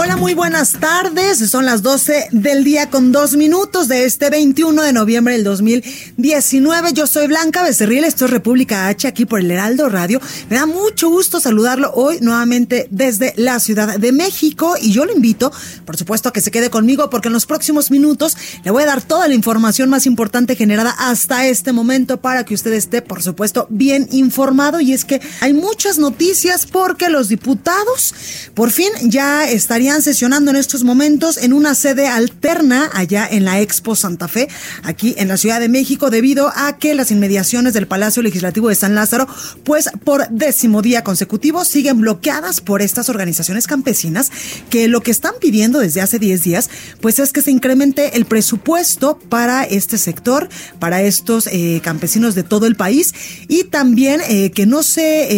Hola, 0.00 0.16
muy 0.16 0.32
buenas 0.32 0.74
tardes. 0.74 1.38
Son 1.50 1.66
las 1.66 1.82
12 1.82 2.28
del 2.30 2.62
día 2.62 2.88
con 2.88 3.10
dos 3.10 3.34
minutos 3.34 3.88
de 3.88 4.04
este 4.04 4.30
21 4.30 4.80
de 4.80 4.92
noviembre 4.92 5.34
del 5.34 5.42
2019. 5.42 6.92
Yo 6.92 7.08
soy 7.08 7.26
Blanca 7.26 7.64
Becerril, 7.64 8.04
esto 8.04 8.26
es 8.26 8.30
República 8.30 8.86
H 8.86 9.08
aquí 9.08 9.26
por 9.26 9.40
el 9.40 9.50
Heraldo 9.50 9.88
Radio. 9.88 10.20
Me 10.50 10.56
da 10.56 10.66
mucho 10.66 11.08
gusto 11.10 11.40
saludarlo 11.40 11.90
hoy 11.94 12.18
nuevamente 12.20 12.86
desde 12.92 13.34
la 13.36 13.58
Ciudad 13.58 13.98
de 13.98 14.12
México 14.12 14.76
y 14.80 14.92
yo 14.92 15.04
lo 15.04 15.12
invito, 15.12 15.50
por 15.84 15.96
supuesto, 15.96 16.28
a 16.28 16.32
que 16.32 16.42
se 16.42 16.52
quede 16.52 16.70
conmigo 16.70 17.10
porque 17.10 17.26
en 17.26 17.34
los 17.34 17.46
próximos 17.46 17.90
minutos 17.90 18.36
le 18.62 18.70
voy 18.70 18.84
a 18.84 18.86
dar 18.86 19.02
toda 19.02 19.26
la 19.26 19.34
información 19.34 19.90
más 19.90 20.06
importante 20.06 20.54
generada 20.54 20.94
hasta 20.96 21.48
este 21.48 21.72
momento 21.72 22.20
para 22.20 22.44
que 22.44 22.54
usted 22.54 22.72
esté, 22.72 23.02
por 23.02 23.20
supuesto, 23.20 23.66
bien 23.68 24.06
informado. 24.12 24.80
Y 24.80 24.92
es 24.92 25.04
que 25.04 25.20
hay 25.40 25.54
muchas 25.54 25.98
noticias 25.98 26.66
porque 26.66 27.08
los 27.08 27.28
diputados 27.28 28.14
por 28.54 28.70
fin 28.70 28.90
ya 29.02 29.50
estarían 29.50 29.87
sesionando 29.96 30.50
en 30.50 30.56
estos 30.56 30.84
momentos 30.84 31.38
en 31.38 31.52
una 31.52 31.74
sede 31.74 32.06
alterna 32.06 32.90
allá 32.92 33.26
en 33.28 33.44
la 33.44 33.60
Expo 33.60 33.96
Santa 33.96 34.28
Fe, 34.28 34.48
aquí 34.82 35.14
en 35.18 35.28
la 35.28 35.36
Ciudad 35.36 35.60
de 35.60 35.68
México, 35.68 36.10
debido 36.10 36.52
a 36.54 36.76
que 36.78 36.94
las 36.94 37.10
inmediaciones 37.10 37.72
del 37.72 37.88
Palacio 37.88 38.22
Legislativo 38.22 38.68
de 38.68 38.74
San 38.74 38.94
Lázaro, 38.94 39.26
pues 39.64 39.88
por 40.04 40.28
décimo 40.28 40.82
día 40.82 41.02
consecutivo, 41.02 41.64
siguen 41.64 42.00
bloqueadas 42.00 42.60
por 42.60 42.82
estas 42.82 43.08
organizaciones 43.08 43.66
campesinas 43.66 44.30
que 44.70 44.88
lo 44.88 45.00
que 45.00 45.10
están 45.10 45.32
pidiendo 45.40 45.78
desde 45.80 46.00
hace 46.02 46.18
10 46.18 46.42
días, 46.42 46.70
pues 47.00 47.18
es 47.18 47.32
que 47.32 47.42
se 47.42 47.50
incremente 47.50 48.16
el 48.16 48.26
presupuesto 48.26 49.18
para 49.28 49.64
este 49.64 49.98
sector, 49.98 50.48
para 50.78 51.02
estos 51.02 51.46
eh, 51.46 51.80
campesinos 51.82 52.34
de 52.34 52.42
todo 52.42 52.66
el 52.66 52.76
país 52.76 53.14
y 53.48 53.64
también 53.64 54.20
eh, 54.28 54.50
que 54.50 54.66
no 54.66 54.82
se, 54.82 55.28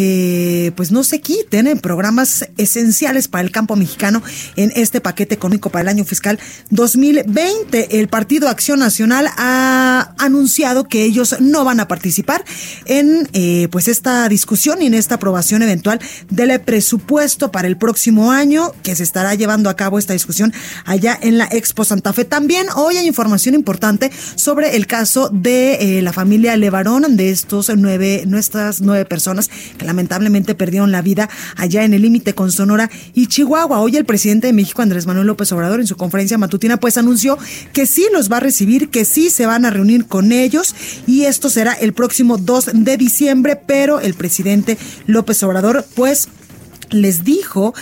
eh, 0.66 0.72
pues 0.72 0.90
no 0.90 1.04
se 1.04 1.20
quiten 1.20 1.66
en 1.66 1.78
programas 1.78 2.48
esenciales 2.56 3.28
para 3.28 3.42
el 3.42 3.50
campo 3.50 3.76
mexicano 3.76 4.22
en 4.56 4.72
este 4.74 5.00
paquete 5.00 5.34
económico 5.34 5.70
para 5.70 5.82
el 5.82 5.88
año 5.88 6.04
fiscal 6.04 6.38
2020. 6.70 8.00
El 8.00 8.08
Partido 8.08 8.48
Acción 8.48 8.78
Nacional 8.78 9.28
ha 9.36 10.14
anunciado 10.18 10.84
que 10.84 11.04
ellos 11.04 11.36
no 11.40 11.64
van 11.64 11.80
a 11.80 11.88
participar 11.88 12.44
en 12.86 13.28
eh, 13.32 13.68
pues 13.70 13.88
esta 13.88 14.28
discusión 14.28 14.82
y 14.82 14.86
en 14.86 14.94
esta 14.94 15.16
aprobación 15.16 15.62
eventual 15.62 16.00
del 16.28 16.60
presupuesto 16.60 17.52
para 17.52 17.68
el 17.68 17.76
próximo 17.76 18.32
año 18.32 18.72
que 18.82 18.96
se 18.96 19.02
estará 19.02 19.34
llevando 19.34 19.70
a 19.70 19.76
cabo 19.76 19.98
esta 19.98 20.12
discusión 20.12 20.52
allá 20.84 21.18
en 21.20 21.38
la 21.38 21.44
Expo 21.50 21.84
Santa 21.84 22.12
Fe. 22.12 22.24
También 22.24 22.66
hoy 22.74 22.96
hay 22.96 23.06
información 23.06 23.54
importante 23.54 24.10
sobre 24.34 24.76
el 24.76 24.86
caso 24.86 25.28
de 25.32 25.98
eh, 25.98 26.02
la 26.02 26.12
familia 26.12 26.56
Levarón, 26.56 27.16
de 27.16 27.30
estos 27.30 27.70
nueve, 27.76 28.24
nuestras 28.26 28.80
nueve 28.80 29.04
personas 29.04 29.50
que 29.78 29.84
lamentablemente 29.84 30.54
perdieron 30.54 30.92
la 30.92 31.02
vida 31.02 31.28
allá 31.56 31.84
en 31.84 31.94
el 31.94 32.02
límite 32.02 32.34
con 32.34 32.50
Sonora 32.50 32.90
y 33.14 33.26
Chihuahua. 33.26 33.80
Hoy 33.80 33.96
el 33.96 34.04
presidente 34.04 34.29
de 34.38 34.52
México, 34.52 34.82
Andrés 34.82 35.06
Manuel 35.06 35.26
López 35.26 35.50
Obrador, 35.50 35.80
en 35.80 35.88
su 35.88 35.96
conferencia 35.96 36.38
matutina, 36.38 36.78
pues 36.78 36.96
anunció 36.96 37.36
que 37.72 37.86
sí 37.86 38.06
los 38.12 38.30
va 38.30 38.36
a 38.36 38.40
recibir, 38.40 38.90
que 38.90 39.04
sí 39.04 39.30
se 39.30 39.46
van 39.46 39.64
a 39.64 39.70
reunir 39.70 40.06
con 40.06 40.30
ellos 40.30 40.74
y 41.06 41.24
esto 41.24 41.50
será 41.50 41.72
el 41.72 41.92
próximo 41.92 42.38
2 42.38 42.70
de 42.74 42.96
diciembre, 42.96 43.56
pero 43.56 43.98
el 43.98 44.14
presidente 44.14 44.78
López 45.06 45.42
Obrador, 45.42 45.84
pues 45.96 46.28
les 46.90 47.24
dijo 47.24 47.74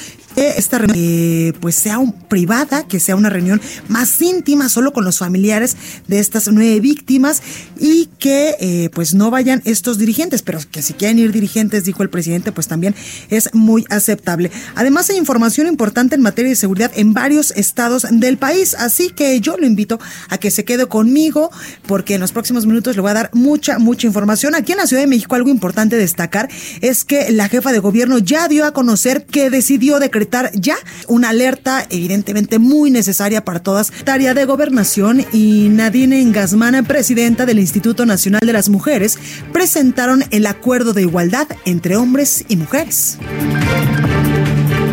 esta 0.57 0.79
reunión 0.79 0.99
eh, 0.99 1.53
pues 1.61 1.75
sea 1.75 1.99
un, 1.99 2.13
privada, 2.13 2.87
que 2.87 3.01
sea 3.01 3.17
una 3.17 3.31
reunión 3.31 3.61
más 3.89 4.21
íntima, 4.23 4.69
solo 4.69 4.93
con 4.93 5.05
los 5.05 5.19
familiares 5.19 5.77
de 6.07 6.19
estas 6.19 6.49
nueve 6.49 6.81
víctimas 6.81 7.43
y 7.79 8.09
que 8.19 8.55
eh, 8.61 8.91
pues 8.93 9.15
no 9.15 9.31
vayan 9.31 9.63
estos 9.65 9.99
dirigentes, 9.99 10.43
pero 10.43 10.61
que 10.71 10.83
si 10.83 10.93
quieren 10.93 11.19
ir 11.19 11.33
dirigentes, 11.33 11.85
dijo 11.85 12.03
el 12.03 12.11
presidente, 12.11 12.53
pues 12.53 12.69
también 12.69 12.95
es 13.31 13.51
muy 13.53 13.85
aceptable. 13.91 14.51
Además 14.75 15.11
hay 15.11 15.17
información 15.17 15.67
importante 15.67 16.15
en 16.15 16.23
materia 16.23 16.51
de 16.51 16.57
seguridad 16.57 16.93
en 16.95 17.15
varios 17.15 17.51
estados 17.53 18.07
del 18.11 18.39
país, 18.39 18.75
así 18.75 19.11
que 19.11 19.41
yo 19.41 19.57
lo 19.57 19.67
invito 19.67 19.99
a 20.29 20.39
que 20.39 20.51
se 20.51 20.65
quede 20.65 20.87
conmigo 20.87 21.51
porque 21.87 22.15
en 22.15 22.21
los 22.21 22.33
próximos 22.33 22.67
minutos 22.67 22.97
le 22.97 23.03
voy 23.03 23.11
a 23.11 23.15
dar 23.15 23.31
mucha, 23.33 23.79
mucha 23.79 24.07
información. 24.07 24.55
Aquí 24.55 24.73
en 24.73 24.79
la 24.79 24.87
Ciudad 24.87 25.03
de 25.03 25.09
México 25.09 25.35
algo 25.35 25.51
importante 25.51 25.97
destacar 25.97 26.49
es 26.81 27.05
que 27.05 27.33
la 27.33 27.49
jefa 27.49 27.73
de 27.73 27.79
gobierno 27.79 28.19
ya 28.19 28.49
dio 28.49 28.65
a 28.65 28.73
conocer 28.73 29.25
que 29.25 29.51
decidió 29.51 29.99
decretar 29.99 30.28
ya 30.55 30.77
una 31.07 31.31
alerta 31.31 31.87
evidentemente 31.91 32.59
muy 32.59 32.91
necesaria 32.91 33.45
para 33.45 33.61
todas. 33.61 33.91
Tarea 34.05 34.35
de 34.35 34.45
Gobernación 34.45 35.25
y 35.33 35.69
Nadine 35.71 36.21
Engasmana, 36.21 36.83
presidenta 36.83 37.47
del 37.47 37.59
Instituto 37.59 38.07
Nacional 38.07 38.41
de 38.45 38.53
las 38.53 38.69
Mujeres, 38.69 39.19
presentaron 39.53 40.25
el 40.31 40.47
acuerdo 40.47 40.93
de 40.93 41.03
igualdad 41.03 41.49
entre 41.65 41.97
hombres 41.97 42.45
y 42.49 42.57
mujeres. 42.57 43.19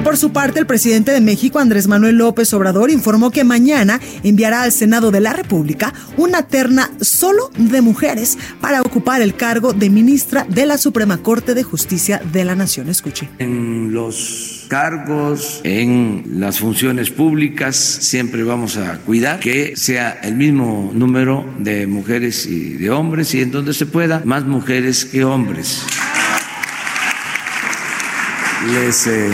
Por 0.06 0.18
su 0.18 0.32
parte, 0.32 0.60
el 0.60 0.68
presidente 0.68 1.12
de 1.12 1.20
México, 1.20 1.58
Andrés 1.58 1.88
Manuel 1.88 2.18
López 2.18 2.54
Obrador, 2.54 2.92
informó 2.92 3.32
que 3.32 3.44
mañana 3.44 4.00
enviará 4.22 4.62
al 4.62 4.72
Senado 4.72 5.10
de 5.10 5.20
la 5.20 5.34
República 5.34 5.96
una 6.16 6.44
terna 6.44 6.92
solo 7.02 7.50
de 7.58 7.82
mujeres 7.82 8.38
para 8.62 8.82
ocupar 8.82 9.24
el 9.24 9.36
cargo 9.36 9.74
de 9.74 9.90
ministra 9.90 10.46
de 10.48 10.68
la 10.68 10.78
Suprema 10.78 11.18
Corte 11.18 11.56
de 11.56 11.64
Justicia 11.64 12.22
de 12.32 12.46
la 12.46 12.56
Nación. 12.56 12.88
Escuche. 12.88 13.32
En 13.40 13.94
los 13.94 14.55
cargos, 14.66 15.62
en 15.64 16.24
las 16.40 16.60
funciones 16.60 17.10
públicas, 17.10 17.76
siempre 17.76 18.44
vamos 18.44 18.78
a 18.78 19.00
cuidar 19.00 19.40
que 19.40 19.76
sea 19.76 20.20
el 20.24 20.36
mismo 20.36 20.92
número 20.94 21.46
de 21.60 21.88
mujeres 21.88 22.46
y 22.46 22.74
de 22.74 22.90
hombres 22.90 23.34
y 23.34 23.42
en 23.42 23.52
donde 23.52 23.74
se 23.74 23.86
pueda, 23.86 24.22
más 24.26 24.46
mujeres 24.46 25.06
que 25.06 25.24
hombres. 25.24 25.86
Les 28.72 29.08
eh, 29.08 29.32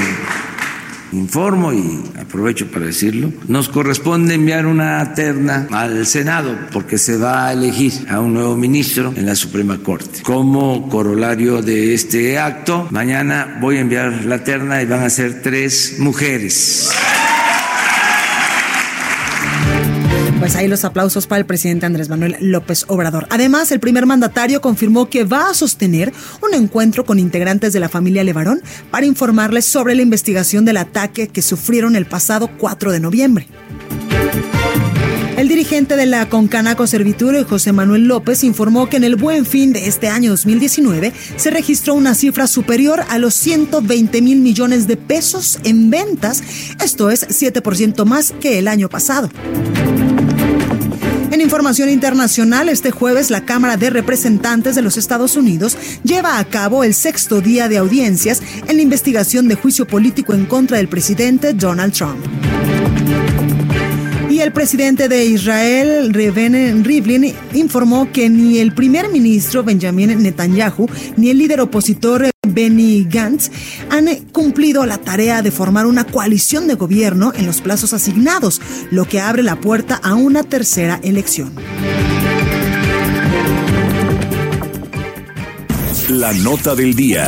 informo 1.11 1.73
y 1.73 2.03
aprovecho 2.19 2.69
para 2.71 2.85
decirlo, 2.85 3.31
nos 3.47 3.69
corresponde 3.69 4.35
enviar 4.35 4.65
una 4.65 5.13
terna 5.13 5.67
al 5.71 6.05
Senado 6.05 6.57
porque 6.71 6.97
se 6.97 7.17
va 7.17 7.47
a 7.47 7.53
elegir 7.53 7.93
a 8.09 8.19
un 8.19 8.33
nuevo 8.33 8.55
ministro 8.55 9.13
en 9.15 9.25
la 9.25 9.35
Suprema 9.35 9.77
Corte. 9.79 10.21
Como 10.23 10.89
corolario 10.89 11.61
de 11.61 11.93
este 11.93 12.39
acto, 12.39 12.87
mañana 12.91 13.57
voy 13.59 13.77
a 13.77 13.81
enviar 13.81 14.25
la 14.25 14.43
terna 14.43 14.81
y 14.81 14.85
van 14.85 15.03
a 15.03 15.09
ser 15.09 15.41
tres 15.41 15.95
mujeres. 15.99 16.91
Pues 20.41 20.55
ahí 20.55 20.67
los 20.67 20.85
aplausos 20.85 21.27
para 21.27 21.37
el 21.37 21.45
presidente 21.45 21.85
Andrés 21.85 22.09
Manuel 22.09 22.35
López 22.39 22.85
Obrador. 22.87 23.27
Además, 23.29 23.71
el 23.71 23.79
primer 23.79 24.07
mandatario 24.07 24.59
confirmó 24.59 25.07
que 25.07 25.23
va 25.23 25.51
a 25.51 25.53
sostener 25.53 26.11
un 26.41 26.55
encuentro 26.55 27.05
con 27.05 27.19
integrantes 27.19 27.73
de 27.73 27.79
la 27.79 27.89
familia 27.89 28.23
Levarón 28.23 28.59
para 28.89 29.05
informarles 29.05 29.65
sobre 29.65 29.93
la 29.93 30.01
investigación 30.01 30.65
del 30.65 30.77
ataque 30.77 31.27
que 31.27 31.43
sufrieron 31.43 31.95
el 31.95 32.07
pasado 32.07 32.49
4 32.57 32.91
de 32.91 32.99
noviembre. 32.99 33.47
El 35.37 35.47
dirigente 35.47 35.95
de 35.95 36.07
la 36.07 36.27
Concanaco 36.27 36.87
Servitur, 36.87 37.45
José 37.45 37.71
Manuel 37.71 38.07
López, 38.07 38.43
informó 38.43 38.89
que 38.89 38.97
en 38.97 39.03
el 39.03 39.17
buen 39.17 39.45
fin 39.45 39.73
de 39.73 39.87
este 39.87 40.07
año 40.07 40.31
2019 40.31 41.13
se 41.35 41.51
registró 41.51 41.93
una 41.93 42.15
cifra 42.15 42.47
superior 42.47 43.03
a 43.09 43.19
los 43.19 43.35
120 43.35 44.23
mil 44.23 44.39
millones 44.39 44.87
de 44.87 44.97
pesos 44.97 45.59
en 45.63 45.91
ventas, 45.91 46.41
esto 46.83 47.11
es 47.11 47.27
7% 47.27 48.05
más 48.05 48.33
que 48.39 48.57
el 48.57 48.67
año 48.67 48.89
pasado. 48.89 49.29
En 51.31 51.39
información 51.39 51.89
internacional, 51.89 52.67
este 52.67 52.91
jueves 52.91 53.29
la 53.29 53.45
Cámara 53.45 53.77
de 53.77 53.89
Representantes 53.89 54.75
de 54.75 54.81
los 54.81 54.97
Estados 54.97 55.37
Unidos 55.37 55.77
lleva 56.03 56.37
a 56.37 56.43
cabo 56.43 56.83
el 56.83 56.93
sexto 56.93 57.39
día 57.39 57.69
de 57.69 57.77
audiencias 57.77 58.41
en 58.67 58.75
la 58.75 58.81
investigación 58.81 59.47
de 59.47 59.55
juicio 59.55 59.87
político 59.87 60.33
en 60.33 60.45
contra 60.45 60.75
del 60.75 60.89
presidente 60.89 61.53
Donald 61.53 61.93
Trump. 61.93 62.19
Y 64.29 64.41
el 64.41 64.51
presidente 64.51 65.07
de 65.07 65.23
Israel, 65.23 66.13
Reuven 66.13 66.83
Rivlin, 66.83 67.33
informó 67.53 68.11
que 68.11 68.29
ni 68.29 68.59
el 68.59 68.73
primer 68.73 69.07
ministro 69.07 69.63
Benjamin 69.63 70.21
Netanyahu 70.21 70.89
ni 71.15 71.29
el 71.29 71.37
líder 71.37 71.61
opositor 71.61 72.30
Benny 72.53 73.07
Gantz 73.09 73.49
han 73.89 74.07
cumplido 74.31 74.85
la 74.85 74.97
tarea 74.97 75.41
de 75.41 75.51
formar 75.51 75.85
una 75.85 76.05
coalición 76.05 76.67
de 76.67 76.75
gobierno 76.75 77.33
en 77.35 77.45
los 77.45 77.61
plazos 77.61 77.93
asignados, 77.93 78.61
lo 78.91 79.05
que 79.05 79.19
abre 79.19 79.43
la 79.43 79.59
puerta 79.59 79.99
a 80.01 80.15
una 80.15 80.43
tercera 80.43 80.99
elección. 81.03 81.53
La 86.09 86.33
nota 86.33 86.75
del 86.75 86.93
día. 86.93 87.27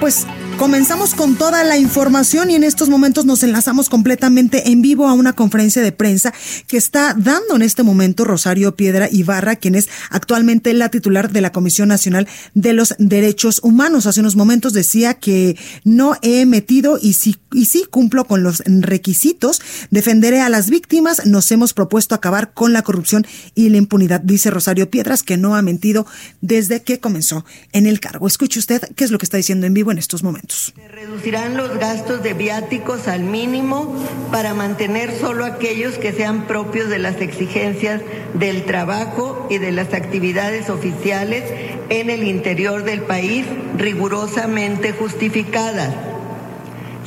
Pues 0.00 0.26
Comenzamos 0.60 1.14
con 1.14 1.36
toda 1.36 1.64
la 1.64 1.78
información 1.78 2.50
y 2.50 2.54
en 2.54 2.64
estos 2.64 2.90
momentos 2.90 3.24
nos 3.24 3.42
enlazamos 3.42 3.88
completamente 3.88 4.70
en 4.70 4.82
vivo 4.82 5.08
a 5.08 5.14
una 5.14 5.32
conferencia 5.32 5.80
de 5.80 5.90
prensa 5.90 6.34
que 6.66 6.76
está 6.76 7.14
dando 7.14 7.56
en 7.56 7.62
este 7.62 7.82
momento 7.82 8.26
Rosario 8.26 8.76
Piedra 8.76 9.08
Ibarra, 9.10 9.56
quien 9.56 9.74
es 9.74 9.88
actualmente 10.10 10.74
la 10.74 10.90
titular 10.90 11.32
de 11.32 11.40
la 11.40 11.50
Comisión 11.50 11.88
Nacional 11.88 12.28
de 12.52 12.74
los 12.74 12.94
Derechos 12.98 13.60
Humanos. 13.62 14.04
Hace 14.04 14.20
unos 14.20 14.36
momentos 14.36 14.74
decía 14.74 15.14
que 15.14 15.56
no 15.84 16.18
he 16.20 16.44
metido 16.44 16.98
y 17.00 17.14
sí, 17.14 17.38
y 17.54 17.64
sí 17.64 17.86
cumplo 17.90 18.26
con 18.26 18.42
los 18.42 18.62
requisitos, 18.66 19.62
defenderé 19.90 20.42
a 20.42 20.50
las 20.50 20.68
víctimas, 20.68 21.24
nos 21.24 21.50
hemos 21.52 21.72
propuesto 21.72 22.14
acabar 22.14 22.52
con 22.52 22.74
la 22.74 22.82
corrupción 22.82 23.26
y 23.54 23.70
la 23.70 23.78
impunidad, 23.78 24.20
dice 24.20 24.50
Rosario 24.50 24.90
Piedras, 24.90 25.22
que 25.22 25.38
no 25.38 25.56
ha 25.56 25.62
mentido 25.62 26.06
desde 26.42 26.82
que 26.82 27.00
comenzó 27.00 27.46
en 27.72 27.86
el 27.86 27.98
cargo. 27.98 28.26
Escuche 28.26 28.58
usted 28.58 28.82
qué 28.94 29.04
es 29.04 29.10
lo 29.10 29.16
que 29.16 29.24
está 29.24 29.38
diciendo 29.38 29.66
en 29.66 29.72
vivo 29.72 29.90
en 29.90 29.96
estos 29.96 30.22
momentos. 30.22 30.49
Se 30.50 30.88
reducirán 30.88 31.56
los 31.56 31.78
gastos 31.78 32.24
de 32.24 32.34
viáticos 32.34 33.06
al 33.06 33.20
mínimo 33.20 33.94
para 34.32 34.52
mantener 34.52 35.16
solo 35.16 35.44
aquellos 35.44 35.96
que 35.96 36.12
sean 36.12 36.48
propios 36.48 36.88
de 36.88 36.98
las 36.98 37.20
exigencias 37.20 38.02
del 38.34 38.64
trabajo 38.64 39.46
y 39.48 39.58
de 39.58 39.70
las 39.70 39.94
actividades 39.94 40.68
oficiales 40.68 41.44
en 41.88 42.10
el 42.10 42.24
interior 42.24 42.82
del 42.82 43.02
país 43.02 43.46
rigurosamente 43.76 44.90
justificadas. 44.90 45.94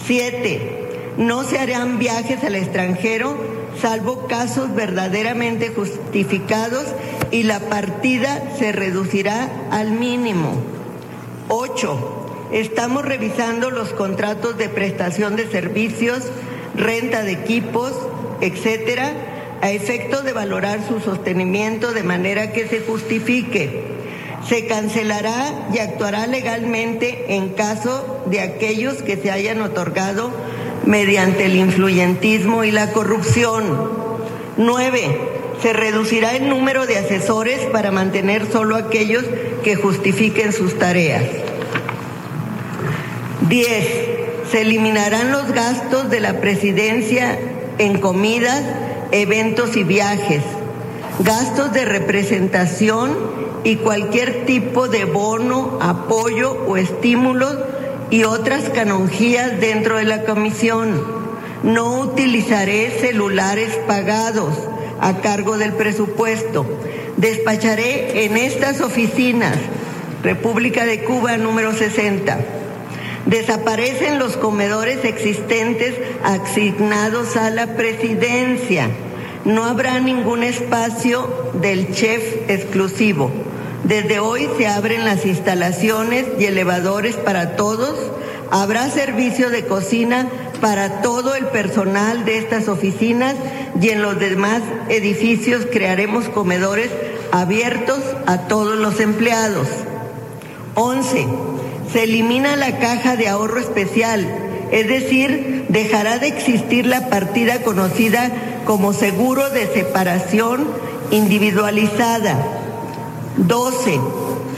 Siete, 0.06 1.12
no 1.18 1.44
se 1.44 1.60
harán 1.60 2.00
viajes 2.00 2.46
al 2.46 2.56
extranjero 2.56 3.38
salvo 3.82 4.28
casos 4.28 4.74
verdaderamente 4.74 5.68
justificados 5.68 6.86
y 7.32 7.44
la 7.44 7.60
partida 7.60 8.56
se 8.58 8.72
reducirá 8.72 9.50
al 9.70 9.92
mínimo. 9.92 10.54
Ocho, 11.50 12.23
Estamos 12.54 13.04
revisando 13.04 13.72
los 13.72 13.90
contratos 13.90 14.60
de 14.60 14.70
prestación 14.70 15.36
de 15.36 15.50
servicios, 15.50 16.22
renta 16.76 17.24
de 17.24 17.32
equipos, 17.32 17.94
etcétera, 18.42 19.12
a 19.62 19.72
efecto 19.72 20.22
de 20.22 20.34
valorar 20.34 20.88
su 20.88 21.00
sostenimiento 21.00 21.94
de 21.94 22.04
manera 22.04 22.52
que 22.52 22.68
se 22.68 22.82
justifique. 22.82 23.86
Se 24.48 24.68
cancelará 24.68 25.68
y 25.74 25.80
actuará 25.80 26.28
legalmente 26.28 27.36
en 27.36 27.50
caso 27.50 28.24
de 28.28 28.42
aquellos 28.42 29.02
que 29.02 29.18
se 29.18 29.32
hayan 29.32 29.60
otorgado 29.64 30.30
mediante 30.86 31.46
el 31.46 31.56
influyentismo 31.56 32.64
y 32.64 32.70
la 32.70 32.92
corrupción. 32.92 33.64
Nueve, 34.58 35.18
se 35.64 35.74
reducirá 35.74 36.36
el 36.36 36.50
número 36.50 36.86
de 36.86 37.00
asesores 37.00 37.62
para 37.72 37.90
mantener 37.90 38.46
solo 38.52 38.76
aquellos 38.76 39.24
que 39.64 39.76
justifiquen 39.76 40.54
sus 40.54 40.78
tareas. 40.78 41.43
10. 43.50 43.88
Se 44.52 44.62
eliminarán 44.62 45.32
los 45.32 45.52
gastos 45.52 46.10
de 46.10 46.22
la 46.22 46.40
presidencia 46.40 47.38
en 47.78 48.00
comidas, 48.00 48.64
eventos 49.12 49.76
y 49.76 49.84
viajes, 49.84 50.44
gastos 51.20 51.74
de 51.74 51.86
representación 51.86 53.12
y 53.64 53.78
cualquier 53.78 54.46
tipo 54.46 54.88
de 54.88 55.06
bono, 55.06 55.78
apoyo 55.82 56.54
o 56.68 56.78
estímulo 56.78 57.48
y 58.10 58.24
otras 58.24 58.70
canonjías 58.70 59.60
dentro 59.60 59.98
de 59.98 60.06
la 60.06 60.24
comisión. 60.24 61.04
No 61.64 62.00
utilizaré 62.00 62.92
celulares 62.92 63.78
pagados 63.88 64.54
a 65.02 65.18
cargo 65.18 65.58
del 65.58 65.74
presupuesto. 65.74 66.66
Despacharé 67.18 68.26
en 68.26 68.38
estas 68.38 68.80
oficinas, 68.82 69.58
República 70.24 70.86
de 70.86 71.04
Cuba 71.04 71.38
número 71.38 71.74
60 71.74 72.63
Desaparecen 73.26 74.20
los 74.20 74.36
comedores 74.36 75.06
existentes 75.06 75.96
asignados 76.24 77.38
a 77.38 77.50
la 77.50 77.76
presidencia. 77.76 78.90
No 79.46 79.64
habrá 79.64 80.00
ningún 80.00 80.44
espacio 80.44 81.52
del 81.62 81.94
chef 81.94 82.50
exclusivo. 82.50 83.32
Desde 83.86 84.20
hoy 84.20 84.50
se 84.58 84.68
abren 84.68 85.06
las 85.06 85.26
instalaciones 85.26 86.26
y 86.38 86.46
elevadores 86.46 87.16
para 87.16 87.56
todos. 87.56 87.96
Habrá 88.52 88.90
servicio 88.90 89.50
de 89.50 89.66
cocina 89.66 90.28
para 90.60 91.02
todo 91.02 91.36
el 91.36 91.46
personal 91.48 92.26
de 92.26 92.38
estas 92.38 92.68
oficinas 92.68 93.36
y 93.82 93.90
en 93.90 94.02
los 94.02 94.20
demás 94.20 94.62
edificios 94.90 95.66
crearemos 95.72 96.30
comedores 96.30 96.90
abiertos 97.32 98.00
a 98.26 98.48
todos 98.48 98.78
los 98.78 99.00
empleados. 99.00 99.68
11 100.76 101.53
se 101.94 102.04
elimina 102.04 102.56
la 102.56 102.80
caja 102.80 103.16
de 103.16 103.30
ahorro 103.30 103.60
especial, 103.60 104.28
es 104.72 104.88
decir, 104.88 105.68
dejará 105.70 106.18
de 106.18 106.28
existir 106.28 106.88
la 106.88 107.08
partida 107.08 107.62
conocida 107.62 108.32
como 108.66 108.94
seguro 108.94 109.52
de 109.52 109.68
separación 109.68 110.66
individualizada. 111.12 112.44
12. 113.38 114.00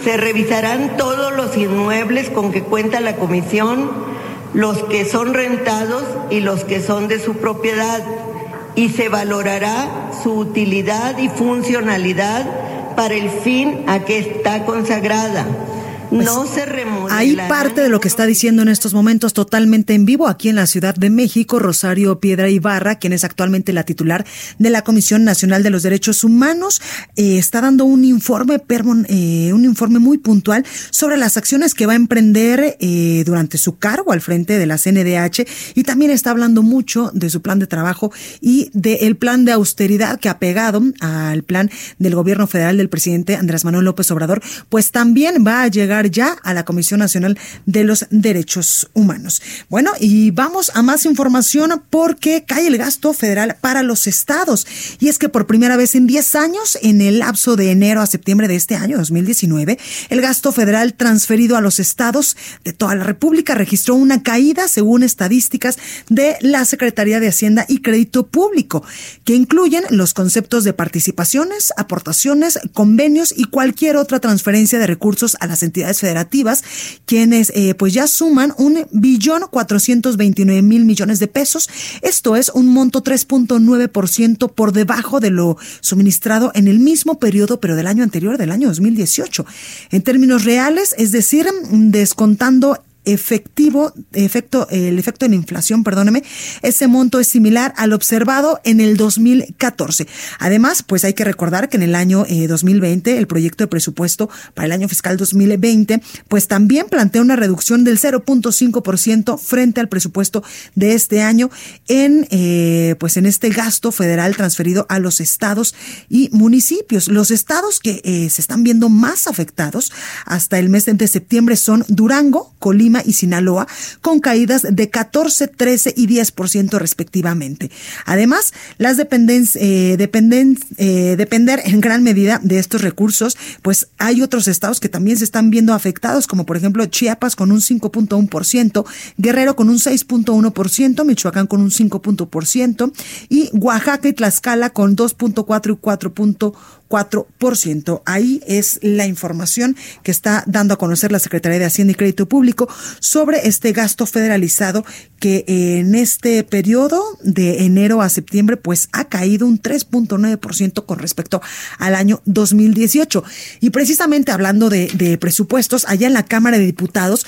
Se 0.06 0.16
revisarán 0.16 0.96
todos 0.96 1.34
los 1.34 1.58
inmuebles 1.58 2.30
con 2.30 2.54
que 2.54 2.64
cuenta 2.64 3.02
la 3.02 3.18
comisión, 3.18 3.92
los 4.54 4.84
que 4.84 5.04
son 5.04 5.34
rentados 5.34 6.04
y 6.30 6.40
los 6.40 6.64
que 6.64 6.82
son 6.82 7.10
de 7.10 7.20
su 7.20 7.36
propiedad, 7.36 8.02
y 8.76 8.90
se 8.90 9.10
valorará 9.10 10.12
su 10.24 10.32
utilidad 10.34 11.18
y 11.18 11.28
funcionalidad 11.28 12.96
para 12.96 13.16
el 13.16 13.30
fin 13.30 13.84
a 13.88 14.00
que 14.00 14.20
está 14.20 14.66
consagrada 14.66 15.46
pues, 16.16 16.26
no 16.26 16.46
se 16.46 16.66
Ahí 17.10 17.38
parte 17.48 17.82
de 17.82 17.90
lo 17.90 18.00
que 18.00 18.08
está 18.08 18.26
diciendo 18.26 18.62
en 18.62 18.68
estos 18.68 18.94
momentos 18.94 19.34
totalmente 19.34 19.94
en 19.94 20.06
vivo 20.06 20.28
aquí 20.28 20.50
en 20.50 20.56
la 20.56 20.66
Ciudad 20.66 20.96
de 20.96 21.10
México, 21.10 21.60
Rosario 21.60 22.20
Piedra 22.20 22.50
Ibarra, 22.50 22.96
quien 22.96 23.14
es 23.14 23.24
actualmente 23.24 23.74
la 23.74 23.84
titular 23.84 24.26
de 24.58 24.70
la 24.70 24.84
Comisión 24.84 25.24
Nacional 25.24 25.64
de 25.64 25.70
los 25.70 25.84
Derechos 25.84 26.24
Humanos, 26.24 26.82
eh, 27.16 27.38
está 27.38 27.62
dando 27.62 27.86
un 27.86 28.04
informe, 28.04 28.62
eh, 29.08 29.52
un 29.54 29.66
informe 29.66 30.00
muy 30.00 30.18
puntual 30.18 30.66
sobre 30.90 31.18
las 31.18 31.38
acciones 31.38 31.74
que 31.74 31.86
va 31.86 31.94
a 31.94 31.98
emprender 31.98 32.78
eh, 32.80 33.24
durante 33.26 33.58
su 33.58 33.78
cargo 33.78 34.12
al 34.12 34.22
frente 34.22 34.58
de 34.58 34.66
la 34.66 34.78
CNDH 34.78 35.46
y 35.76 35.84
también 35.84 36.12
está 36.12 36.32
hablando 36.32 36.64
mucho 36.64 37.12
de 37.14 37.30
su 37.30 37.42
plan 37.42 37.60
de 37.60 37.68
trabajo 37.68 38.12
y 38.42 38.70
del 38.74 39.18
plan 39.18 39.46
de 39.46 39.52
austeridad 39.52 40.20
que 40.20 40.30
ha 40.30 40.40
pegado 40.40 40.82
al 41.00 41.44
plan 41.44 41.70
del 42.00 42.16
gobierno 42.16 42.48
federal 42.48 42.78
del 42.78 42.90
presidente 42.90 43.36
Andrés 43.36 43.66
Manuel 43.66 43.86
López 43.86 44.10
Obrador, 44.12 44.42
pues 44.70 44.92
también 44.92 45.44
va 45.46 45.64
a 45.64 45.68
llegar 45.68 46.05
ya 46.12 46.38
a 46.44 46.54
la 46.54 46.66
Comisión 46.66 47.00
Nacional 47.00 47.38
de 47.66 47.84
los 47.84 48.08
Derechos 48.10 48.90
Humanos. 48.94 49.42
Bueno, 49.70 49.92
y 50.00 50.32
vamos 50.32 50.72
a 50.74 50.82
más 50.82 51.06
información 51.06 51.84
porque 51.90 52.46
cae 52.46 52.68
el 52.68 52.78
gasto 52.78 53.14
federal 53.14 53.58
para 53.62 53.84
los 53.84 54.08
estados. 54.08 54.68
Y 55.00 55.10
es 55.10 55.18
que 55.18 55.30
por 55.30 55.48
primera 55.48 55.78
vez 55.78 55.96
en 55.96 56.08
10 56.08 56.36
años, 56.36 56.78
en 56.82 57.02
el 57.02 57.20
lapso 57.20 57.56
de 57.56 57.72
enero 57.72 58.02
a 58.02 58.06
septiembre 58.06 58.48
de 58.48 58.56
este 58.56 58.76
año, 58.76 58.98
2019, 58.98 59.78
el 60.10 60.22
gasto 60.22 60.52
federal 60.52 60.94
transferido 60.94 61.58
a 61.58 61.62
los 61.62 61.80
estados 61.80 62.38
de 62.64 62.74
toda 62.74 62.96
la 62.96 63.04
República 63.04 63.56
registró 63.56 63.96
una 63.96 64.24
caída 64.24 64.68
según 64.68 65.04
estadísticas 65.04 65.78
de 66.10 66.38
la 66.42 66.66
Secretaría 66.66 67.20
de 67.20 67.28
Hacienda 67.28 67.66
y 67.68 67.82
Crédito 67.82 68.28
Público, 68.28 68.84
que 69.24 69.36
incluyen 69.36 69.84
los 69.90 70.14
conceptos 70.14 70.64
de 70.64 70.74
participaciones, 70.74 71.74
aportaciones, 71.78 72.60
convenios 72.74 73.34
y 73.36 73.46
cualquier 73.46 73.98
otra 73.98 74.20
transferencia 74.20 74.80
de 74.80 74.88
recursos 74.88 75.38
a 75.40 75.48
las 75.48 75.64
entidades 75.64 75.95
federativas, 76.00 76.64
quienes 77.06 77.52
eh, 77.56 77.76
pues 77.76 77.94
ya 77.94 78.08
suman 78.08 78.54
un 78.58 78.86
billón 78.92 79.44
429 79.50 80.62
mil 80.62 80.86
millones 80.86 81.20
de 81.20 81.28
pesos. 81.28 81.70
Esto 82.02 82.36
es 82.36 82.50
un 82.50 82.68
monto 82.68 83.04
3.9% 83.04 84.52
por 84.54 84.72
debajo 84.72 85.20
de 85.20 85.30
lo 85.30 85.58
suministrado 85.82 86.52
en 86.56 86.68
el 86.68 86.80
mismo 86.80 87.20
periodo, 87.20 87.60
pero 87.60 87.76
del 87.76 87.88
año 87.88 88.04
anterior, 88.04 88.38
del 88.38 88.52
año 88.52 88.68
2018. 88.68 89.46
En 89.92 90.02
términos 90.02 90.44
reales, 90.44 90.96
es 90.98 91.12
decir, 91.12 91.48
descontando 91.72 92.84
efectivo, 93.06 93.94
efecto, 94.14 94.68
el 94.70 95.00
efecto 95.00 95.26
en 95.26 95.34
inflación, 95.34 95.84
perdóneme, 95.84 96.24
ese 96.62 96.88
monto 96.88 97.20
es 97.20 97.28
similar 97.28 97.74
al 97.78 97.94
observado 97.94 98.60
en 98.64 98.80
el 98.80 98.98
2014. 98.98 100.08
Además, 100.40 100.84
pues 100.84 101.04
hay 101.06 101.14
que 101.14 101.24
recordar 101.24 101.70
que 101.70 101.78
en 101.78 101.84
el 101.84 101.96
año 101.96 102.26
2020, 102.48 103.12
eh, 103.12 103.18
el 103.18 103.28
proyecto 103.28 103.64
de 103.64 103.68
presupuesto 103.68 104.30
para 104.54 104.66
el 104.66 104.72
año 104.72 104.88
fiscal 104.88 105.18
2020, 105.18 106.02
pues 106.28 106.48
también 106.48 106.88
plantea 106.90 107.22
una 107.22 107.36
reducción 107.36 107.84
del 107.84 108.00
0.5% 108.00 109.38
frente 109.38 109.80
al 109.80 109.90
presupuesto 109.90 110.44
de 110.76 110.94
este 110.94 111.22
año 111.22 111.50
en, 111.88 112.28
eh, 112.32 112.96
pues 113.00 113.18
en 113.18 113.26
este 113.26 113.50
gasto 113.50 113.92
federal 113.92 114.36
transferido 114.36 114.86
a 114.90 115.00
los 115.00 115.22
estados 115.22 115.76
y 116.10 116.30
municipios. 116.32 117.08
Los 117.08 117.32
estados 117.32 117.80
que 117.80 118.02
eh, 118.04 118.30
se 118.30 118.42
están 118.42 118.64
viendo 118.64 118.90
más 118.90 119.28
afectados 119.28 119.92
hasta 120.26 120.60
el 120.60 120.70
mes 120.70 120.86
de 120.86 121.08
septiembre 121.08 121.56
son 121.56 121.84
Durango, 121.88 122.54
Colima 122.60 122.95
y 123.04 123.14
Sinaloa, 123.14 123.68
con 124.02 124.20
caídas 124.20 124.66
de 124.70 124.90
14, 124.90 125.48
13 125.48 125.94
y 125.98 126.08
10% 126.08 126.78
respectivamente. 126.78 127.72
Además, 128.06 128.54
las 128.78 128.98
dependencias, 128.98 129.62
eh, 129.62 129.96
dependen, 129.98 130.58
eh, 130.78 131.16
depender 131.18 131.62
en 131.66 131.82
gran 131.82 132.04
medida 132.04 132.40
de 132.44 132.60
estos 132.60 132.82
recursos, 132.82 133.38
pues 133.62 133.88
hay 133.98 134.22
otros 134.22 134.48
estados 134.48 134.80
que 134.80 134.90
también 134.90 135.18
se 135.18 135.24
están 135.24 135.50
viendo 135.50 135.74
afectados, 135.74 136.28
como 136.28 136.46
por 136.46 136.58
ejemplo 136.58 136.86
Chiapas 136.86 137.36
con 137.36 137.52
un 137.52 137.62
5.1%, 137.62 138.86
Guerrero 139.18 139.56
con 139.56 139.70
un 139.70 139.80
6.1%, 139.80 141.06
Michoacán 141.06 141.48
con 141.48 141.62
un 141.62 141.72
5%, 141.72 142.92
y 143.30 143.50
Oaxaca 143.54 144.08
y 144.08 144.14
Tlaxcala 144.14 144.70
con 144.72 144.96
2.4 144.96 145.74
y 145.74 145.82
4.1%. 145.82 146.56
4%. 146.90 148.02
Ahí 148.06 148.42
es 148.48 148.80
la 148.82 149.06
información 149.06 149.76
que 150.04 150.12
está 150.12 150.44
dando 150.48 150.74
a 150.74 150.78
conocer 150.78 151.12
la 151.12 151.20
Secretaría 151.20 151.60
de 151.60 151.66
Hacienda 151.66 151.92
y 151.92 151.96
Crédito 151.96 152.28
Público 152.28 152.68
sobre 153.00 153.48
este 153.48 153.72
gasto 153.72 154.06
federalizado 154.06 154.86
que 155.20 155.46
en 155.48 155.96
este 155.96 156.44
periodo 156.44 157.04
de 157.24 157.66
enero 157.66 158.02
a 158.02 158.10
septiembre 158.10 158.58
pues 158.58 158.90
ha 158.92 159.06
caído 159.06 159.48
un 159.48 159.62
3.9% 159.62 160.86
con 160.86 161.00
respecto 161.00 161.42
al 161.78 161.96
año 161.96 162.22
2018. 162.26 163.24
Y 163.62 163.70
precisamente 163.72 164.32
hablando 164.32 164.70
de, 164.70 164.88
de 164.88 165.18
presupuestos, 165.18 165.86
allá 165.88 166.08
en 166.08 166.14
la 166.14 166.26
Cámara 166.26 166.58
de 166.58 166.66
Diputados 166.66 167.26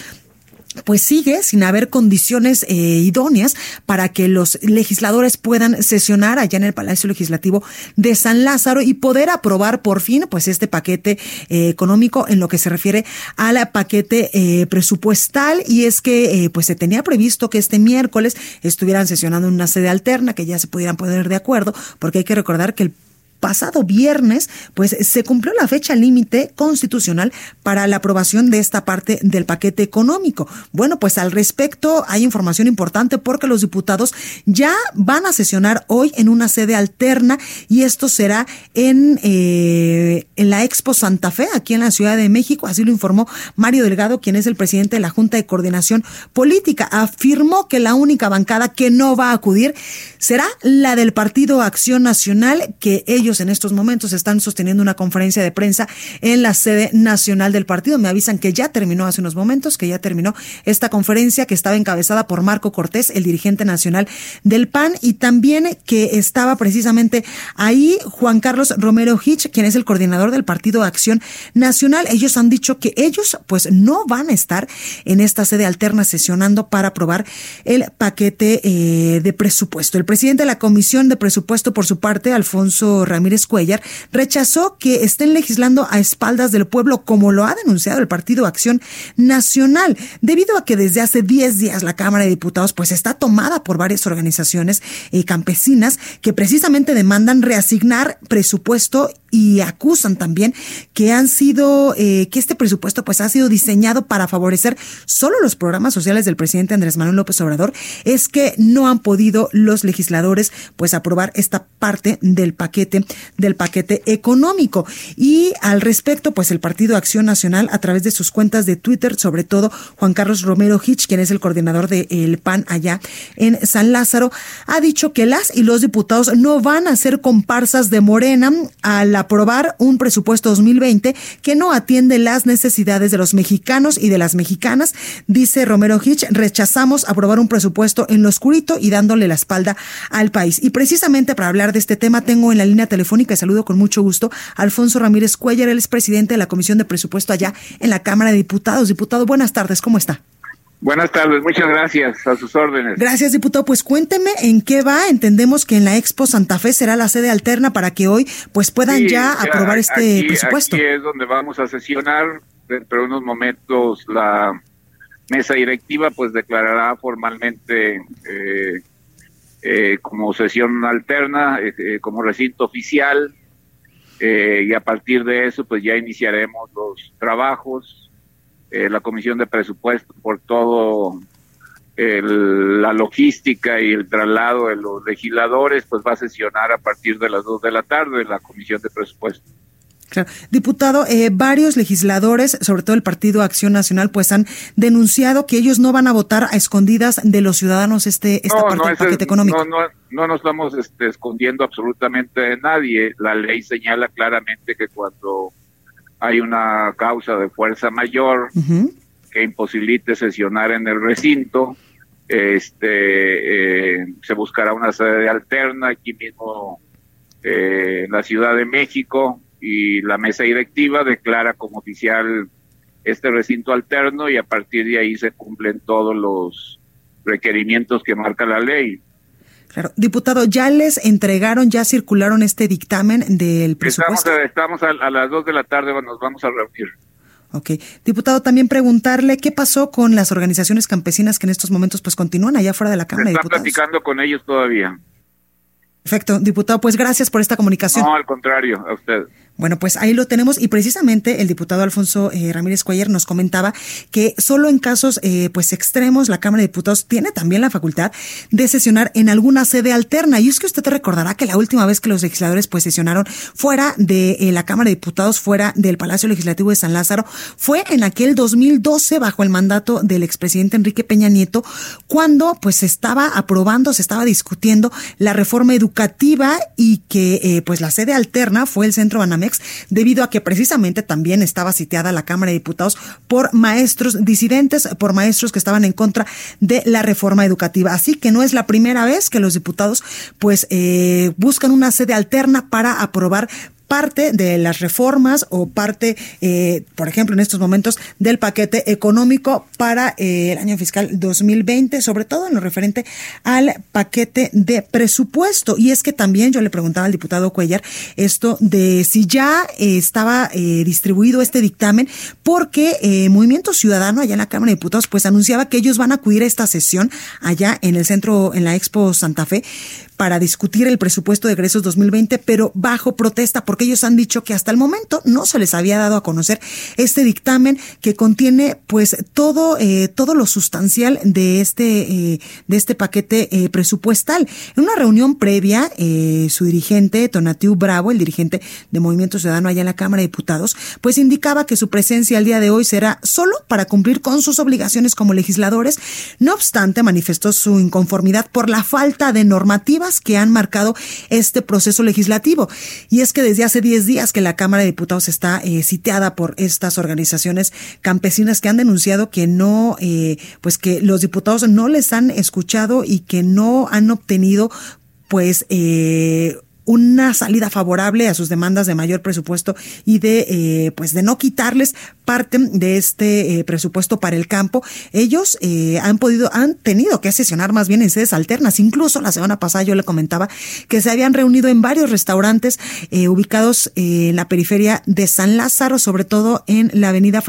pues 0.83 1.01
sigue 1.01 1.43
sin 1.43 1.63
haber 1.63 1.89
condiciones 1.89 2.63
eh, 2.67 2.73
idóneas 2.73 3.55
para 3.85 4.09
que 4.09 4.27
los 4.27 4.59
legisladores 4.61 5.37
puedan 5.37 5.83
sesionar 5.83 6.39
allá 6.39 6.57
en 6.57 6.63
el 6.63 6.73
Palacio 6.73 7.07
Legislativo 7.07 7.63
de 7.95 8.15
San 8.15 8.43
Lázaro 8.43 8.81
y 8.81 8.93
poder 8.93 9.29
aprobar 9.29 9.81
por 9.81 10.01
fin 10.01 10.25
pues 10.29 10.47
este 10.47 10.67
paquete 10.67 11.17
eh, 11.49 11.69
económico 11.69 12.27
en 12.27 12.39
lo 12.39 12.47
que 12.47 12.57
se 12.57 12.69
refiere 12.69 13.05
al 13.35 13.57
paquete 13.71 14.29
eh, 14.33 14.67
presupuestal. 14.67 15.63
Y 15.67 15.85
es 15.85 16.01
que 16.01 16.49
pues 16.53 16.65
se 16.65 16.75
tenía 16.75 17.03
previsto 17.03 17.49
que 17.49 17.57
este 17.57 17.79
miércoles 17.79 18.35
estuvieran 18.61 19.07
sesionando 19.07 19.47
en 19.47 19.53
una 19.53 19.67
sede 19.67 19.89
alterna 19.89 20.33
que 20.33 20.45
ya 20.45 20.59
se 20.59 20.67
pudieran 20.67 20.97
poner 20.97 21.29
de 21.29 21.35
acuerdo 21.35 21.73
porque 21.99 22.19
hay 22.19 22.23
que 22.23 22.35
recordar 22.35 22.75
que 22.75 22.83
el 22.83 22.93
pasado 23.39 23.83
viernes, 23.83 24.49
pues 24.73 24.95
se 24.99 25.23
cumplió 25.23 25.53
la 25.59 25.67
fecha 25.67 25.95
límite 25.95 26.51
constitucional 26.55 27.31
para 27.63 27.87
la 27.87 27.97
aprobación 27.97 28.49
de 28.49 28.59
esta 28.59 28.85
parte 28.85 29.19
del 29.21 29.45
paquete 29.45 29.83
económico. 29.83 30.47
Bueno, 30.71 30.99
pues 30.99 31.17
al 31.17 31.31
respecto 31.31 32.05
hay 32.07 32.23
información 32.23 32.67
importante 32.67 33.17
porque 33.17 33.47
los 33.47 33.61
diputados 33.61 34.13
ya 34.45 34.73
van 34.93 35.25
a 35.25 35.33
sesionar 35.33 35.85
hoy 35.87 36.11
en 36.15 36.29
una 36.29 36.47
sede 36.47 36.75
alterna 36.75 37.37
y 37.67 37.83
esto 37.83 38.09
será 38.09 38.47
en, 38.73 39.19
eh, 39.23 40.27
en 40.35 40.49
la 40.49 40.63
Expo 40.63 40.93
Santa 40.93 41.31
Fe, 41.31 41.47
aquí 41.53 41.73
en 41.73 41.81
la 41.81 41.91
Ciudad 41.91 42.17
de 42.17 42.29
México. 42.29 42.67
Así 42.67 42.83
lo 42.83 42.91
informó 42.91 43.27
Mario 43.55 43.83
Delgado, 43.83 44.21
quien 44.21 44.35
es 44.35 44.47
el 44.47 44.55
presidente 44.55 44.97
de 44.97 45.01
la 45.01 45.09
Junta 45.09 45.37
de 45.37 45.45
Coordinación 45.45 46.03
Política. 46.33 46.87
Afirmó 46.91 47.67
que 47.67 47.79
la 47.79 47.93
única 47.93 48.29
bancada 48.29 48.69
que 48.73 48.89
no 48.91 49.15
va 49.15 49.31
a 49.31 49.33
acudir 49.33 49.73
será 50.17 50.45
la 50.61 50.95
del 50.95 51.13
Partido 51.13 51.61
Acción 51.61 52.03
Nacional, 52.03 52.75
que 52.79 53.03
ellos 53.07 53.26
en 53.27 53.49
estos 53.49 53.73
momentos 53.73 54.13
están 54.13 54.39
sosteniendo 54.39 54.81
una 54.81 54.93
conferencia 54.93 55.43
de 55.43 55.51
prensa 55.51 55.87
en 56.21 56.41
la 56.41 56.53
sede 56.53 56.89
nacional 56.93 57.51
del 57.51 57.65
partido. 57.65 57.97
Me 57.97 58.07
avisan 58.07 58.39
que 58.39 58.53
ya 58.53 58.69
terminó 58.69 59.05
hace 59.05 59.19
unos 59.19 59.35
momentos, 59.35 59.77
que 59.77 59.87
ya 59.87 59.99
terminó 59.99 60.33
esta 60.63 60.89
conferencia 60.89 61.45
que 61.45 61.53
estaba 61.53 61.75
encabezada 61.75 62.25
por 62.25 62.41
Marco 62.41 62.71
Cortés, 62.71 63.09
el 63.09 63.23
dirigente 63.23 63.65
nacional 63.65 64.07
del 64.43 64.69
PAN, 64.69 64.93
y 65.01 65.15
también 65.15 65.77
que 65.85 66.17
estaba 66.17 66.55
precisamente 66.55 67.25
ahí 67.55 67.97
Juan 68.05 68.39
Carlos 68.39 68.73
Romero 68.77 69.19
Hitch, 69.23 69.51
quien 69.51 69.65
es 69.65 69.75
el 69.75 69.83
coordinador 69.83 70.31
del 70.31 70.45
Partido 70.45 70.83
Acción 70.83 71.21
Nacional. 71.53 72.07
Ellos 72.09 72.37
han 72.37 72.49
dicho 72.49 72.79
que 72.79 72.93
ellos 72.95 73.37
pues 73.45 73.69
no 73.71 74.05
van 74.07 74.29
a 74.29 74.33
estar 74.33 74.67
en 75.03 75.19
esta 75.19 75.43
sede 75.43 75.65
alterna 75.65 76.05
sesionando 76.05 76.69
para 76.69 76.89
aprobar 76.89 77.25
el 77.65 77.85
paquete 77.97 78.61
eh, 78.63 79.19
de 79.21 79.33
presupuesto. 79.33 79.97
El 79.97 80.05
presidente 80.05 80.43
de 80.43 80.47
la 80.47 80.59
Comisión 80.59 81.09
de 81.09 81.17
Presupuesto, 81.17 81.73
por 81.73 81.85
su 81.85 81.99
parte, 81.99 82.31
Alfonso 82.31 83.03
Ramírez 83.03 83.16
Cuellar, 83.47 83.81
rechazó 84.11 84.77
que 84.79 85.03
estén 85.03 85.33
legislando 85.33 85.87
a 85.89 85.99
espaldas 85.99 86.51
del 86.51 86.67
pueblo, 86.67 87.03
como 87.03 87.31
lo 87.31 87.45
ha 87.45 87.55
denunciado 87.55 87.99
el 87.99 88.07
Partido 88.07 88.45
Acción 88.45 88.81
Nacional, 89.15 89.97
debido 90.21 90.57
a 90.57 90.65
que 90.65 90.75
desde 90.75 91.01
hace 91.01 91.21
10 91.21 91.57
días 91.57 91.83
la 91.83 91.95
Cámara 91.95 92.23
de 92.23 92.29
Diputados 92.29 92.73
pues 92.73 92.91
está 92.91 93.13
tomada 93.13 93.63
por 93.63 93.77
varias 93.77 94.05
organizaciones 94.07 94.81
eh, 95.11 95.23
campesinas 95.23 95.99
que 96.21 96.33
precisamente 96.33 96.93
demandan 96.93 97.41
reasignar 97.41 98.19
presupuesto 98.27 99.09
y 99.31 99.59
acusan 99.59 100.15
también 100.15 100.53
que 100.93 101.11
han 101.11 101.27
sido 101.27 101.93
eh, 101.97 102.29
que 102.29 102.39
este 102.39 102.55
presupuesto 102.55 103.03
pues 103.03 103.21
ha 103.21 103.29
sido 103.29 103.49
diseñado 103.49 104.07
para 104.07 104.27
favorecer 104.27 104.77
solo 105.05 105.35
los 105.41 105.55
programas 105.55 105.93
sociales 105.93 106.25
del 106.25 106.35
presidente 106.35 106.73
Andrés 106.73 106.97
Manuel 106.97 107.17
López 107.17 107.39
Obrador. 107.41 107.73
Es 108.05 108.27
que 108.27 108.53
no 108.57 108.87
han 108.87 108.99
podido 108.99 109.49
los 109.51 109.83
legisladores 109.83 110.51
pues 110.75 110.93
aprobar 110.93 111.31
esta 111.35 111.67
parte 111.79 112.19
del 112.21 112.53
paquete 112.53 113.05
del 113.37 113.55
paquete 113.55 114.01
económico 114.05 114.85
y 115.15 115.53
al 115.61 115.81
respecto 115.81 116.33
pues 116.33 116.51
el 116.51 116.59
Partido 116.59 116.97
Acción 116.97 117.25
Nacional 117.25 117.69
a 117.71 117.79
través 117.79 118.03
de 118.03 118.11
sus 118.11 118.31
cuentas 118.31 118.65
de 118.65 118.75
Twitter 118.75 119.19
sobre 119.19 119.43
todo 119.43 119.71
Juan 119.97 120.13
Carlos 120.13 120.41
Romero 120.41 120.81
Hitch 120.83 121.07
quien 121.07 121.19
es 121.19 121.31
el 121.31 121.39
coordinador 121.39 121.87
del 121.87 122.39
PAN 122.39 122.65
allá 122.67 122.99
en 123.35 123.65
San 123.65 123.91
Lázaro 123.91 124.31
ha 124.65 124.81
dicho 124.81 125.13
que 125.13 125.25
las 125.25 125.55
y 125.55 125.63
los 125.63 125.81
diputados 125.81 126.35
no 126.35 126.59
van 126.59 126.87
a 126.87 126.95
ser 126.95 127.21
comparsas 127.21 127.89
de 127.89 128.01
Morena 128.01 128.51
a 128.81 129.05
la 129.05 129.27
aprobar 129.27 129.75
un 129.77 129.97
presupuesto 129.97 130.49
2020 130.49 131.13
que 131.41 131.55
no 131.55 131.73
atiende 131.73 132.17
las 132.17 132.45
necesidades 132.45 133.11
de 133.11 133.17
los 133.17 133.33
mexicanos 133.33 133.97
y 134.01 134.07
de 134.07 134.17
las 134.17 134.35
mexicanas. 134.35 134.95
Dice 135.27 135.65
Romero 135.65 135.99
Hitch, 136.03 136.25
rechazamos 136.29 137.07
aprobar 137.09 137.39
un 137.39 137.49
presupuesto 137.49 138.05
en 138.09 138.21
lo 138.21 138.29
oscurito 138.29 138.77
y 138.79 138.89
dándole 138.89 139.27
la 139.27 139.33
espalda 139.33 139.75
al 140.09 140.31
país. 140.31 140.59
Y 140.63 140.69
precisamente 140.69 141.35
para 141.35 141.49
hablar 141.49 141.73
de 141.73 141.79
este 141.79 141.97
tema 141.97 142.21
tengo 142.21 142.53
en 142.53 142.57
la 142.57 142.65
línea 142.65 142.87
telefónica, 142.87 142.96
y 142.97 143.35
saludo 143.35 143.65
con 143.65 143.77
mucho 143.77 144.01
gusto, 144.01 144.31
Alfonso 144.55 144.99
Ramírez 144.99 145.37
Cuellar, 145.37 145.69
él 145.69 145.77
es 145.77 145.87
presidente 145.87 146.33
de 146.33 146.37
la 146.37 146.47
Comisión 146.47 146.77
de 146.77 146.85
Presupuesto 146.85 147.33
allá 147.33 147.53
en 147.79 147.89
la 147.89 147.99
Cámara 147.99 148.31
de 148.31 148.37
Diputados. 148.37 148.87
Diputado, 148.87 149.25
buenas 149.25 149.53
tardes, 149.53 149.81
¿cómo 149.81 149.97
está? 149.97 150.21
Buenas 150.79 151.11
tardes, 151.11 151.41
muchas 151.41 151.67
gracias, 151.67 152.27
a 152.27 152.35
sus 152.35 152.55
órdenes. 152.55 152.99
Gracias, 152.99 153.31
diputado. 153.31 153.65
Pues 153.65 153.81
cuénteme 153.81 154.29
en 154.43 154.61
qué 154.61 154.83
va. 154.83 155.07
Entendemos 155.09 155.65
que 155.65 155.75
en 155.75 155.85
la 155.85 155.97
Expo 155.97 156.27
Santa 156.27 156.59
Fe 156.59 156.71
será 156.71 156.95
la 156.95 157.07
sede 157.07 157.31
alterna 157.31 157.73
para 157.73 157.91
que 157.91 158.07
hoy 158.07 158.27
pues 158.51 158.69
puedan 158.69 159.07
ya 159.07 159.33
aprobar 159.33 159.79
este 159.79 160.23
presupuesto. 160.27 160.75
Aquí 160.75 160.85
es 160.85 161.01
donde 161.01 161.25
vamos 161.25 161.57
a 161.57 161.67
sesionar. 161.67 162.41
Dentro 162.67 162.99
de 162.99 163.05
unos 163.05 163.23
momentos 163.23 164.05
la 164.07 164.61
mesa 165.31 165.55
directiva 165.55 166.11
pues 166.11 166.31
declarará 166.31 166.95
formalmente 166.97 167.95
eh, 167.95 168.81
eh, 169.69 169.97
como 170.01 170.33
sesión 170.33 170.85
alterna, 170.85 171.59
eh, 171.59 171.99
como 171.99 172.21
recinto 172.21 172.63
oficial 172.63 173.35
y 174.19 174.73
a 174.73 174.79
partir 174.79 175.23
de 175.23 175.45
eso 175.45 175.63
pues 175.63 175.83
ya 175.83 175.95
iniciaremos 175.95 176.71
los 176.73 177.13
trabajos 177.19 178.07
eh, 178.71 178.89
la 178.89 178.99
Comisión 178.99 179.37
de 179.37 179.47
Presupuesto 179.47 180.13
por 180.21 180.39
todo 180.39 181.19
la 181.99 182.93
logística 182.93 183.81
y 183.81 183.91
el 183.91 184.07
traslado 184.07 184.67
de 184.67 184.75
los 184.75 185.03
legisladores, 185.03 185.83
pues 185.89 186.03
va 186.05 186.11
a 186.11 186.15
sesionar 186.15 186.71
a 186.71 186.77
partir 186.77 187.17
de 187.17 187.27
las 187.27 187.43
dos 187.43 187.59
de 187.59 187.71
la 187.71 187.81
tarde 187.81 188.23
la 188.23 188.37
Comisión 188.37 188.79
de 188.81 188.91
Presupuesto. 188.91 189.49
Diputado, 190.51 191.05
eh, 191.07 191.29
varios 191.31 191.77
legisladores, 191.77 192.57
sobre 192.61 192.83
todo 192.83 192.95
el 192.95 193.03
Partido 193.03 193.41
Acción 193.41 193.73
Nacional, 193.73 194.09
pues 194.09 194.31
han 194.31 194.45
denunciado 194.75 195.45
que 195.45 195.57
ellos 195.57 195.79
no 195.79 195.91
van 195.91 196.07
a 196.07 196.13
votar 196.13 196.45
a 196.45 196.55
escondidas 196.55 197.19
de 197.23 197.41
los 197.41 197.57
ciudadanos 197.57 198.07
este 198.07 198.45
esta 198.47 198.61
parte 198.61 198.87
del 198.87 198.97
paquete 198.97 199.23
económico. 199.23 199.65
No, 199.65 199.81
no, 199.81 199.87
no 200.11 200.27
nos 200.27 200.37
estamos 200.37 200.73
este, 200.77 201.07
escondiendo 201.07 201.63
absolutamente 201.63 202.41
de 202.41 202.57
nadie. 202.57 203.13
La 203.19 203.35
ley 203.35 203.61
señala 203.61 204.07
claramente 204.07 204.75
que 204.75 204.87
cuando 204.87 205.51
hay 206.19 206.39
una 206.39 206.93
causa 206.97 207.37
de 207.37 207.49
fuerza 207.49 207.91
mayor 207.91 208.49
que 209.31 209.43
imposibilite 209.43 210.15
sesionar 210.15 210.71
en 210.71 210.87
el 210.87 211.01
recinto. 211.01 211.75
Este 212.27 214.01
eh, 214.01 214.07
se 214.21 214.33
buscará 214.33 214.73
una 214.73 214.91
sede 214.91 215.29
alterna 215.29 215.89
aquí 215.89 216.13
mismo 216.13 216.81
eh, 217.41 218.03
en 218.05 218.11
la 218.11 218.21
Ciudad 218.21 218.55
de 218.55 218.65
México 218.65 219.39
y 219.59 220.01
la 220.01 220.17
mesa 220.17 220.43
directiva 220.43 221.03
declara 221.03 221.53
como 221.53 221.79
oficial 221.79 222.49
este 223.03 223.31
recinto 223.31 223.73
alterno 223.73 224.29
y 224.29 224.37
a 224.37 224.43
partir 224.43 224.85
de 224.85 224.99
ahí 224.99 225.15
se 225.15 225.31
cumplen 225.31 225.79
todos 225.79 226.15
los 226.15 226.79
requerimientos 227.25 228.03
que 228.03 228.15
marca 228.15 228.45
la 228.45 228.59
ley. 228.59 229.01
Claro. 229.67 229.91
Diputado, 229.95 230.45
¿ya 230.45 230.69
les 230.69 231.03
entregaron, 231.05 231.69
ya 231.69 231.85
circularon 231.85 232.41
este 232.41 232.67
dictamen 232.67 233.37
del 233.37 233.77
presupuesto? 233.77 234.31
Estamos, 234.39 234.81
a, 234.81 234.89
a, 234.89 235.09
las 235.09 235.29
dos 235.29 235.45
de 235.45 235.53
la 235.53 235.63
tarde, 235.63 235.93
nos 236.01 236.19
vamos 236.19 236.43
a 236.43 236.49
reunir. 236.49 236.93
Ok. 237.51 237.71
Diputado, 238.03 238.41
también 238.41 238.67
preguntarle 238.67 239.37
qué 239.37 239.51
pasó 239.51 239.91
con 239.91 240.15
las 240.15 240.31
organizaciones 240.31 240.87
campesinas 240.87 241.39
que 241.39 241.47
en 241.47 241.51
estos 241.51 241.71
momentos 241.71 242.01
pues 242.01 242.15
continúan 242.15 242.57
allá 242.57 242.73
fuera 242.73 242.91
de 242.91 242.97
la 242.97 243.05
Cámara 243.05 243.29
de 243.29 243.33
Diputados. 243.33 243.61
platicando 243.61 244.01
con 244.01 244.19
ellos 244.19 244.43
todavía. 244.45 244.99
Perfecto, 246.03 246.39
diputado, 246.39 246.79
pues 246.79 246.95
gracias 246.95 247.29
por 247.29 247.41
esta 247.41 247.57
comunicación. 247.57 248.05
No, 248.05 248.15
al 248.15 248.25
contrario, 248.25 248.85
a 248.87 248.93
usted. 248.93 249.23
Bueno, 249.57 249.79
pues 249.79 249.97
ahí 249.97 250.13
lo 250.13 250.27
tenemos. 250.27 250.61
Y 250.61 250.67
precisamente 250.67 251.41
el 251.41 251.47
diputado 251.47 251.81
Alfonso 251.81 252.31
eh, 252.31 252.53
Ramírez 252.53 252.83
Cuellar 252.83 253.09
nos 253.09 253.25
comentaba 253.25 253.73
que 254.11 254.35
solo 254.37 254.69
en 254.69 254.77
casos 254.77 255.19
eh, 255.23 255.49
pues 255.51 255.73
extremos 255.73 256.29
la 256.29 256.39
Cámara 256.39 256.61
de 256.61 256.67
Diputados 256.67 257.07
tiene 257.07 257.31
también 257.31 257.61
la 257.61 257.71
facultad 257.71 258.11
de 258.51 258.67
sesionar 258.67 259.11
en 259.15 259.29
alguna 259.29 259.65
sede 259.65 259.93
alterna. 259.93 260.39
Y 260.39 260.49
es 260.49 260.59
que 260.59 260.67
usted 260.67 260.83
te 260.83 260.91
recordará 260.91 261.35
que 261.35 261.47
la 261.47 261.57
última 261.57 261.85
vez 261.87 261.99
que 261.99 262.09
los 262.09 262.21
legisladores 262.21 262.67
pues 262.67 262.83
sesionaron 262.83 263.25
fuera 263.25 263.95
de 263.97 264.37
eh, 264.39 264.51
la 264.51 264.63
Cámara 264.63 264.89
de 264.89 264.95
Diputados, 264.95 265.39
fuera 265.39 265.73
del 265.75 265.97
Palacio 265.97 266.29
Legislativo 266.29 266.69
de 266.69 266.75
San 266.75 266.93
Lázaro, 266.93 267.25
fue 267.57 267.83
en 267.89 268.03
aquel 268.03 268.35
2012 268.35 269.17
bajo 269.17 269.41
el 269.41 269.49
mandato 269.49 270.01
del 270.03 270.21
expresidente 270.21 270.77
Enrique 270.77 271.03
Peña 271.03 271.29
Nieto 271.29 271.63
cuando 272.05 272.57
pues 272.61 272.77
se 272.77 272.85
estaba 272.85 273.27
aprobando, 273.29 273.91
se 273.93 274.03
estaba 274.03 274.23
discutiendo 274.23 274.91
la 275.17 275.33
reforma 275.33 275.73
educativa 275.73 276.59
y 276.75 276.97
que 277.09 277.63
pues 277.65 277.81
la 277.81 277.89
sede 277.89 278.13
alterna 278.13 278.65
fue 278.65 278.85
el 278.85 278.93
Centro 278.93 279.19
Banamex 279.19 279.46
debido 279.89 280.23
a 280.23 280.29
que 280.29 280.41
precisamente 280.41 281.03
también 281.03 281.41
estaba 281.41 281.71
sitiada 281.71 282.11
la 282.11 282.25
Cámara 282.25 282.51
de 282.51 282.57
Diputados 282.57 282.97
por 283.27 283.53
maestros 283.53 284.23
disidentes, 284.23 284.87
por 284.97 285.13
maestros 285.13 285.51
que 285.51 285.59
estaban 285.59 285.85
en 285.85 285.93
contra 285.93 286.25
de 286.59 286.83
la 286.85 287.01
reforma 287.01 287.45
educativa. 287.45 287.93
Así 287.93 288.15
que 288.15 288.31
no 288.31 288.43
es 288.43 288.53
la 288.53 288.67
primera 288.67 289.05
vez 289.05 289.29
que 289.29 289.39
los 289.39 289.53
diputados 289.53 290.03
pues 290.39 290.67
eh, 290.69 291.31
buscan 291.37 291.71
una 291.71 291.91
sede 291.91 292.13
alterna 292.13 292.69
para 292.69 293.01
aprobar 293.01 293.49
parte 293.87 294.31
de 294.33 294.57
las 294.57 294.79
reformas 294.79 295.45
o 295.49 295.67
parte, 295.67 296.17
eh, 296.41 296.83
por 296.95 297.07
ejemplo, 297.07 297.33
en 297.33 297.39
estos 297.39 297.59
momentos 297.59 297.97
del 298.19 298.37
paquete 298.39 298.91
económico 298.91 299.65
para 299.77 300.13
eh, 300.17 300.51
el 300.51 300.57
año 300.57 300.77
fiscal 300.77 301.19
2020, 301.19 302.01
sobre 302.01 302.25
todo 302.25 302.47
en 302.47 302.53
lo 302.53 302.59
referente 302.59 303.05
al 303.43 303.83
paquete 303.91 304.49
de 304.53 304.81
presupuesto. 304.81 305.75
Y 305.77 305.91
es 305.91 306.03
que 306.03 306.13
también 306.13 306.51
yo 306.51 306.61
le 306.61 306.69
preguntaba 306.69 307.05
al 307.05 307.11
diputado 307.11 307.53
Cuellar 307.53 307.81
esto 308.15 308.57
de 308.59 309.03
si 309.03 309.25
ya 309.25 309.65
eh, 309.77 309.97
estaba 309.97 310.49
distribuido 310.53 311.41
este 311.41 311.61
dictamen, 311.61 312.07
porque 312.43 313.27
Movimiento 313.29 313.73
Ciudadano 313.73 314.21
allá 314.21 314.33
en 314.33 314.39
la 314.39 314.49
Cámara 314.49 314.71
de 314.71 314.75
Diputados 314.75 315.07
pues 315.07 315.25
anunciaba 315.25 315.69
que 315.69 315.77
ellos 315.77 315.97
van 315.97 316.11
a 316.11 316.15
acudir 316.15 316.43
a 316.43 316.45
esta 316.45 316.67
sesión 316.67 317.11
allá 317.41 317.77
en 317.81 317.95
el 317.95 318.05
centro, 318.05 318.53
en 318.53 318.63
la 318.63 318.75
Expo 318.75 319.13
Santa 319.13 319.45
Fe, 319.45 319.63
para 320.17 320.39
discutir 320.39 320.87
el 320.87 320.97
presupuesto 320.97 321.47
de 321.47 321.53
egresos 321.53 321.83
2020, 321.83 322.39
pero 322.39 322.71
bajo 322.73 323.15
protesta, 323.15 323.63
porque 323.63 323.85
ellos 323.85 324.03
han 324.03 324.15
dicho 324.15 324.43
que 324.43 324.55
hasta 324.55 324.71
el 324.71 324.77
momento 324.77 325.21
no 325.25 325.45
se 325.45 325.59
les 325.59 325.75
había 325.75 325.99
dado 325.99 326.15
a 326.17 326.23
conocer 326.23 326.59
este 326.97 327.23
dictamen 327.23 327.79
que 328.01 328.15
contiene 328.15 328.77
pues 328.87 329.15
todo, 329.33 329.77
eh, 329.79 330.07
todo 330.07 330.33
lo 330.33 330.47
sustancial 330.47 331.19
de 331.23 331.61
este, 331.61 332.33
eh, 332.33 332.39
de 332.67 332.77
este 332.77 332.95
paquete 332.95 333.47
eh, 333.51 333.69
presupuestal. 333.69 334.47
En 334.75 334.83
una 334.83 334.95
reunión 334.95 335.35
previa, 335.35 335.91
su 336.49 336.65
dirigente, 336.65 337.29
Tonatiu 337.29 337.75
Bravo, 337.75 338.11
el 338.11 338.17
dirigente 338.17 338.61
de 338.89 338.99
Movimiento 338.99 339.37
Ciudadano 339.37 339.69
allá 339.69 339.81
en 339.81 339.85
la 339.85 339.95
Cámara 339.95 340.21
de 340.21 340.27
Diputados, 340.27 340.75
pues 341.01 341.17
indicaba 341.17 341.65
que 341.65 341.77
su 341.77 341.89
presencia 341.89 342.39
el 342.39 342.45
día 342.45 342.59
de 342.59 342.71
hoy 342.71 342.85
será 342.85 343.19
solo 343.21 343.55
para 343.67 343.85
cumplir 343.85 344.21
con 344.21 344.41
sus 344.41 344.57
obligaciones 344.57 345.13
como 345.13 345.33
legisladores. 345.33 345.99
No 346.39 346.53
obstante, 346.53 347.03
manifestó 347.03 347.53
su 347.53 347.79
inconformidad 347.79 348.49
por 348.51 348.69
la 348.69 348.83
falta 348.83 349.31
de 349.31 349.43
normativa 349.43 350.06
que 350.21 350.37
han 350.37 350.51
marcado 350.51 350.95
este 351.29 351.61
proceso 351.61 352.03
legislativo. 352.03 352.69
Y 353.09 353.21
es 353.21 353.33
que 353.33 353.43
desde 353.43 353.63
hace 353.63 353.81
10 353.81 354.05
días 354.05 354.33
que 354.33 354.41
la 354.41 354.55
Cámara 354.55 354.81
de 354.81 354.87
Diputados 354.87 355.27
está 355.27 355.59
eh, 355.63 355.83
sitiada 355.83 356.35
por 356.35 356.53
estas 356.57 356.97
organizaciones 356.97 357.73
campesinas 358.01 358.61
que 358.61 358.69
han 358.69 358.77
denunciado 358.77 359.29
que 359.29 359.47
no, 359.47 359.97
eh, 359.99 360.37
pues 360.61 360.77
que 360.77 361.01
los 361.01 361.21
diputados 361.21 361.67
no 361.67 361.87
les 361.87 362.13
han 362.13 362.31
escuchado 362.31 363.03
y 363.03 363.19
que 363.19 363.43
no 363.43 363.87
han 363.91 364.09
obtenido 364.11 364.71
pues 365.27 365.65
eh, 365.69 366.57
una 366.87 367.33
salida 367.33 367.69
favorable 367.69 368.27
a 368.27 368.33
sus 368.33 368.49
demandas 368.49 368.87
de 368.87 368.95
mayor 368.95 369.21
presupuesto 369.21 369.75
y 370.05 370.19
de 370.19 370.45
eh, 370.49 370.91
pues 370.93 371.13
de 371.13 371.21
no 371.21 371.37
quitarles 371.37 371.93
parte 372.25 372.57
de 372.59 372.97
este 372.97 373.59
eh, 373.59 373.63
presupuesto 373.63 374.19
para 374.19 374.37
el 374.37 374.47
campo. 374.47 374.83
Ellos 375.11 375.57
eh, 375.61 375.99
han 376.01 376.17
podido, 376.17 376.49
han 376.53 376.75
tenido 376.75 377.21
que 377.21 377.31
sesionar 377.31 377.73
más 377.73 377.89
bien 377.89 378.01
en 378.01 378.09
sedes 378.09 378.33
alternas. 378.33 378.79
Incluso 378.79 379.21
la 379.21 379.33
semana 379.33 379.59
pasada 379.59 379.83
yo 379.83 379.95
le 379.95 380.03
comentaba 380.03 380.47
que 380.87 381.01
se 381.01 381.11
habían 381.11 381.33
reunido 381.33 381.67
en 381.67 381.81
varios 381.81 382.09
restaurantes 382.09 382.79
ubicados 383.11 383.91
en 383.95 384.35
la 384.35 384.47
periferia 384.47 385.03
de 385.05 385.27
San 385.27 385.57
Lázaro, 385.57 385.99
sobre 385.99 386.23
todo 386.23 386.63
en 386.67 386.89
la 386.93 387.09
avenida 387.09 387.43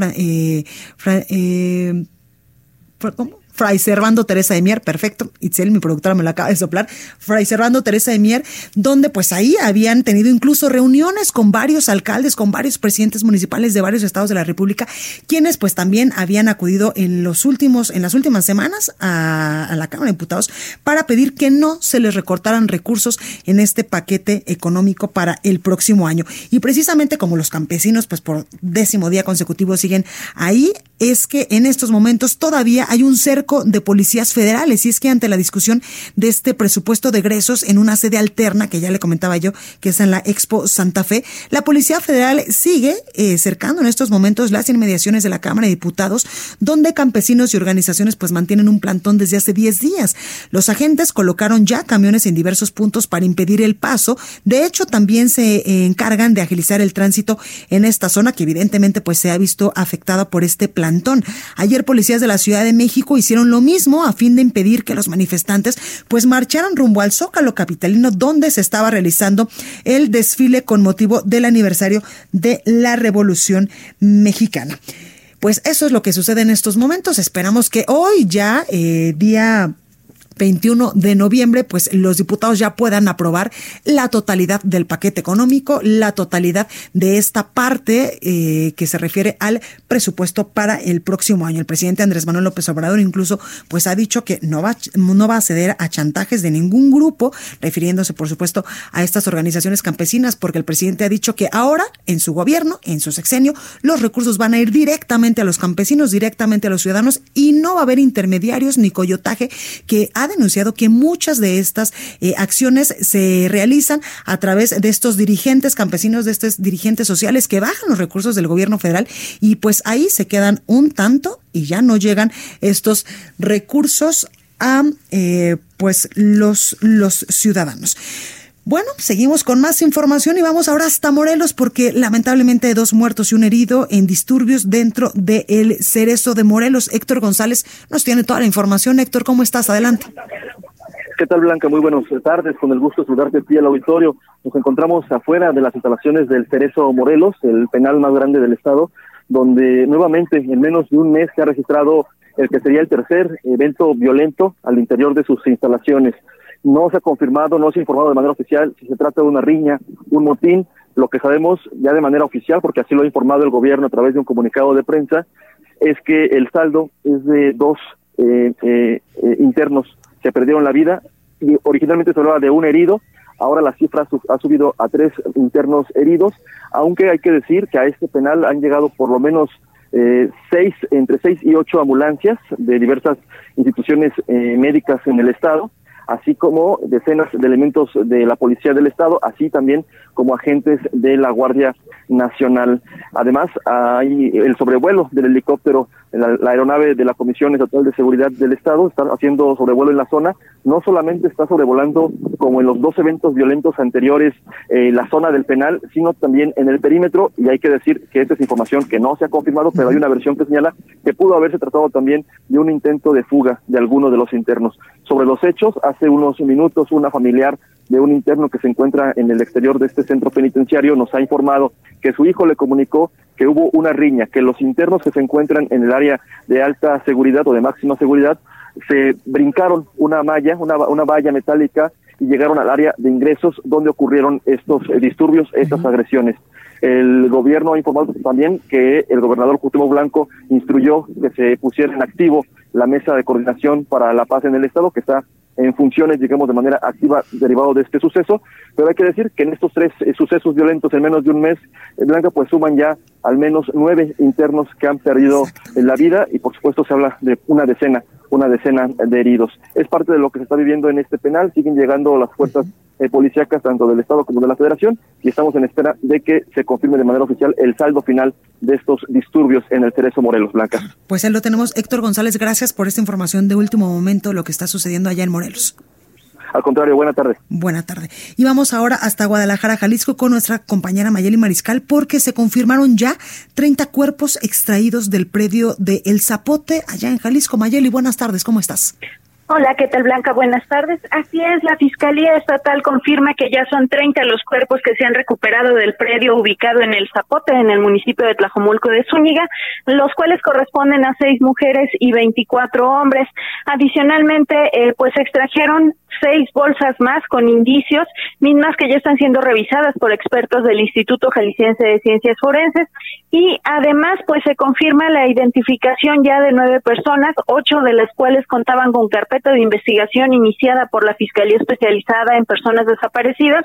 ¿cómo? 3.16 3.37
Fray 3.58 3.80
Servando 3.80 4.24
Teresa 4.24 4.54
de 4.54 4.62
Mier, 4.62 4.80
perfecto, 4.82 5.32
Itzel, 5.40 5.72
mi 5.72 5.80
productora 5.80 6.14
me 6.14 6.22
lo 6.22 6.30
acaba 6.30 6.48
de 6.48 6.54
soplar, 6.54 6.86
Fray 7.18 7.44
Servando 7.44 7.82
Teresa 7.82 8.12
de 8.12 8.20
Mier, 8.20 8.44
donde 8.76 9.10
pues 9.10 9.32
ahí 9.32 9.56
habían 9.60 10.04
tenido 10.04 10.30
incluso 10.30 10.68
reuniones 10.68 11.32
con 11.32 11.50
varios 11.50 11.88
alcaldes, 11.88 12.36
con 12.36 12.52
varios 12.52 12.78
presidentes 12.78 13.24
municipales 13.24 13.74
de 13.74 13.80
varios 13.80 14.04
estados 14.04 14.28
de 14.28 14.36
la 14.36 14.44
República, 14.44 14.86
quienes 15.26 15.56
pues 15.56 15.74
también 15.74 16.12
habían 16.14 16.46
acudido 16.46 16.92
en 16.94 17.24
los 17.24 17.44
últimos, 17.44 17.90
en 17.90 18.02
las 18.02 18.14
últimas 18.14 18.44
semanas 18.44 18.94
a, 19.00 19.64
a 19.64 19.74
la 19.74 19.88
Cámara 19.88 20.06
de 20.06 20.12
Diputados 20.12 20.50
para 20.84 21.08
pedir 21.08 21.34
que 21.34 21.50
no 21.50 21.82
se 21.82 21.98
les 21.98 22.14
recortaran 22.14 22.68
recursos 22.68 23.18
en 23.44 23.58
este 23.58 23.82
paquete 23.82 24.44
económico 24.46 25.10
para 25.10 25.40
el 25.42 25.58
próximo 25.58 26.06
año. 26.06 26.24
Y 26.52 26.60
precisamente 26.60 27.18
como 27.18 27.36
los 27.36 27.50
campesinos 27.50 28.06
pues 28.06 28.20
por 28.20 28.46
décimo 28.60 29.10
día 29.10 29.24
consecutivo 29.24 29.76
siguen 29.76 30.04
ahí, 30.36 30.72
es 31.00 31.26
que 31.26 31.48
en 31.50 31.66
estos 31.66 31.90
momentos 31.90 32.38
todavía 32.38 32.86
hay 32.88 33.02
un 33.02 33.16
cerco 33.16 33.47
de 33.64 33.80
policías 33.80 34.32
federales 34.32 34.84
y 34.84 34.90
es 34.90 35.00
que 35.00 35.08
ante 35.08 35.28
la 35.28 35.36
discusión 35.36 35.82
de 36.16 36.28
este 36.28 36.54
presupuesto 36.54 37.10
de 37.10 37.20
egresos 37.20 37.62
en 37.62 37.78
una 37.78 37.96
sede 37.96 38.18
alterna 38.18 38.68
que 38.68 38.80
ya 38.80 38.90
le 38.90 38.98
comentaba 38.98 39.36
yo 39.36 39.52
que 39.80 39.88
es 39.88 40.00
en 40.00 40.10
la 40.10 40.22
Expo 40.24 40.68
Santa 40.68 41.04
Fe, 41.04 41.24
la 41.50 41.62
Policía 41.62 42.00
Federal 42.00 42.44
sigue 42.50 42.96
eh, 43.14 43.38
cercando 43.38 43.80
en 43.80 43.86
estos 43.86 44.10
momentos 44.10 44.50
las 44.50 44.68
inmediaciones 44.68 45.22
de 45.22 45.30
la 45.30 45.40
Cámara 45.40 45.66
de 45.66 45.70
Diputados 45.70 46.26
donde 46.60 46.92
campesinos 46.94 47.54
y 47.54 47.56
organizaciones 47.56 48.16
pues 48.16 48.32
mantienen 48.32 48.68
un 48.68 48.80
plantón 48.80 49.18
desde 49.18 49.38
hace 49.38 49.52
10 49.52 49.80
días. 49.80 50.16
Los 50.50 50.68
agentes 50.68 51.12
colocaron 51.12 51.64
ya 51.64 51.84
camiones 51.84 52.26
en 52.26 52.34
diversos 52.34 52.70
puntos 52.70 53.06
para 53.06 53.24
impedir 53.24 53.62
el 53.62 53.76
paso. 53.76 54.18
De 54.44 54.66
hecho, 54.66 54.84
también 54.84 55.28
se 55.28 55.56
eh, 55.56 55.86
encargan 55.86 56.34
de 56.34 56.42
agilizar 56.42 56.80
el 56.80 56.92
tránsito 56.92 57.38
en 57.70 57.84
esta 57.84 58.08
zona 58.08 58.32
que 58.32 58.42
evidentemente 58.42 59.00
pues 59.00 59.18
se 59.18 59.30
ha 59.30 59.38
visto 59.38 59.72
afectada 59.74 60.28
por 60.28 60.44
este 60.44 60.68
plan 60.68 60.98
Ayer 61.56 61.84
policías 61.84 62.20
de 62.20 62.26
la 62.26 62.38
Ciudad 62.38 62.64
de 62.64 62.72
México 62.72 63.18
hicieron 63.18 63.37
lo 63.44 63.60
mismo 63.60 64.04
a 64.04 64.12
fin 64.12 64.36
de 64.36 64.42
impedir 64.42 64.84
que 64.84 64.94
los 64.94 65.08
manifestantes 65.08 65.76
pues 66.08 66.26
marcharan 66.26 66.76
rumbo 66.76 67.00
al 67.00 67.12
Zócalo 67.12 67.54
capitalino 67.54 68.10
donde 68.10 68.50
se 68.50 68.60
estaba 68.60 68.90
realizando 68.90 69.48
el 69.84 70.10
desfile 70.10 70.64
con 70.64 70.82
motivo 70.82 71.22
del 71.22 71.44
aniversario 71.44 72.02
de 72.32 72.62
la 72.64 72.96
Revolución 72.96 73.70
Mexicana. 74.00 74.78
Pues 75.40 75.62
eso 75.64 75.86
es 75.86 75.92
lo 75.92 76.02
que 76.02 76.12
sucede 76.12 76.40
en 76.42 76.50
estos 76.50 76.76
momentos. 76.76 77.18
Esperamos 77.18 77.70
que 77.70 77.84
hoy 77.86 78.26
ya, 78.26 78.64
eh, 78.68 79.14
día 79.16 79.74
21 80.38 80.92
de 80.94 81.14
noviembre, 81.14 81.64
pues 81.64 81.90
los 81.92 82.16
diputados 82.16 82.58
ya 82.58 82.76
puedan 82.76 83.08
aprobar 83.08 83.52
la 83.84 84.08
totalidad 84.08 84.62
del 84.62 84.86
paquete 84.86 85.20
económico, 85.20 85.80
la 85.82 86.12
totalidad 86.12 86.68
de 86.94 87.18
esta 87.18 87.48
parte 87.48 88.18
eh, 88.22 88.72
que 88.72 88.86
se 88.86 88.98
refiere 88.98 89.36
al 89.40 89.60
presupuesto 89.88 90.48
para 90.48 90.76
el 90.76 91.00
próximo 91.02 91.46
año. 91.46 91.60
El 91.60 91.66
presidente 91.66 92.02
Andrés 92.02 92.26
Manuel 92.26 92.44
López 92.44 92.68
Obrador 92.68 93.00
incluso 93.00 93.40
pues 93.68 93.86
ha 93.86 93.94
dicho 93.94 94.24
que 94.24 94.38
no 94.42 94.62
va, 94.62 94.76
no 94.94 95.28
va 95.28 95.36
a 95.36 95.40
ceder 95.40 95.76
a 95.78 95.88
chantajes 95.88 96.42
de 96.42 96.50
ningún 96.50 96.90
grupo, 96.90 97.32
refiriéndose 97.60 98.12
por 98.12 98.28
supuesto 98.28 98.64
a 98.92 99.02
estas 99.02 99.26
organizaciones 99.26 99.82
campesinas, 99.82 100.36
porque 100.36 100.58
el 100.58 100.64
presidente 100.64 101.04
ha 101.04 101.08
dicho 101.08 101.34
que 101.34 101.48
ahora 101.52 101.84
en 102.06 102.20
su 102.20 102.32
gobierno, 102.32 102.78
en 102.84 103.00
su 103.00 103.12
sexenio, 103.12 103.54
los 103.82 104.00
recursos 104.00 104.38
van 104.38 104.54
a 104.54 104.58
ir 104.58 104.70
directamente 104.70 105.42
a 105.42 105.44
los 105.44 105.58
campesinos, 105.58 106.10
directamente 106.10 106.68
a 106.68 106.70
los 106.70 106.82
ciudadanos 106.82 107.20
y 107.34 107.52
no 107.52 107.74
va 107.74 107.80
a 107.80 107.82
haber 107.82 107.98
intermediarios 107.98 108.78
ni 108.78 108.90
coyotaje 108.90 109.50
que 109.86 110.10
ha 110.14 110.27
denunciado 110.28 110.74
que 110.74 110.88
muchas 110.88 111.38
de 111.38 111.58
estas 111.58 111.92
eh, 112.20 112.34
acciones 112.36 112.94
se 113.00 113.46
realizan 113.50 114.00
a 114.24 114.38
través 114.38 114.80
de 114.80 114.88
estos 114.88 115.16
dirigentes 115.16 115.74
campesinos, 115.74 116.24
de 116.24 116.32
estos 116.32 116.62
dirigentes 116.62 117.06
sociales 117.06 117.48
que 117.48 117.60
bajan 117.60 117.88
los 117.88 117.98
recursos 117.98 118.34
del 118.34 118.46
gobierno 118.46 118.78
federal 118.78 119.08
y 119.40 119.56
pues 119.56 119.82
ahí 119.84 120.08
se 120.10 120.26
quedan 120.26 120.62
un 120.66 120.90
tanto 120.90 121.40
y 121.52 121.66
ya 121.66 121.82
no 121.82 121.96
llegan 121.96 122.32
estos 122.60 123.06
recursos 123.38 124.28
a 124.60 124.82
eh, 125.10 125.56
pues 125.76 126.08
los, 126.14 126.76
los 126.80 127.26
ciudadanos. 127.28 127.96
Bueno, 128.68 128.88
seguimos 128.98 129.44
con 129.44 129.62
más 129.62 129.80
información 129.80 130.36
y 130.36 130.42
vamos 130.42 130.68
ahora 130.68 130.84
hasta 130.84 131.10
Morelos 131.10 131.54
porque 131.54 131.90
lamentablemente 131.90 132.66
hay 132.66 132.74
dos 132.74 132.92
muertos 132.92 133.32
y 133.32 133.34
un 133.34 133.42
herido 133.42 133.86
en 133.90 134.06
disturbios 134.06 134.68
dentro 134.68 135.08
del 135.14 135.76
Cerezo 135.76 136.34
de 136.34 136.44
Morelos. 136.44 136.92
Héctor 136.92 137.20
González 137.20 137.64
nos 137.90 138.04
tiene 138.04 138.24
toda 138.24 138.40
la 138.40 138.44
información. 138.44 139.00
Héctor, 139.00 139.24
¿cómo 139.24 139.42
estás? 139.42 139.70
Adelante. 139.70 140.04
¿Qué 141.16 141.26
tal, 141.26 141.40
Blanca? 141.40 141.70
Muy 141.70 141.80
buenas 141.80 142.04
tardes. 142.22 142.58
Con 142.58 142.70
el 142.72 142.78
gusto 142.78 143.00
de 143.00 143.06
saludarte 143.06 143.38
aquí 143.38 143.56
al 143.56 143.64
auditorio. 143.64 144.16
Nos 144.44 144.54
encontramos 144.54 145.10
afuera 145.10 145.50
de 145.52 145.62
las 145.62 145.74
instalaciones 145.74 146.28
del 146.28 146.46
Cerezo 146.50 146.92
Morelos, 146.92 147.36
el 147.44 147.68
penal 147.68 147.98
más 148.00 148.12
grande 148.12 148.38
del 148.38 148.52
estado, 148.52 148.90
donde 149.30 149.86
nuevamente 149.86 150.36
en 150.36 150.60
menos 150.60 150.90
de 150.90 150.98
un 150.98 151.10
mes 151.10 151.30
se 151.34 151.40
ha 151.40 151.46
registrado 151.46 152.06
el 152.36 152.50
que 152.50 152.60
sería 152.60 152.82
el 152.82 152.88
tercer 152.88 153.40
evento 153.44 153.94
violento 153.94 154.56
al 154.62 154.78
interior 154.78 155.14
de 155.14 155.24
sus 155.24 155.44
instalaciones. 155.46 156.14
No 156.64 156.90
se 156.90 156.96
ha 156.96 157.00
confirmado, 157.00 157.58
no 157.58 157.70
se 157.70 157.78
ha 157.78 157.82
informado 157.82 158.08
de 158.08 158.14
manera 158.14 158.32
oficial 158.32 158.74
si 158.78 158.86
se 158.86 158.96
trata 158.96 159.22
de 159.22 159.28
una 159.28 159.40
riña, 159.40 159.78
un 160.10 160.24
motín. 160.24 160.66
Lo 160.94 161.08
que 161.08 161.20
sabemos 161.20 161.60
ya 161.80 161.92
de 161.92 162.00
manera 162.00 162.24
oficial, 162.24 162.60
porque 162.60 162.80
así 162.80 162.94
lo 162.94 163.02
ha 163.02 163.06
informado 163.06 163.44
el 163.44 163.50
gobierno 163.50 163.86
a 163.86 163.90
través 163.90 164.14
de 164.14 164.18
un 164.18 164.24
comunicado 164.24 164.74
de 164.74 164.82
prensa, 164.82 165.26
es 165.80 165.96
que 166.04 166.26
el 166.26 166.50
saldo 166.50 166.90
es 167.04 167.24
de 167.24 167.52
dos 167.52 167.78
eh, 168.18 168.52
eh, 168.62 169.00
eh, 169.22 169.36
internos 169.38 169.96
que 170.22 170.32
perdieron 170.32 170.64
la 170.64 170.72
vida. 170.72 171.02
Y 171.40 171.56
originalmente 171.62 172.12
se 172.12 172.18
hablaba 172.18 172.40
de 172.40 172.50
un 172.50 172.64
herido, 172.64 173.00
ahora 173.38 173.62
la 173.62 173.72
cifra 173.74 174.08
ha 174.28 174.38
subido 174.38 174.74
a 174.76 174.88
tres 174.88 175.12
internos 175.36 175.86
heridos, 175.94 176.32
aunque 176.72 177.08
hay 177.08 177.20
que 177.20 177.30
decir 177.30 177.68
que 177.68 177.78
a 177.78 177.84
este 177.84 178.08
penal 178.08 178.44
han 178.44 178.60
llegado 178.60 178.88
por 178.88 179.08
lo 179.08 179.20
menos 179.20 179.50
seis, 180.50 180.74
entre 180.90 181.18
seis 181.18 181.38
y 181.42 181.54
ocho 181.54 181.80
ambulancias 181.80 182.38
de 182.58 182.78
diversas 182.78 183.16
instituciones 183.56 184.12
médicas 184.26 185.00
en 185.06 185.18
el 185.18 185.28
estado 185.28 185.70
así 186.08 186.34
como 186.34 186.80
decenas 186.82 187.28
de 187.32 187.46
elementos 187.46 187.90
de 187.94 188.26
la 188.26 188.34
Policía 188.34 188.72
del 188.72 188.86
Estado, 188.86 189.20
así 189.22 189.50
también 189.50 189.84
como 190.14 190.34
agentes 190.34 190.80
de 190.92 191.16
la 191.16 191.30
Guardia 191.30 191.76
Nacional. 192.08 192.82
Además, 193.12 193.50
hay 193.66 194.30
el 194.34 194.56
sobrevuelo 194.56 195.08
del 195.12 195.26
helicóptero, 195.26 195.88
la, 196.12 196.50
aeronave 196.50 196.94
de 196.94 197.04
la 197.04 197.14
Comisión 197.14 197.54
Estatal 197.54 197.84
de 197.84 197.92
Seguridad 197.92 198.30
del 198.30 198.52
Estado 198.52 198.88
está 198.88 199.02
haciendo 199.04 199.56
sobrevuelo 199.56 199.90
en 199.90 199.96
la 199.96 200.06
zona. 200.06 200.34
No 200.64 200.80
solamente 200.84 201.28
está 201.28 201.46
sobrevolando 201.46 202.10
como 202.38 202.60
en 202.60 202.66
los 202.66 202.80
dos 202.80 202.98
eventos 202.98 203.34
violentos 203.34 203.78
anteriores 203.78 204.34
eh, 204.68 204.90
la 204.92 205.08
zona 205.08 205.30
del 205.30 205.44
penal, 205.44 205.80
sino 205.92 206.14
también 206.14 206.52
en 206.56 206.68
el 206.68 206.80
perímetro. 206.80 207.32
Y 207.36 207.48
hay 207.48 207.58
que 207.58 207.70
decir 207.70 208.08
que 208.12 208.22
esta 208.22 208.34
es 208.34 208.40
información 208.40 208.84
que 208.84 209.00
no 209.00 209.16
se 209.16 209.26
ha 209.26 209.28
confirmado, 209.28 209.70
pero 209.72 209.88
hay 209.88 209.96
una 209.96 210.08
versión 210.08 210.36
que 210.36 210.44
señala 210.44 210.74
que 211.04 211.14
pudo 211.14 211.34
haberse 211.34 211.58
tratado 211.58 211.88
también 211.90 212.24
de 212.48 212.58
un 212.58 212.70
intento 212.70 213.12
de 213.12 213.24
fuga 213.24 213.60
de 213.66 213.78
alguno 213.78 214.10
de 214.10 214.16
los 214.16 214.32
internos. 214.32 214.78
Sobre 215.04 215.26
los 215.26 215.42
hechos, 215.44 215.74
hace 215.82 216.08
unos 216.08 216.40
minutos 216.40 216.92
una 216.92 217.10
familiar 217.10 217.58
de 217.88 218.00
un 218.00 218.12
interno 218.12 218.48
que 218.48 218.58
se 218.58 218.68
encuentra 218.68 219.12
en 219.16 219.30
el 219.30 219.40
exterior 219.40 219.78
de 219.78 219.86
este 219.86 220.02
centro 220.02 220.30
penitenciario 220.30 220.94
nos 220.96 221.14
ha 221.14 221.20
informado 221.20 221.72
que 222.00 222.12
su 222.12 222.26
hijo 222.26 222.46
le 222.46 222.56
comunicó 222.56 223.10
que 223.36 223.46
hubo 223.46 223.70
una 223.72 223.92
riña, 223.92 224.26
que 224.26 224.42
los 224.42 224.60
internos 224.60 225.02
que 225.02 225.10
se 225.10 225.20
encuentran 225.20 225.66
en 225.70 225.84
el 225.84 225.92
área 225.92 226.20
de 226.46 226.62
alta 226.62 227.02
seguridad 227.04 227.46
o 227.46 227.52
de 227.52 227.60
máxima 227.60 227.96
seguridad 227.96 228.38
se 228.88 229.16
brincaron 229.24 229.86
una 229.96 230.22
malla, 230.22 230.56
una, 230.56 230.76
una 230.76 231.04
valla 231.04 231.32
metálica 231.32 231.92
y 232.20 232.26
llegaron 232.26 232.58
al 232.58 232.68
área 232.68 232.94
de 232.98 233.10
ingresos 233.10 233.60
donde 233.64 233.90
ocurrieron 233.90 234.40
estos 234.44 234.82
eh, 234.90 234.98
disturbios, 235.00 235.48
estas 235.54 235.84
agresiones. 235.84 236.36
El 236.80 237.28
gobierno 237.28 237.72
ha 237.72 237.78
informado 237.78 238.12
también 238.22 238.60
que 238.68 239.04
el 239.08 239.20
gobernador 239.20 239.58
Cuauhtémoc 239.58 239.90
Blanco 239.90 240.28
instruyó 240.48 241.06
que 241.20 241.30
se 241.30 241.56
pusiera 241.56 241.92
en 241.92 242.02
activo 242.02 242.44
la 242.72 242.86
mesa 242.86 243.14
de 243.14 243.24
coordinación 243.24 243.84
para 243.84 244.12
la 244.12 244.24
paz 244.24 244.44
en 244.44 244.54
el 244.54 244.64
estado 244.64 244.90
que 244.90 245.00
está 245.00 245.24
en 245.58 245.74
funciones, 245.74 246.20
digamos, 246.20 246.46
de 246.46 246.54
manera 246.54 246.78
activa 246.80 247.22
derivado 247.32 247.74
de 247.74 247.82
este 247.82 247.98
suceso, 247.98 248.40
pero 248.76 248.88
hay 248.88 248.94
que 248.94 249.04
decir 249.04 249.32
que 249.32 249.42
en 249.42 249.52
estos 249.52 249.72
tres 249.72 249.92
eh, 250.00 250.14
sucesos 250.16 250.54
violentos 250.54 250.92
en 250.94 251.02
menos 251.02 251.24
de 251.24 251.30
un 251.30 251.40
mes, 251.40 251.58
en 251.96 252.06
Blanca, 252.06 252.30
pues 252.30 252.48
suman 252.48 252.76
ya 252.76 252.96
al 253.24 253.38
menos 253.38 253.68
nueve 253.74 254.14
internos 254.18 254.68
que 254.78 254.86
han 254.86 254.98
perdido 254.98 255.44
la 255.74 255.96
vida 255.96 256.28
y 256.30 256.38
por 256.38 256.54
supuesto 256.54 256.84
se 256.84 256.94
habla 256.94 257.18
de 257.20 257.38
una 257.48 257.66
decena, 257.66 258.04
una 258.30 258.48
decena 258.48 258.88
de 258.88 259.20
heridos. 259.20 259.58
Es 259.74 259.88
parte 259.88 260.12
de 260.12 260.20
lo 260.20 260.30
que 260.30 260.38
se 260.38 260.44
está 260.44 260.54
viviendo 260.54 260.90
en 260.90 261.00
este 261.00 261.18
penal, 261.18 261.52
siguen 261.52 261.74
llegando 261.74 262.16
las 262.16 262.32
fuerzas 262.34 262.66
eh, 262.98 263.08
policíacas 263.08 263.62
tanto 263.62 263.86
del 263.86 264.00
Estado 264.00 264.24
como 264.24 264.40
de 264.40 264.48
la 264.48 264.56
Federación 264.56 264.98
y 265.22 265.28
estamos 265.28 265.54
en 265.54 265.64
espera 265.64 265.96
de 266.02 266.20
que 266.20 266.42
se 266.54 266.64
confirme 266.64 266.98
de 266.98 267.04
manera 267.04 267.24
oficial 267.24 267.54
el 267.58 267.76
saldo 267.76 268.02
final 268.02 268.34
de 268.60 268.74
estos 268.74 269.00
disturbios 269.08 269.64
en 269.70 269.84
el 269.84 269.92
Cerezo 269.92 270.22
Morelos 270.22 270.52
Blanca. 270.52 270.80
Pues 271.06 271.24
ahí 271.24 271.32
lo 271.32 271.40
tenemos. 271.40 271.76
Héctor 271.76 272.00
González, 272.00 272.38
gracias 272.38 272.72
por 272.72 272.88
esta 272.88 273.00
información 273.00 273.48
de 273.48 273.54
último 273.54 273.88
momento, 273.88 274.32
lo 274.32 274.44
que 274.44 274.52
está 274.52 274.66
sucediendo 274.66 275.10
allá 275.10 275.24
en 275.24 275.30
Morelos. 275.30 275.76
Al 276.52 276.62
contrario, 276.62 276.96
buena 276.96 277.12
tarde. 277.12 277.36
Buena 277.48 277.82
tarde. 277.82 278.08
Y 278.36 278.44
vamos 278.44 278.72
ahora 278.72 278.96
hasta 278.96 279.26
Guadalajara, 279.26 279.76
Jalisco, 279.76 280.16
con 280.16 280.30
nuestra 280.30 280.60
compañera 280.60 281.10
Mayeli 281.10 281.36
Mariscal, 281.36 281.82
porque 281.82 282.20
se 282.20 282.32
confirmaron 282.32 282.96
ya 282.96 283.16
30 283.54 283.86
cuerpos 283.86 284.38
extraídos 284.42 285.10
del 285.10 285.26
predio 285.26 285.74
de 285.78 286.02
El 286.06 286.20
Zapote, 286.20 286.84
allá 286.88 287.10
en 287.10 287.18
Jalisco. 287.18 287.58
Mayeli, 287.58 287.90
buenas 287.90 288.16
tardes, 288.16 288.44
¿cómo 288.44 288.60
estás? 288.60 288.96
Hola, 289.50 289.74
¿qué 289.78 289.88
tal 289.88 290.02
Blanca? 290.02 290.34
Buenas 290.34 290.68
tardes. 290.68 291.00
Así 291.10 291.40
es, 291.42 291.64
la 291.64 291.74
Fiscalía 291.78 292.34
Estatal 292.36 292.82
confirma 292.82 293.32
que 293.32 293.48
ya 293.50 293.64
son 293.70 293.88
30 293.88 294.22
los 294.24 294.42
cuerpos 294.42 294.82
que 294.84 294.94
se 294.94 295.06
han 295.06 295.14
recuperado 295.14 295.74
del 295.74 295.94
predio 295.94 296.36
ubicado 296.36 296.82
en 296.82 296.92
El 296.92 297.08
Zapote, 297.08 297.54
en 297.54 297.70
el 297.70 297.80
municipio 297.80 298.26
de 298.26 298.34
Tlajomulco 298.34 298.90
de 298.90 299.06
Zúñiga, 299.08 299.48
los 299.86 300.12
cuales 300.12 300.42
corresponden 300.42 301.02
a 301.06 301.16
seis 301.18 301.40
mujeres 301.40 301.88
y 301.98 302.12
24 302.12 302.90
hombres. 302.90 303.26
Adicionalmente, 303.64 304.54
eh, 304.74 304.92
pues 304.98 305.14
extrajeron 305.16 305.94
seis 306.20 306.50
bolsas 306.52 306.96
más 306.98 307.24
con 307.28 307.48
indicios, 307.48 308.06
mismas 308.40 308.76
que 308.76 308.88
ya 308.88 308.96
están 308.96 309.16
siendo 309.16 309.40
revisadas 309.40 309.94
por 309.98 310.12
expertos 310.12 310.64
del 310.64 310.80
Instituto 310.80 311.30
Jalisciense 311.30 311.86
de 311.86 312.00
Ciencias 312.00 312.36
Forenses 312.40 312.88
y 313.30 313.58
además 313.64 314.18
pues 314.26 314.42
se 314.44 314.56
confirma 314.56 315.10
la 315.10 315.28
identificación 315.28 316.24
ya 316.24 316.40
de 316.40 316.52
nueve 316.52 316.80
personas, 316.80 317.34
ocho 317.46 317.80
de 317.80 317.92
las 317.92 318.12
cuales 318.14 318.46
contaban 318.46 318.92
con 318.92 319.08
carpeta 319.08 319.37
de 319.44 319.60
investigación 319.60 320.32
iniciada 320.32 320.86
por 320.86 321.04
la 321.04 321.14
Fiscalía 321.14 321.56
Especializada 321.56 322.36
en 322.36 322.44
Personas 322.44 322.86
Desaparecidas, 322.86 323.64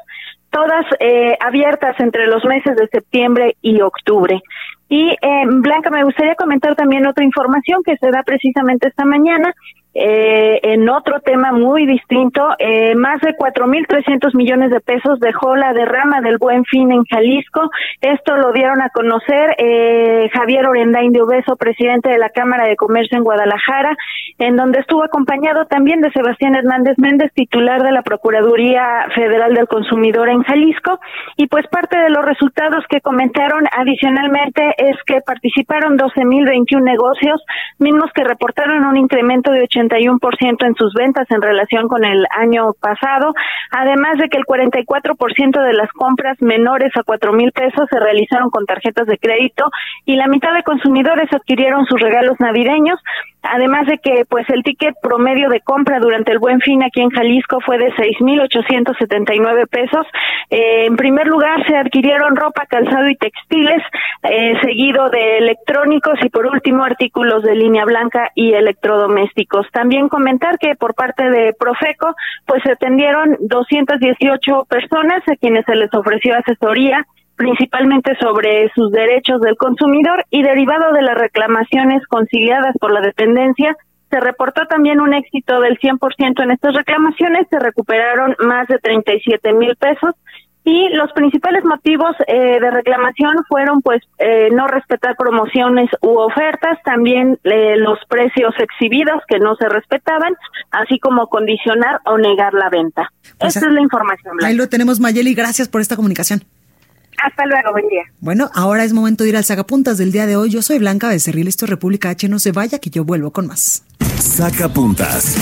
todas 0.53 0.85
eh, 0.99 1.35
abiertas 1.41 1.99
entre 1.99 2.27
los 2.27 2.45
meses 2.45 2.75
de 2.77 2.87
septiembre 2.87 3.57
y 3.61 3.81
octubre. 3.81 4.39
Y 4.87 5.09
eh, 5.09 5.43
Blanca, 5.47 5.89
me 5.89 6.03
gustaría 6.03 6.35
comentar 6.35 6.75
también 6.75 7.07
otra 7.07 7.23
información 7.23 7.81
que 7.83 7.97
se 7.97 8.11
da 8.11 8.21
precisamente 8.23 8.87
esta 8.87 9.03
mañana. 9.03 9.53
Eh, 9.95 10.59
en 10.63 10.89
otro 10.89 11.19
tema 11.19 11.51
muy 11.51 11.85
distinto, 11.85 12.41
eh, 12.57 12.95
más 12.95 13.21
de 13.21 13.35
4.300 13.37 14.35
millones 14.35 14.71
de 14.71 14.79
pesos 14.79 15.19
dejó 15.19 15.55
la 15.55 15.71
derrama 15.73 16.19
del 16.21 16.39
Buen 16.39 16.65
Fin 16.65 16.91
en 16.91 17.03
Jalisco. 17.03 17.69
Esto 18.01 18.35
lo 18.37 18.51
dieron 18.53 18.81
a 18.81 18.89
conocer 18.89 19.55
eh, 19.59 20.29
Javier 20.33 20.65
Orendain 20.65 21.11
de 21.11 21.21
Obeso, 21.21 21.55
presidente 21.57 22.09
de 22.09 22.17
la 22.17 22.29
Cámara 22.29 22.67
de 22.67 22.75
Comercio 22.75 23.17
en 23.17 23.23
Guadalajara, 23.23 23.95
en 24.39 24.55
donde 24.55 24.79
estuvo 24.79 25.03
acompañado 25.03 25.65
también 25.65 26.01
de 26.01 26.11
Sebastián 26.11 26.55
Hernández 26.55 26.97
Méndez, 26.97 27.31
titular 27.35 27.83
de 27.83 27.91
la 27.91 28.01
Procuraduría 28.01 29.05
Federal 29.13 29.53
del 29.53 29.67
Consumidor 29.67 30.27
en 30.29 30.42
Y 31.37 31.47
pues 31.47 31.67
parte 31.67 31.97
de 31.97 32.09
los 32.09 32.25
resultados 32.25 32.83
que 32.89 33.01
comentaron 33.01 33.65
adicionalmente 33.71 34.75
es 34.77 34.97
que 35.05 35.21
participaron 35.21 35.97
12.021 35.97 36.83
negocios, 36.83 37.41
mismos 37.79 38.11
que 38.13 38.23
reportaron 38.23 38.85
un 38.85 38.97
incremento 38.97 39.51
de 39.51 39.63
80 39.63 39.97
ciento 40.37 40.65
en 40.65 40.75
sus 40.75 40.93
ventas 40.93 41.29
en 41.29 41.41
relación 41.41 41.87
con 41.87 42.03
el 42.03 42.25
año 42.37 42.73
pasado, 42.79 43.33
además 43.71 44.17
de 44.17 44.29
que 44.29 44.37
el 44.37 44.45
44% 44.45 45.63
de 45.63 45.73
las 45.73 45.91
compras 45.91 46.41
menores 46.41 46.91
a 46.95 47.03
cuatro 47.03 47.33
mil 47.33 47.51
pesos 47.51 47.87
se 47.89 47.99
realizaron 47.99 48.49
con 48.49 48.65
tarjetas 48.65 49.07
de 49.07 49.17
crédito 49.17 49.69
y 50.05 50.15
la 50.15 50.27
mitad 50.27 50.53
de 50.53 50.63
consumidores 50.63 51.31
adquirieron 51.33 51.85
sus 51.85 51.99
regalos 51.99 52.39
navideños, 52.39 52.99
además 53.43 53.87
de 53.87 53.97
que 53.99 54.25
pues 54.27 54.49
el 54.49 54.63
ticket 54.63 54.95
promedio 55.01 55.49
de 55.49 55.61
compra 55.61 55.99
durante 55.99 56.31
el 56.31 56.39
Buen 56.39 56.61
Fin 56.61 56.83
aquí 56.83 57.01
en 57.01 57.09
Jalisco 57.09 57.59
fue 57.61 57.77
de 57.77 57.93
seis 57.95 58.19
mil 58.21 58.39
ochocientos 58.41 58.95
setenta 58.97 59.35
y 59.35 59.39
nueve 59.39 59.67
pesos. 59.67 60.05
Eh, 60.49 60.85
en 60.85 60.95
primer 60.95 61.27
lugar 61.27 61.65
se 61.67 61.75
adquirieron 61.75 62.35
ropa, 62.35 62.65
calzado 62.65 63.07
y 63.09 63.15
textiles, 63.15 63.81
eh, 64.23 64.53
seguido 64.61 65.09
de 65.09 65.37
electrónicos 65.39 66.15
y 66.23 66.29
por 66.29 66.45
último 66.47 66.83
artículos 66.83 67.43
de 67.43 67.55
línea 67.55 67.85
blanca 67.85 68.31
y 68.35 68.53
electrodomésticos. 68.53 69.67
También 69.71 70.09
comentar 70.09 70.57
que 70.57 70.75
por 70.75 70.95
parte 70.95 71.29
de 71.29 71.53
Profeco, 71.53 72.15
pues 72.45 72.63
se 72.63 72.71
atendieron 72.71 73.37
218 73.41 74.65
personas 74.65 75.21
a 75.27 75.35
quienes 75.35 75.65
se 75.65 75.75
les 75.75 75.93
ofreció 75.93 76.35
asesoría 76.35 77.05
principalmente 77.35 78.15
sobre 78.19 78.71
sus 78.75 78.91
derechos 78.91 79.41
del 79.41 79.57
consumidor 79.57 80.25
y 80.29 80.43
derivado 80.43 80.93
de 80.93 81.01
las 81.01 81.17
reclamaciones 81.17 82.05
conciliadas 82.07 82.75
por 82.79 82.91
la 82.91 83.01
dependencia, 83.01 83.75
se 84.09 84.19
reportó 84.19 84.67
también 84.67 85.01
un 85.01 85.13
éxito 85.13 85.59
del 85.59 85.79
100% 85.79 86.43
en 86.43 86.51
estas 86.51 86.75
reclamaciones, 86.75 87.47
se 87.49 87.57
recuperaron 87.57 88.35
más 88.39 88.67
de 88.67 88.77
37 88.77 89.53
mil 89.53 89.75
pesos 89.75 90.13
y 90.65 90.89
los 90.89 91.11
principales 91.11 91.65
motivos 91.65 92.15
eh, 92.27 92.59
de 92.59 92.71
reclamación 92.71 93.35
fueron 93.49 93.81
pues 93.81 94.01
eh, 94.17 94.49
no 94.51 94.67
respetar 94.67 95.15
promociones 95.17 95.89
u 96.01 96.17
ofertas, 96.19 96.77
también 96.85 97.37
eh, 97.43 97.75
los 97.77 97.99
precios 98.07 98.53
exhibidos 98.59 99.21
que 99.27 99.39
no 99.39 99.55
se 99.55 99.67
respetaban, 99.67 100.33
así 100.71 100.99
como 100.99 101.27
condicionar 101.27 101.99
o 102.05 102.17
negar 102.17 102.53
la 102.53 102.69
venta. 102.69 103.11
Pues 103.39 103.55
Esta 103.55 103.67
es 103.67 103.73
la 103.73 103.81
información. 103.81 104.37
Blanca. 104.37 104.47
Ahí 104.47 104.55
lo 104.55 104.69
tenemos, 104.69 104.99
Mayeli. 104.99 105.33
Gracias 105.33 105.67
por 105.67 105.81
esta 105.81 105.95
comunicación. 105.95 106.43
Hasta 107.21 107.45
luego, 107.45 107.71
buen 107.71 107.87
día. 107.87 108.03
Bueno, 108.19 108.49
ahora 108.53 108.83
es 108.83 108.93
momento 108.93 109.23
de 109.23 109.29
ir 109.31 109.37
al 109.37 109.43
Sacapuntas 109.43 109.97
del 109.97 110.11
día 110.11 110.25
de 110.25 110.35
hoy. 110.35 110.49
Yo 110.49 110.61
soy 110.61 110.79
Blanca 110.79 111.09
Becerril, 111.09 111.47
esto 111.47 111.65
es 111.65 111.69
República 111.69 112.09
H. 112.09 112.27
No 112.29 112.39
se 112.39 112.51
vaya, 112.51 112.79
que 112.79 112.89
yo 112.89 113.03
vuelvo 113.03 113.31
con 113.31 113.47
más. 113.47 113.83
Saca 114.19 114.69
puntas. 114.69 115.35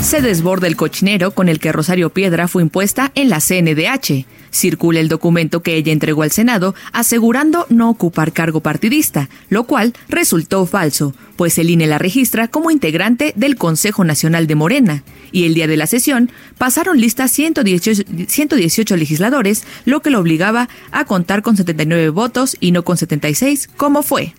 Se 0.00 0.20
desborda 0.20 0.68
el 0.68 0.76
cochinero 0.76 1.32
con 1.32 1.48
el 1.48 1.58
que 1.58 1.72
Rosario 1.72 2.10
Piedra 2.10 2.46
fue 2.46 2.62
impuesta 2.62 3.10
en 3.14 3.28
la 3.28 3.40
CNDH. 3.40 4.24
Circula 4.52 5.00
el 5.00 5.08
documento 5.08 5.62
que 5.62 5.74
ella 5.74 5.92
entregó 5.92 6.22
al 6.22 6.30
Senado 6.30 6.74
asegurando 6.92 7.66
no 7.68 7.90
ocupar 7.90 8.32
cargo 8.32 8.60
partidista, 8.60 9.28
lo 9.48 9.64
cual 9.64 9.94
resultó 10.08 10.64
falso, 10.64 11.14
pues 11.36 11.58
el 11.58 11.70
INE 11.70 11.86
la 11.86 11.98
registra 11.98 12.48
como 12.48 12.70
integrante 12.70 13.32
del 13.36 13.56
Consejo 13.56 14.04
Nacional 14.04 14.46
de 14.46 14.54
Morena. 14.54 15.02
Y 15.32 15.44
el 15.44 15.54
día 15.54 15.66
de 15.66 15.76
la 15.76 15.86
sesión 15.86 16.30
pasaron 16.56 16.98
listas 17.00 17.32
118, 17.32 18.04
118 18.28 18.96
legisladores, 18.96 19.64
lo 19.84 20.02
que 20.02 20.10
lo 20.10 20.20
obligaba 20.20 20.68
a 20.92 21.04
contar 21.04 21.42
con 21.42 21.56
79 21.56 22.10
votos 22.10 22.56
y 22.60 22.70
no 22.70 22.84
con 22.84 22.96
76, 22.96 23.68
como 23.76 24.02
fue. 24.02 24.34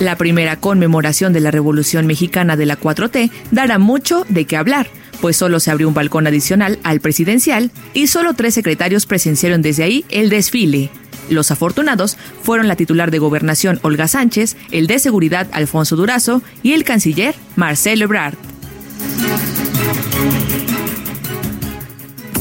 La 0.00 0.16
primera 0.16 0.56
conmemoración 0.56 1.32
de 1.32 1.40
la 1.40 1.52
Revolución 1.52 2.06
Mexicana 2.06 2.56
de 2.56 2.66
la 2.66 2.78
4T 2.78 3.30
dará 3.52 3.78
mucho 3.78 4.26
de 4.28 4.44
qué 4.44 4.56
hablar, 4.56 4.88
pues 5.20 5.36
solo 5.36 5.60
se 5.60 5.70
abrió 5.70 5.86
un 5.86 5.94
balcón 5.94 6.26
adicional 6.26 6.80
al 6.82 7.00
presidencial 7.00 7.70
y 7.94 8.08
solo 8.08 8.34
tres 8.34 8.54
secretarios 8.54 9.06
presenciaron 9.06 9.62
desde 9.62 9.84
ahí 9.84 10.04
el 10.10 10.30
desfile. 10.30 10.90
Los 11.30 11.50
afortunados 11.50 12.18
fueron 12.42 12.66
la 12.68 12.76
titular 12.76 13.10
de 13.10 13.20
Gobernación 13.20 13.78
Olga 13.82 14.08
Sánchez, 14.08 14.56
el 14.72 14.88
de 14.88 14.98
Seguridad 14.98 15.46
Alfonso 15.52 15.96
Durazo 15.96 16.42
y 16.62 16.72
el 16.72 16.84
canciller 16.84 17.34
Marcelo 17.56 18.04
Ebrard. 18.04 18.34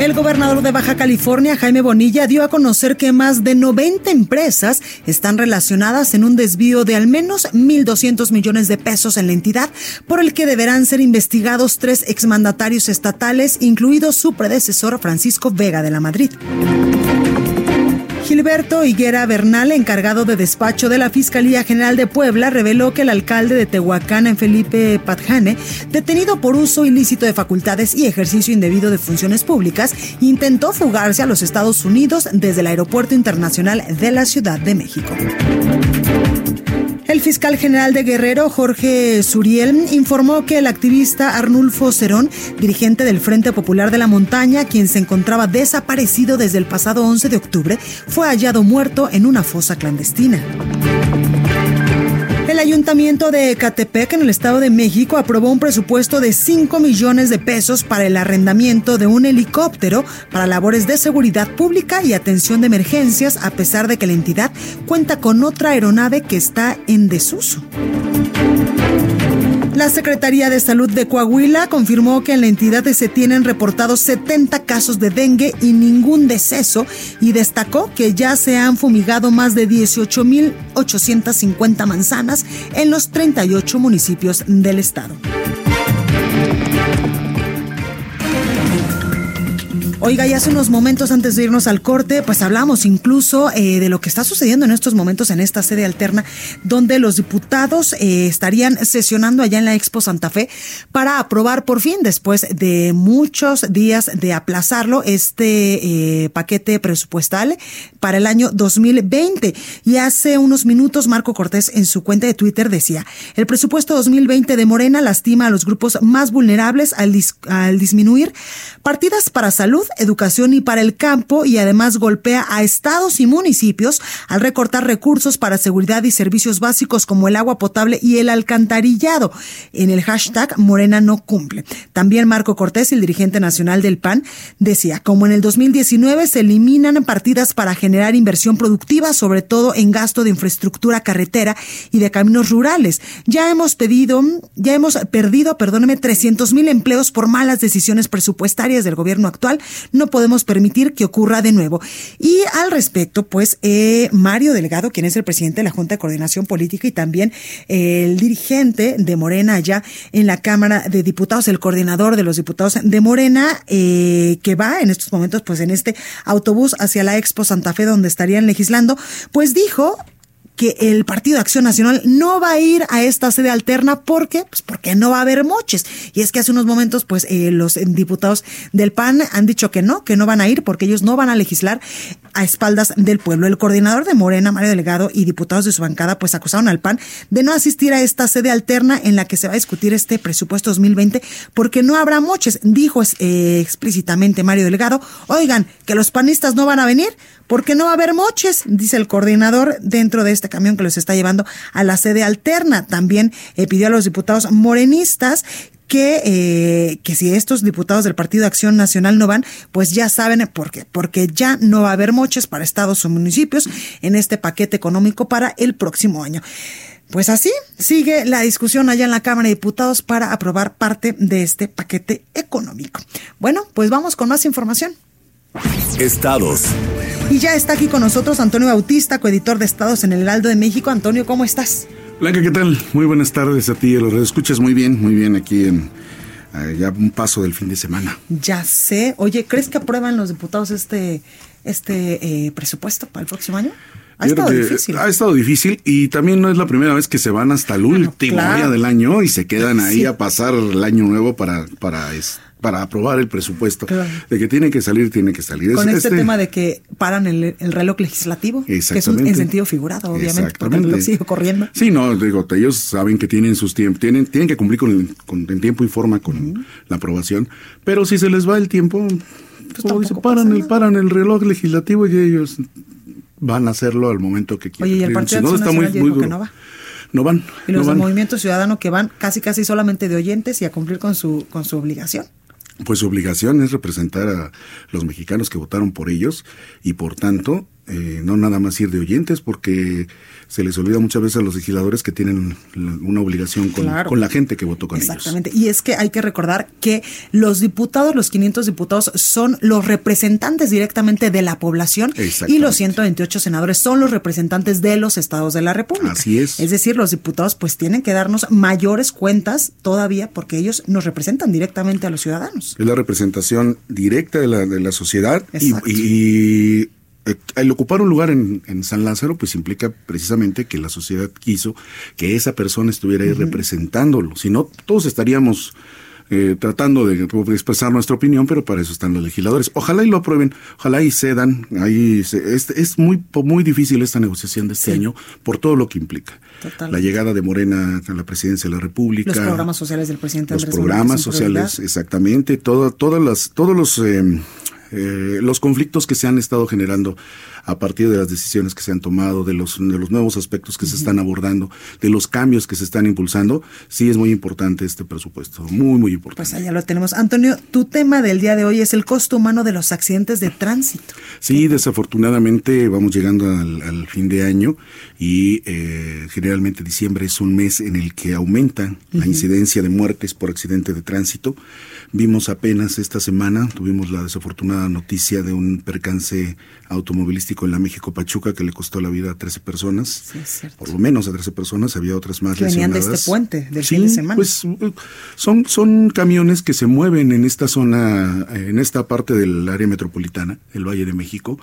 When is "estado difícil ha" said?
244.26-245.08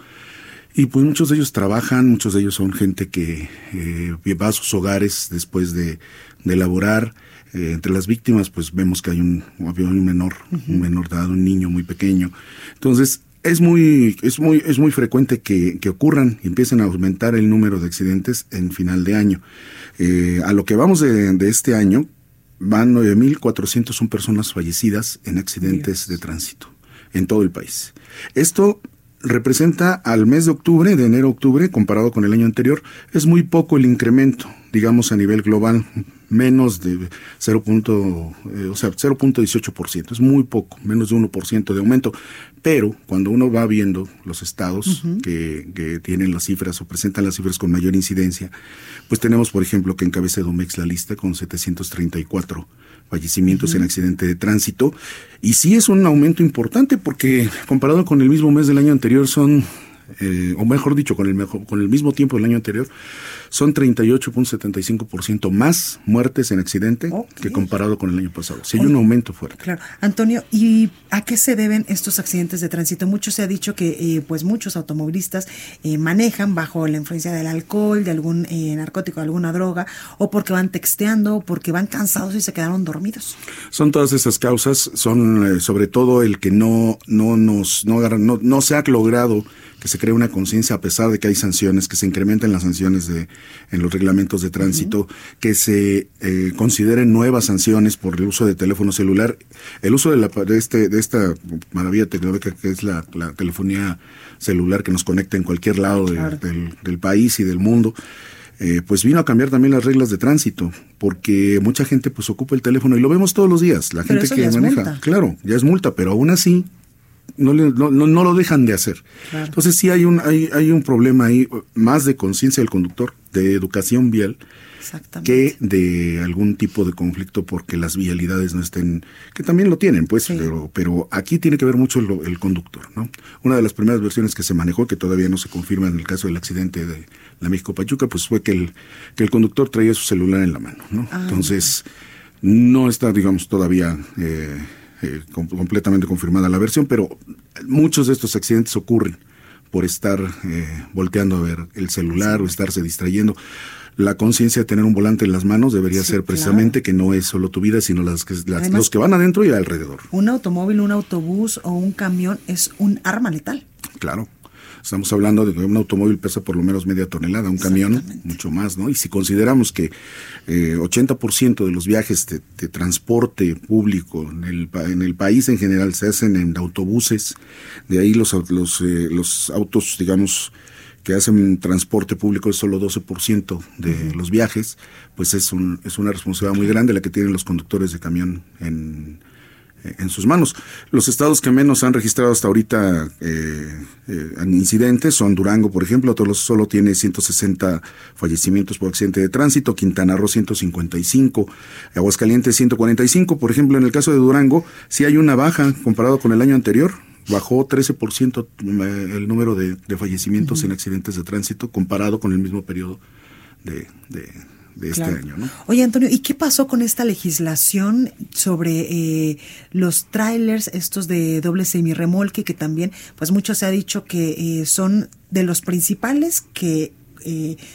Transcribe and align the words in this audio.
Y 0.73 0.88
pues 0.88 1.06
muchos 1.06 1.30
de 1.30 1.36
ellos 1.36 1.54
trabajan, 1.54 2.10
muchos 2.10 2.34
de 2.34 2.41
ellos 2.41 2.56
son 2.56 2.73
gente 2.73 3.08
que 3.08 3.49
eh, 3.73 4.34
va 4.34 4.49
a 4.49 4.51
sus 4.51 4.73
hogares 4.73 5.30
después 5.32 5.71
de, 5.73 5.99
de 6.43 6.54
elaborar 6.54 7.13
eh, 7.55 7.71
entre 7.71 7.93
las 7.93 8.05
víctimas, 8.05 8.49
pues 8.49 8.73
vemos 8.73 9.01
que 9.01 9.11
hay 9.11 9.21
un, 9.21 9.43
había 9.65 9.87
un 9.87 10.03
menor, 10.03 10.35
un 10.67 10.79
menor 10.81 11.07
dado, 11.07 11.29
un 11.29 11.43
niño 11.43 11.69
muy 11.69 11.83
pequeño. 11.83 12.31
Entonces, 12.73 13.21
es 13.43 13.61
muy, 13.61 14.17
es 14.21 14.39
muy, 14.39 14.61
es 14.65 14.77
muy 14.77 14.91
frecuente 14.91 15.39
que, 15.39 15.77
que 15.79 15.89
ocurran 15.89 16.39
y 16.43 16.47
empiecen 16.47 16.81
a 16.81 16.83
aumentar 16.83 17.35
el 17.35 17.49
número 17.49 17.79
de 17.79 17.85
accidentes 17.85 18.47
en 18.51 18.71
final 18.71 19.03
de 19.05 19.15
año. 19.15 19.41
Eh, 19.99 20.41
a 20.43 20.51
lo 20.51 20.65
que 20.65 20.75
vamos 20.75 20.99
de, 20.99 21.31
de 21.31 21.49
este 21.49 21.75
año, 21.75 22.07
van 22.59 22.93
9.401 22.93 24.09
personas 24.09 24.51
fallecidas 24.51 25.19
en 25.23 25.37
accidentes 25.37 26.07
de 26.07 26.17
tránsito 26.17 26.67
en 27.13 27.27
todo 27.27 27.41
el 27.41 27.51
país. 27.51 27.93
Esto 28.33 28.81
representa 29.21 29.93
al 29.93 30.25
mes 30.25 30.45
de 30.45 30.51
octubre, 30.51 30.95
de 30.95 31.05
enero 31.05 31.27
a 31.27 31.31
octubre, 31.31 31.69
comparado 31.69 32.11
con 32.11 32.25
el 32.25 32.33
año 32.33 32.45
anterior, 32.45 32.83
es 33.13 33.25
muy 33.25 33.43
poco 33.43 33.77
el 33.77 33.85
incremento, 33.85 34.49
digamos 34.73 35.11
a 35.11 35.17
nivel 35.17 35.41
global, 35.41 35.85
menos 36.29 36.81
de 36.81 37.09
0. 37.39 37.63
Eh, 37.65 38.65
o 38.71 38.75
sea, 38.75 38.91
0.18%, 38.91 40.11
es 40.11 40.19
muy 40.19 40.43
poco, 40.43 40.77
menos 40.83 41.09
de 41.09 41.15
1% 41.15 41.73
de 41.73 41.79
aumento. 41.79 42.11
Pero 42.61 42.95
cuando 43.05 43.29
uno 43.29 43.51
va 43.51 43.65
viendo 43.67 44.07
los 44.23 44.41
estados 44.41 45.03
que, 45.21 45.67
que, 45.75 45.99
tienen 45.99 46.31
las 46.31 46.45
cifras 46.45 46.81
o 46.81 46.85
presentan 46.85 47.23
las 47.25 47.35
cifras 47.35 47.59
con 47.59 47.71
mayor 47.71 47.95
incidencia, 47.95 48.49
pues 49.07 49.19
tenemos, 49.19 49.51
por 49.51 49.61
ejemplo, 49.61 49.95
que 49.95 50.05
encabeza 50.05 50.41
Domex 50.41 50.77
la 50.77 50.85
lista 50.85 51.15
con 51.15 51.35
734 51.35 52.67
fallecimientos 53.09 53.75
en 53.75 53.83
accidente 53.83 54.25
de 54.25 54.35
tránsito. 54.35 54.93
Y 55.41 55.53
sí 55.53 55.75
es 55.75 55.89
un 55.89 56.05
aumento 56.05 56.41
importante 56.41 56.97
porque 56.97 57.49
comparado 57.67 58.03
con 58.03 58.21
el 58.21 58.29
mismo 58.29 58.51
mes 58.51 58.67
del 58.67 58.79
año 58.79 58.91
anterior 58.91 59.27
son 59.27 59.63
eh, 60.19 60.53
o 60.57 60.65
mejor 60.65 60.95
dicho, 60.95 61.15
con 61.15 61.27
el, 61.27 61.33
mejor, 61.33 61.65
con 61.65 61.81
el 61.81 61.89
mismo 61.89 62.11
tiempo 62.11 62.38
del 62.38 62.45
año 62.45 62.57
anterior, 62.57 62.88
son 63.55 63.73
38.75% 63.73 65.49
más 65.49 66.01
muertes 66.05 66.51
en 66.51 66.59
accidente 66.59 67.09
que 67.39 67.53
comparado 67.53 67.97
con 67.97 68.09
el 68.09 68.19
año 68.19 68.29
pasado. 68.29 68.59
Sí, 68.65 68.77
hay 68.77 68.85
un 68.85 68.97
aumento 68.97 69.31
fuerte. 69.31 69.55
Claro. 69.63 69.81
Antonio, 70.01 70.43
¿y 70.51 70.89
a 71.09 71.21
qué 71.21 71.37
se 71.37 71.55
deben 71.55 71.85
estos 71.87 72.19
accidentes 72.19 72.59
de 72.59 72.67
tránsito? 72.67 73.07
Mucho 73.07 73.31
se 73.31 73.43
ha 73.43 73.47
dicho 73.47 73.73
que 73.73 74.17
eh, 74.17 74.21
pues 74.27 74.43
muchos 74.43 74.75
automovilistas 74.75 75.47
eh, 75.85 75.97
manejan 75.97 76.53
bajo 76.53 76.85
la 76.85 76.97
influencia 76.97 77.31
del 77.31 77.47
alcohol, 77.47 78.03
de 78.03 78.11
algún 78.11 78.45
narcótico, 78.75 79.21
de 79.21 79.27
alguna 79.27 79.53
droga, 79.53 79.87
o 80.17 80.29
porque 80.29 80.51
van 80.51 80.67
texteando, 80.67 81.37
o 81.37 81.41
porque 81.41 81.71
van 81.71 81.87
cansados 81.87 82.35
y 82.35 82.41
se 82.41 82.51
quedaron 82.51 82.83
dormidos. 82.83 83.37
Son 83.69 83.89
todas 83.89 84.11
esas 84.11 84.37
causas, 84.37 84.91
son 84.95 85.61
sobre 85.61 85.87
todo 85.87 86.23
el 86.23 86.39
que 86.39 86.51
no, 86.51 86.99
no, 87.07 87.37
nos, 87.37 87.85
no, 87.85 88.01
no, 88.01 88.37
no 88.41 88.61
se 88.61 88.75
ha 88.75 88.83
logrado 88.85 89.45
que 89.79 89.89
se 89.89 89.99
cree 89.99 90.13
una 90.13 90.29
conciencia 90.29 90.75
a 90.75 90.81
pesar 90.81 91.11
de 91.11 91.19
que 91.19 91.27
hay 91.27 91.35
sanciones, 91.35 91.87
que 91.87 91.95
se 91.95 92.07
incrementen 92.07 92.51
las 92.51 92.63
sanciones 92.63 93.07
de, 93.07 93.27
en 93.71 93.81
los 93.81 93.91
reglamentos 93.91 94.41
de 94.41 94.49
tránsito, 94.49 95.08
que 95.39 95.53
se 95.53 96.08
eh, 96.21 96.53
consideren 96.55 97.13
nuevas 97.13 97.45
sanciones 97.45 97.97
por 97.97 98.15
el 98.15 98.27
uso 98.27 98.45
de 98.45 98.55
teléfono 98.55 98.91
celular, 98.91 99.38
el 99.81 99.93
uso 99.93 100.12
de, 100.12 100.17
la, 100.17 100.27
de, 100.27 100.58
este, 100.58 100.89
de 100.89 100.99
esta 100.99 101.34
maravilla 101.71 102.05
tecnológica 102.05 102.51
que 102.51 102.69
es 102.69 102.84
la, 102.84 103.03
telefonía 103.36 103.99
celular 104.38 104.84
que 104.84 104.91
nos 104.91 105.03
conecta 105.03 105.38
en 105.38 105.43
cualquier 105.43 105.79
lado 105.79 106.05
del, 106.05 106.75
del 106.84 106.99
país 106.99 107.39
y 107.39 107.43
del 107.43 107.60
mundo 107.60 107.93
eh, 108.60 108.81
pues 108.86 109.03
vino 109.03 109.19
a 109.19 109.25
cambiar 109.25 109.49
también 109.49 109.73
las 109.73 109.84
reglas 109.84 110.10
de 110.10 110.17
tránsito, 110.17 110.71
porque 110.97 111.60
mucha 111.62 111.84
gente 111.84 112.10
pues 112.10 112.29
ocupa 112.29 112.55
el 112.55 112.62
teléfono 112.62 112.95
y 112.95 113.01
lo 113.01 113.10
vemos 113.10 113.34
todos 113.34 113.49
los 113.49 113.60
días. 113.60 113.93
La 113.93 114.03
gente 114.03 114.29
que 114.29 114.50
maneja, 114.50 114.98
claro, 115.02 115.35
ya 115.43 115.56
es 115.58 115.63
multa, 115.63 115.93
pero 115.93 116.12
aún 116.12 116.29
así 116.29 116.63
no, 117.38 117.54
no, 117.54 117.90
no, 117.90 118.23
lo 118.23 118.34
dejan 118.34 118.65
de 118.65 118.73
hacer. 118.73 119.04
Entonces 119.34 119.76
sí 119.76 119.90
hay 119.90 120.06
un, 120.06 120.19
hay, 120.19 120.50
hay 120.54 120.71
un 120.71 120.84
problema 120.84 121.26
ahí 121.26 121.48
más 121.73 122.06
de 122.06 122.15
conciencia 122.15 122.62
del 122.62 122.69
conductor, 122.69 123.13
de 123.34 123.54
educación 123.54 124.12
vial, 124.12 124.38
que 125.23 125.56
de 125.60 126.21
algún 126.23 126.56
tipo 126.56 126.86
de 126.86 126.94
conflicto 126.94 127.46
porque 127.46 127.78
las 127.78 127.98
vialidades 127.98 128.54
no 128.54 128.62
estén, 128.62 129.06
que 129.34 129.44
también 129.44 129.69
lo 129.69 129.78
tienen, 129.78 130.06
pues, 130.08 130.28
pero, 130.28 130.69
pero 130.73 131.08
aquí 131.12 131.40
tiene 131.40 131.58
que 131.58 131.65
ver 131.65 131.76
mucho 131.76 132.00
el, 132.00 132.40
conductor, 132.40 132.88
¿no? 132.96 133.10
Una 133.44 133.56
de 133.56 133.62
las 133.62 133.73
primeras 133.73 134.02
versiones 134.02 134.36
que 134.36 134.44
se 134.44 134.54
manejó, 134.54 134.88
que 134.88 134.96
todavía 134.96 135.30
no 135.30 135.38
se 135.38 135.50
confirma 135.50 135.88
en 135.88 135.98
el 135.98 136.06
caso 136.06 136.28
del 136.28 136.38
accidente 136.38 136.86
de 136.86 137.06
la 137.40 137.50
México 137.50 137.73
Pachuca, 137.73 138.08
pues 138.08 138.28
fue 138.28 138.42
que 138.42 138.52
el, 138.52 138.73
que 139.15 139.23
el 139.23 139.30
conductor 139.30 139.69
traía 139.69 139.94
su 139.94 140.04
celular 140.04 140.44
en 140.44 140.54
la 140.54 140.60
mano, 140.60 140.84
¿no? 140.92 141.08
Ah, 141.12 141.21
Entonces, 141.23 141.84
no 142.42 142.90
está, 142.90 143.12
digamos, 143.12 143.48
todavía 143.48 143.98
eh, 144.19 144.58
eh, 145.06 145.23
completamente 145.33 146.08
confirmada 146.08 146.49
la 146.49 146.58
versión, 146.58 146.85
pero 146.85 147.17
muchos 147.65 148.08
de 148.08 148.13
estos 148.13 148.35
accidentes 148.35 148.75
ocurren 148.75 149.17
por 149.71 149.85
estar 149.85 150.19
eh, 150.45 150.85
volteando 150.93 151.37
a 151.37 151.41
ver 151.41 151.67
el 151.73 151.89
celular 151.89 152.41
o 152.41 152.45
estarse 152.45 152.81
distrayendo 152.81 153.35
la 153.97 154.17
conciencia 154.17 154.62
de 154.62 154.65
tener 154.65 154.83
un 154.83 154.93
volante 154.93 155.25
en 155.25 155.31
las 155.31 155.45
manos 155.45 155.73
debería 155.73 156.03
ser 156.03 156.23
precisamente 156.23 156.81
que 156.81 156.93
no 156.93 157.13
es 157.13 157.25
solo 157.25 157.49
tu 157.49 157.62
vida, 157.62 157.79
sino 157.81 158.03
las, 158.03 158.25
que, 158.25 158.35
los 158.71 158.89
que 158.89 158.97
van 158.97 159.13
adentro 159.13 159.45
y 159.45 159.51
alrededor. 159.51 160.01
Un 160.12 160.27
automóvil, 160.27 160.81
un 160.81 160.91
autobús 160.91 161.62
o 161.63 161.71
un 161.71 161.91
camión 161.91 162.39
es 162.47 162.71
un 162.77 162.99
arma 163.03 163.31
letal. 163.31 163.65
Claro. 163.99 164.27
Estamos 164.86 165.12
hablando 165.12 165.48
de 165.48 165.52
que 165.52 165.62
un 165.62 165.77
automóvil 165.77 166.19
pesa 166.19 166.42
por 166.42 166.56
lo 166.56 166.62
menos 166.62 166.86
media 166.86 167.08
tonelada, 167.08 167.50
un 167.50 167.58
camión 167.58 168.04
mucho 168.23 168.52
más, 168.52 168.77
¿no? 168.77 168.88
Y 168.88 168.94
si 168.94 169.10
consideramos 169.10 169.71
que 169.71 169.90
eh, 170.46 170.75
80% 170.77 171.65
de 171.65 171.71
los 171.71 171.88
viajes 171.88 172.27
de, 172.27 172.67
transporte 172.67 173.56
público 173.56 174.29
en 174.29 174.44
el, 174.44 174.69
en 174.92 175.02
el 175.02 175.15
país 175.15 175.50
en 175.50 175.58
general 175.58 175.96
se 175.96 176.10
hacen 176.10 176.36
en 176.36 176.56
autobuses, 176.56 177.33
de 177.88 177.98
ahí 177.98 178.13
los, 178.13 178.31
los, 178.52 178.79
eh, 178.81 179.08
los 179.10 179.50
autos, 179.50 179.96
digamos, 179.98 180.52
que 181.02 181.15
hacen 181.15 181.58
transporte 181.60 182.15
público 182.15 182.52
es 182.52 182.56
solo 182.56 182.79
12% 182.79 183.63
de 183.79 184.13
los 184.13 184.29
viajes, 184.29 184.77
pues 185.15 185.33
es, 185.33 185.52
un, 185.52 185.79
es 185.83 185.98
una 185.98 186.12
responsabilidad 186.12 186.60
muy 186.60 186.67
grande 186.67 186.94
la 186.94 187.02
que 187.02 187.10
tienen 187.10 187.33
los 187.33 187.44
conductores 187.44 187.92
de 187.92 188.00
camión 188.00 188.44
en, 188.60 189.19
en 189.98 190.10
sus 190.10 190.25
manos. 190.25 190.56
Los 190.92 191.08
estados 191.08 191.42
que 191.42 191.52
menos 191.52 191.83
han 191.83 191.94
registrado 191.94 192.31
hasta 192.31 192.48
ahorita 192.48 193.08
eh, 193.21 193.86
eh, 194.08 194.29
incidentes 194.46 195.15
son 195.15 195.36
Durango, 195.36 195.71
por 195.71 195.83
ejemplo, 195.83 196.15
solo 196.33 196.67
tiene 196.67 196.96
160 196.96 197.81
fallecimientos 198.15 198.77
por 198.77 198.90
accidente 198.90 199.19
de 199.19 199.29
tránsito, 199.29 199.75
Quintana 199.75 200.15
Roo 200.15 200.27
155, 200.27 201.48
Aguascalientes 201.96 202.56
145, 202.56 203.38
por 203.38 203.52
ejemplo, 203.52 203.77
en 203.77 203.83
el 203.83 203.92
caso 203.92 204.12
de 204.12 204.17
Durango, 204.17 204.65
sí 204.88 205.06
hay 205.06 205.17
una 205.17 205.36
baja 205.36 205.73
comparado 205.83 206.19
con 206.19 206.31
el 206.31 206.42
año 206.42 206.56
anterior, 206.56 206.94
bajó 207.29 207.67
13% 207.67 208.46
eh, 208.46 209.17
el 209.17 209.27
número 209.27 209.56
de, 209.56 209.77
fallecimientos 209.98 210.63
en 210.63 210.71
accidentes 210.71 211.15
de 211.15 211.23
tránsito 211.23 211.71
comparado 211.71 212.19
con 212.19 212.31
el 212.31 212.40
mismo 212.40 212.63
periodo 212.63 213.00
de, 213.63 213.88
este 214.82 215.04
año. 215.04 215.36
¿no? 215.38 215.50
Oye, 215.67 215.84
Antonio, 215.84 216.10
¿y 216.10 216.19
qué 216.19 216.36
pasó 216.36 216.67
con 216.67 216.82
esta 216.82 217.06
legislación 217.06 218.12
sobre 218.32 218.82
eh, 218.82 219.38
los 219.71 220.06
trailers, 220.06 220.69
estos 220.69 221.08
de 221.08 221.42
doble 221.42 221.65
semirremolque, 221.65 222.44
que 222.44 222.54
también, 222.54 222.92
pues 223.15 223.32
mucho 223.32 223.56
se 223.56 223.65
ha 223.65 223.71
dicho 223.71 224.06
que 224.06 224.62
eh, 224.62 224.65
son 224.65 225.10
de 225.32 225.44
los 225.44 225.62
principales 225.62 226.42
que 226.54 226.94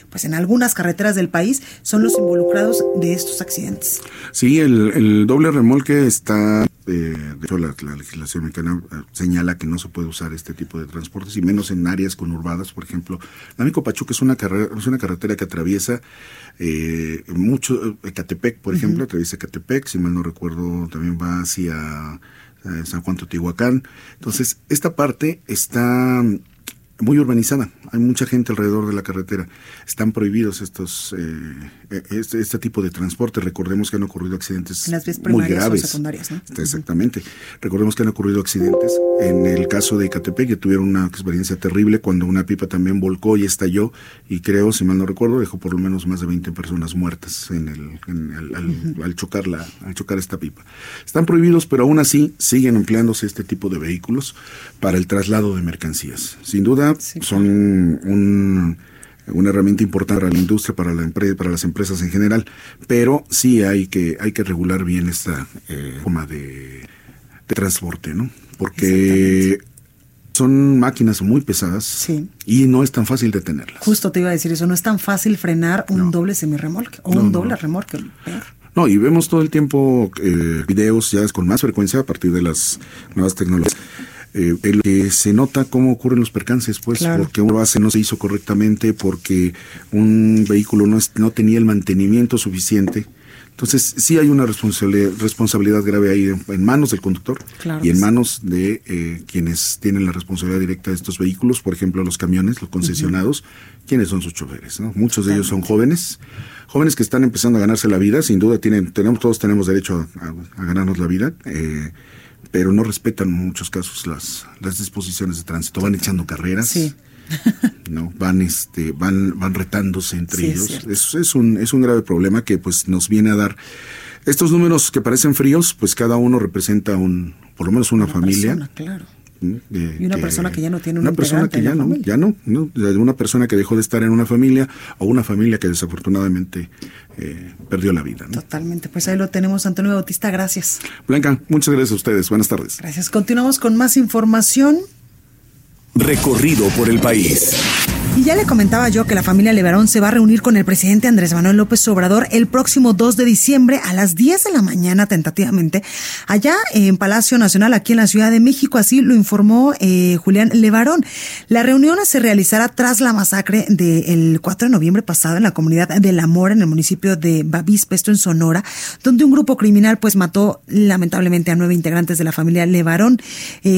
pues 0.09 0.25
en 0.25 0.35
algunas 0.35 0.75
carreteras 0.75 1.15
del 1.15 1.29
país 1.29 1.63
son 1.83 2.03
los 2.03 2.17
involucrados 2.19 2.85
de 3.01 3.13
estos 3.13 3.41
accidentes. 3.41 4.01
Sí, 4.33 4.61
el, 4.61 4.93
el 4.95 5.27
doble 5.27 5.51
remolque 5.51 6.07
está 6.07 6.67
de 6.91 7.37
hecho, 7.43 7.59
la, 7.59 7.75
legislación 7.97 8.45
mexicana 8.45 8.83
eh, 8.91 8.97
señala 9.13 9.57
que 9.57 9.67
no 9.67 9.79
se 9.79 9.89
puede 9.89 10.09
usar 10.09 10.33
este 10.33 10.55
tipo 10.55 10.79
de 10.79 10.87
transportes 10.87 11.37
y 11.37 11.43
menos 11.43 11.71
en 11.71 11.87
áreas 11.87 12.17
conurbadas, 12.17 12.73
por 12.73 12.85
ejemplo. 12.85 13.19
La 13.57 13.65
Mico 13.65 13.83
Pachuca 13.83 14.13
es 14.13 14.23
una, 14.23 14.37
carrera, 14.37 14.69
es 14.77 14.87
una 14.87 14.99
carretera 14.99 15.37
que 15.37 15.45
atraviesa 15.45 16.01
eh, 16.59 17.23
mucho, 17.29 17.99
Ecatepec, 18.03 18.59
por 18.59 18.75
ejemplo, 18.75 19.05
atraviesa 19.05 19.37
Ecatepec, 19.37 19.87
si 19.87 19.99
mal 19.99 20.15
no 20.15 20.23
recuerdo, 20.23 20.89
también 20.89 21.19
va 21.21 21.41
hacia 21.41 22.21
eh, 22.65 22.83
San 22.85 23.03
Juan 23.03 23.17
Teotihuacán. 23.17 23.85
Entonces, 24.15 24.59
esta 24.69 24.97
parte 24.97 25.43
está 25.47 26.23
muy 27.01 27.19
urbanizada, 27.19 27.71
hay 27.93 27.99
mucha 28.01 28.27
gente 28.27 28.53
alrededor 28.53 28.87
de 28.87 28.93
la 28.93 29.03
carretera. 29.03 29.49
Están 29.87 30.13
prohibidos 30.13 30.61
estos 30.61 31.15
eh, 31.19 31.71
eh, 31.91 32.03
este, 32.11 32.41
este, 32.41 32.59
tipo 32.59 32.83
de 32.83 32.91
transporte. 32.91 33.41
Recordemos 33.41 33.91
que 33.91 33.97
han 33.97 34.03
ocurrido 34.03 34.37
accidentes 34.37 34.91
muy 35.29 35.47
graves. 35.47 35.83
secundarias, 35.83 36.31
¿no? 36.31 36.41
Exactamente. 36.59 37.23
Recordemos 37.61 37.95
que 37.95 38.03
han 38.03 38.09
ocurrido 38.09 38.41
accidentes. 38.41 38.93
En 39.21 39.47
el 39.47 39.69
caso 39.69 39.99
de 39.99 40.07
Icatepec 40.07 40.51
ya 40.51 40.57
tuvieron 40.57 40.89
una 40.89 41.07
experiencia 41.07 41.57
terrible 41.57 42.01
cuando 42.01 42.27
una 42.27 42.45
pipa 42.47 42.67
también 42.67 43.01
volcó 43.01 43.37
y 43.37 43.45
estalló 43.45 43.93
y 44.29 44.41
creo, 44.41 44.73
si 44.73 44.85
mal 44.85 44.99
no 44.99 45.07
recuerdo, 45.07 45.41
dejó 45.41 45.59
por 45.59 45.73
lo 45.73 45.79
menos 45.79 46.07
más 46.07 46.21
de 46.21 46.27
20 46.27 46.53
personas 46.53 46.95
muertas 46.95 47.51
en 47.51 47.69
el, 47.69 49.01
al, 49.03 49.15
chocar 49.15 49.47
la, 49.47 49.67
al 49.85 49.95
chocar 49.95 50.19
esta 50.19 50.39
pipa. 50.39 50.65
Están 51.05 51.27
prohibidos, 51.27 51.67
pero 51.67 51.85
aún 51.85 51.99
así 51.99 52.35
siguen 52.39 52.77
empleándose 52.77 53.27
este 53.27 53.45
tipo 53.45 53.69
de 53.69 53.79
vehículos 53.79 54.35
para 54.81 54.99
el 54.99 55.07
traslado 55.07 55.57
de 55.57 55.63
mercancías. 55.63 56.39
Sin 56.43 56.65
duda, 56.65 56.89
son 56.99 57.43
un, 57.43 58.78
una 59.32 59.51
herramienta 59.51 59.82
importante 59.82 60.20
para 60.20 60.32
la 60.32 60.38
industria, 60.38 60.74
para 60.74 60.95
la 60.95 61.03
empresa, 61.03 61.34
para 61.36 61.51
las 61.51 61.64
empresas 61.64 62.03
en 62.03 62.11
general, 62.11 62.45
pero 62.86 63.24
sí 63.30 63.62
hay 63.62 63.86
que 63.86 64.16
hay 64.20 64.32
que 64.32 64.45
regular 64.45 64.84
bien 64.84 65.09
esta 65.09 65.47
eh, 65.68 65.99
forma 66.03 66.26
de, 66.26 66.88
transporte, 67.47 68.14
¿no? 68.14 68.30
Porque 68.59 69.59
son 70.32 70.78
máquinas 70.78 71.20
muy 71.20 71.41
pesadas 71.41 72.09
y 72.47 72.66
no 72.66 72.84
es 72.84 72.93
tan 72.93 73.07
fácil 73.07 73.32
detenerlas. 73.32 73.82
Justo 73.82 74.12
te 74.12 74.20
iba 74.20 74.28
a 74.28 74.32
decir 74.32 74.53
eso, 74.53 74.66
no 74.66 74.74
es 74.74 74.82
tan 74.82 74.99
fácil 74.99 75.36
frenar 75.36 75.84
un 75.88 76.11
doble 76.12 76.34
semirremolque 76.34 77.01
o 77.03 77.11
un 77.11 77.32
doble 77.32 77.57
remolque. 77.57 78.05
No, 78.76 78.86
y 78.86 78.97
vemos 78.99 79.28
todo 79.28 79.43
el 79.43 79.51
tiempo 79.51 80.12
eh, 80.22 80.62
videos 80.66 81.11
ya 81.11 81.26
con 81.28 81.47
más 81.49 81.61
frecuencia 81.61 82.01
a 82.01 82.05
partir 82.05 82.30
de 82.32 82.43
las 82.43 82.78
nuevas 83.16 83.34
tecnologías 83.34 83.76
eh, 84.35 84.57
el 84.62 84.83
que 84.83 85.11
se 85.11 85.33
nota 85.33 85.64
cómo 85.64 85.93
ocurren 85.93 86.20
los 86.20 86.31
percances, 86.31 86.78
pues, 86.81 87.05
porque 87.05 87.41
una 87.41 87.55
base 87.55 87.81
no 87.81 87.91
se 87.91 87.99
hizo 87.99 88.18
correctamente, 88.18 88.95
porque 88.95 89.55
un 89.93 90.45
vehículo 90.49 90.87
no, 90.87 90.99
no 91.16 91.31
tenía 91.31 91.59
el 91.59 91.64
mantenimiento 91.64 92.39
suficiente. 92.39 93.07
Entonces, 93.61 93.95
sí 93.99 94.16
hay 94.16 94.28
una 94.28 94.47
responsabilidad, 94.47 95.11
responsabilidad 95.18 95.83
grave 95.83 96.11
ahí 96.11 96.33
en, 96.49 96.64
manos 96.64 96.93
del 96.93 97.03
conductor 97.03 97.39
y 97.83 97.91
en 97.91 98.01
manos 98.01 98.41
de 98.43 98.81
eh, 98.87 99.22
quienes 99.26 99.78
tienen 99.83 100.07
la 100.07 100.12
responsabilidad 100.12 100.61
directa 100.61 100.91
de 100.91 100.97
estos 100.97 101.18
vehículos, 101.18 101.61
por 101.61 101.74
ejemplo, 101.74 102.03
los 102.03 102.16
camiones, 102.16 102.62
los 102.62 102.70
concesionados, 102.70 103.45
quienes 103.87 104.09
son 104.09 104.22
sus 104.22 104.33
choferes. 104.33 104.81
¿no? 104.81 104.93
Muchos 104.95 105.26
de 105.26 105.35
ellos 105.35 105.49
son 105.49 105.61
jóvenes, 105.61 106.20
jóvenes 106.68 106.97
que 106.97 107.03
están 107.03 107.22
empezando 107.22 107.59
a 107.59 107.61
ganarse 107.61 107.87
la 107.87 107.99
vida, 107.99 108.22
sin 108.22 108.39
duda 108.39 108.57
tienen, 108.57 108.93
tenemos, 108.93 109.20
todos 109.20 109.39
tenemos 109.39 109.66
derecho 109.66 110.09
a, 110.20 110.64
ganarnos 110.64 110.97
la 110.97 111.07
vida. 111.07 111.35
Eh, 111.45 111.93
pero 112.51 112.73
no 112.73 112.83
respetan 112.83 113.29
en 113.29 113.35
muchos 113.35 113.71
casos 113.71 114.07
las, 114.07 114.47
las 114.61 114.79
disposiciones 114.79 115.39
de 115.39 115.45
tránsito, 115.45 115.81
van 115.81 115.95
echando 115.95 116.27
carreras. 116.27 116.77
no 117.91 118.13
van 118.19 118.43
este 118.43 118.91
van 118.91 119.39
van 119.39 119.55
retándose 119.55 120.17
entre 120.17 120.51
ellos. 120.51 120.85
es, 120.89 121.15
es, 121.15 121.35
un 121.37 121.59
es 121.59 121.73
un 121.73 121.83
grave 121.83 122.03
problema 122.03 122.45
que 122.45 122.59
pues 122.59 122.89
nos 122.89 123.09
viene 123.09 123.31
a 123.31 123.37
dar 123.37 123.57
estos 124.27 124.51
números 124.51 124.91
que 124.91 125.01
parecen 125.01 125.37
fríos 125.37 125.73
pues 125.73 125.95
cada 125.95 126.17
uno 126.17 126.41
representa 126.41 126.97
un 126.97 127.37
por 127.57 127.67
lo 127.67 127.73
menos 127.73 127.93
una, 127.93 128.09
familia. 128.09 128.69
claro 128.75 129.07
y 129.41 130.05
una 130.05 130.18
persona 130.18 130.53
que 130.53 130.61
ya 130.61 130.70
no 130.70 130.80
tiene 130.80 131.01
una 131.01 131.12
persona 131.12 131.49
que 131.49 131.62
ya 131.62 131.74
no, 131.74 131.95
ya 131.97 132.16
no, 132.16 132.36
no, 132.45 132.70
una 132.74 133.16
persona 133.16 133.47
que 133.47 133.57
dejó 133.57 133.74
de 133.74 133.80
estar 133.80 134.03
en 134.03 134.11
una 134.11 134.26
familia 134.26 134.68
o 134.99 135.07
una 135.07 135.24
familia 135.24 135.59
que 135.59 135.68
desafortunadamente 135.68 136.68
eh, 137.16 137.55
perdió 137.68 137.93
la 137.93 138.03
vida. 138.03 138.26
Totalmente, 138.30 138.88
pues 138.88 139.09
ahí 139.09 139.16
lo 139.16 139.28
tenemos, 139.28 139.64
Antonio 139.66 139.95
Bautista, 139.95 140.30
gracias. 140.30 140.80
Blanca, 141.09 141.41
muchas 141.49 141.74
gracias 141.74 141.93
a 141.93 141.95
ustedes, 141.95 142.28
buenas 142.28 142.49
tardes. 142.49 142.78
Gracias, 142.78 143.09
continuamos 143.09 143.59
con 143.59 143.76
más 143.76 143.97
información. 143.97 144.78
Recorrido 145.95 146.68
por 146.70 146.88
el 146.88 147.01
país. 147.01 147.57
Y 148.21 148.25
ya 148.25 148.37
le 148.37 148.45
comentaba 148.45 148.91
yo 148.91 149.07
que 149.07 149.14
la 149.14 149.23
familia 149.23 149.55
Levarón 149.55 149.89
se 149.89 149.99
va 149.99 150.09
a 150.09 150.11
reunir 150.11 150.43
con 150.43 150.59
el 150.59 150.66
presidente 150.66 151.09
Andrés 151.09 151.33
Manuel 151.33 151.57
López 151.57 151.89
Obrador 151.89 152.29
el 152.31 152.47
próximo 152.47 152.93
2 152.93 153.16
de 153.16 153.25
diciembre 153.25 153.81
a 153.83 153.95
las 153.95 154.14
10 154.14 154.45
de 154.45 154.53
la 154.53 154.61
mañana 154.61 155.07
tentativamente, 155.07 155.83
allá 156.27 156.55
en 156.75 156.99
Palacio 156.99 157.39
Nacional, 157.39 157.73
aquí 157.73 157.95
en 157.95 157.97
la 157.97 158.07
Ciudad 158.07 158.31
de 158.31 158.39
México, 158.39 158.77
así 158.77 159.01
lo 159.01 159.14
informó 159.14 159.73
eh, 159.81 160.18
Julián 160.23 160.51
Levarón. 160.53 161.03
La 161.49 161.62
reunión 161.62 161.97
se 162.05 162.21
realizará 162.21 162.68
tras 162.68 163.01
la 163.01 163.14
masacre 163.14 163.64
del 163.71 164.41
4 164.43 164.68
de 164.68 164.73
noviembre 164.73 165.03
pasado 165.03 165.39
en 165.39 165.43
la 165.45 165.53
comunidad 165.53 165.89
del 165.89 166.21
Amor, 166.21 166.53
en 166.53 166.61
el 166.61 166.66
municipio 166.66 167.16
de 167.16 167.43
Bavispe, 167.43 167.95
esto 167.95 168.11
en 168.11 168.18
Sonora, 168.18 168.62
donde 169.03 169.25
un 169.25 169.31
grupo 169.31 169.57
criminal 169.57 169.99
pues 169.99 170.14
mató 170.14 170.61
lamentablemente 170.66 171.53
a 171.53 171.57
nueve 171.57 171.73
integrantes 171.73 172.18
de 172.18 172.25
la 172.25 172.33
familia 172.33 172.66
Levarón. 172.66 173.18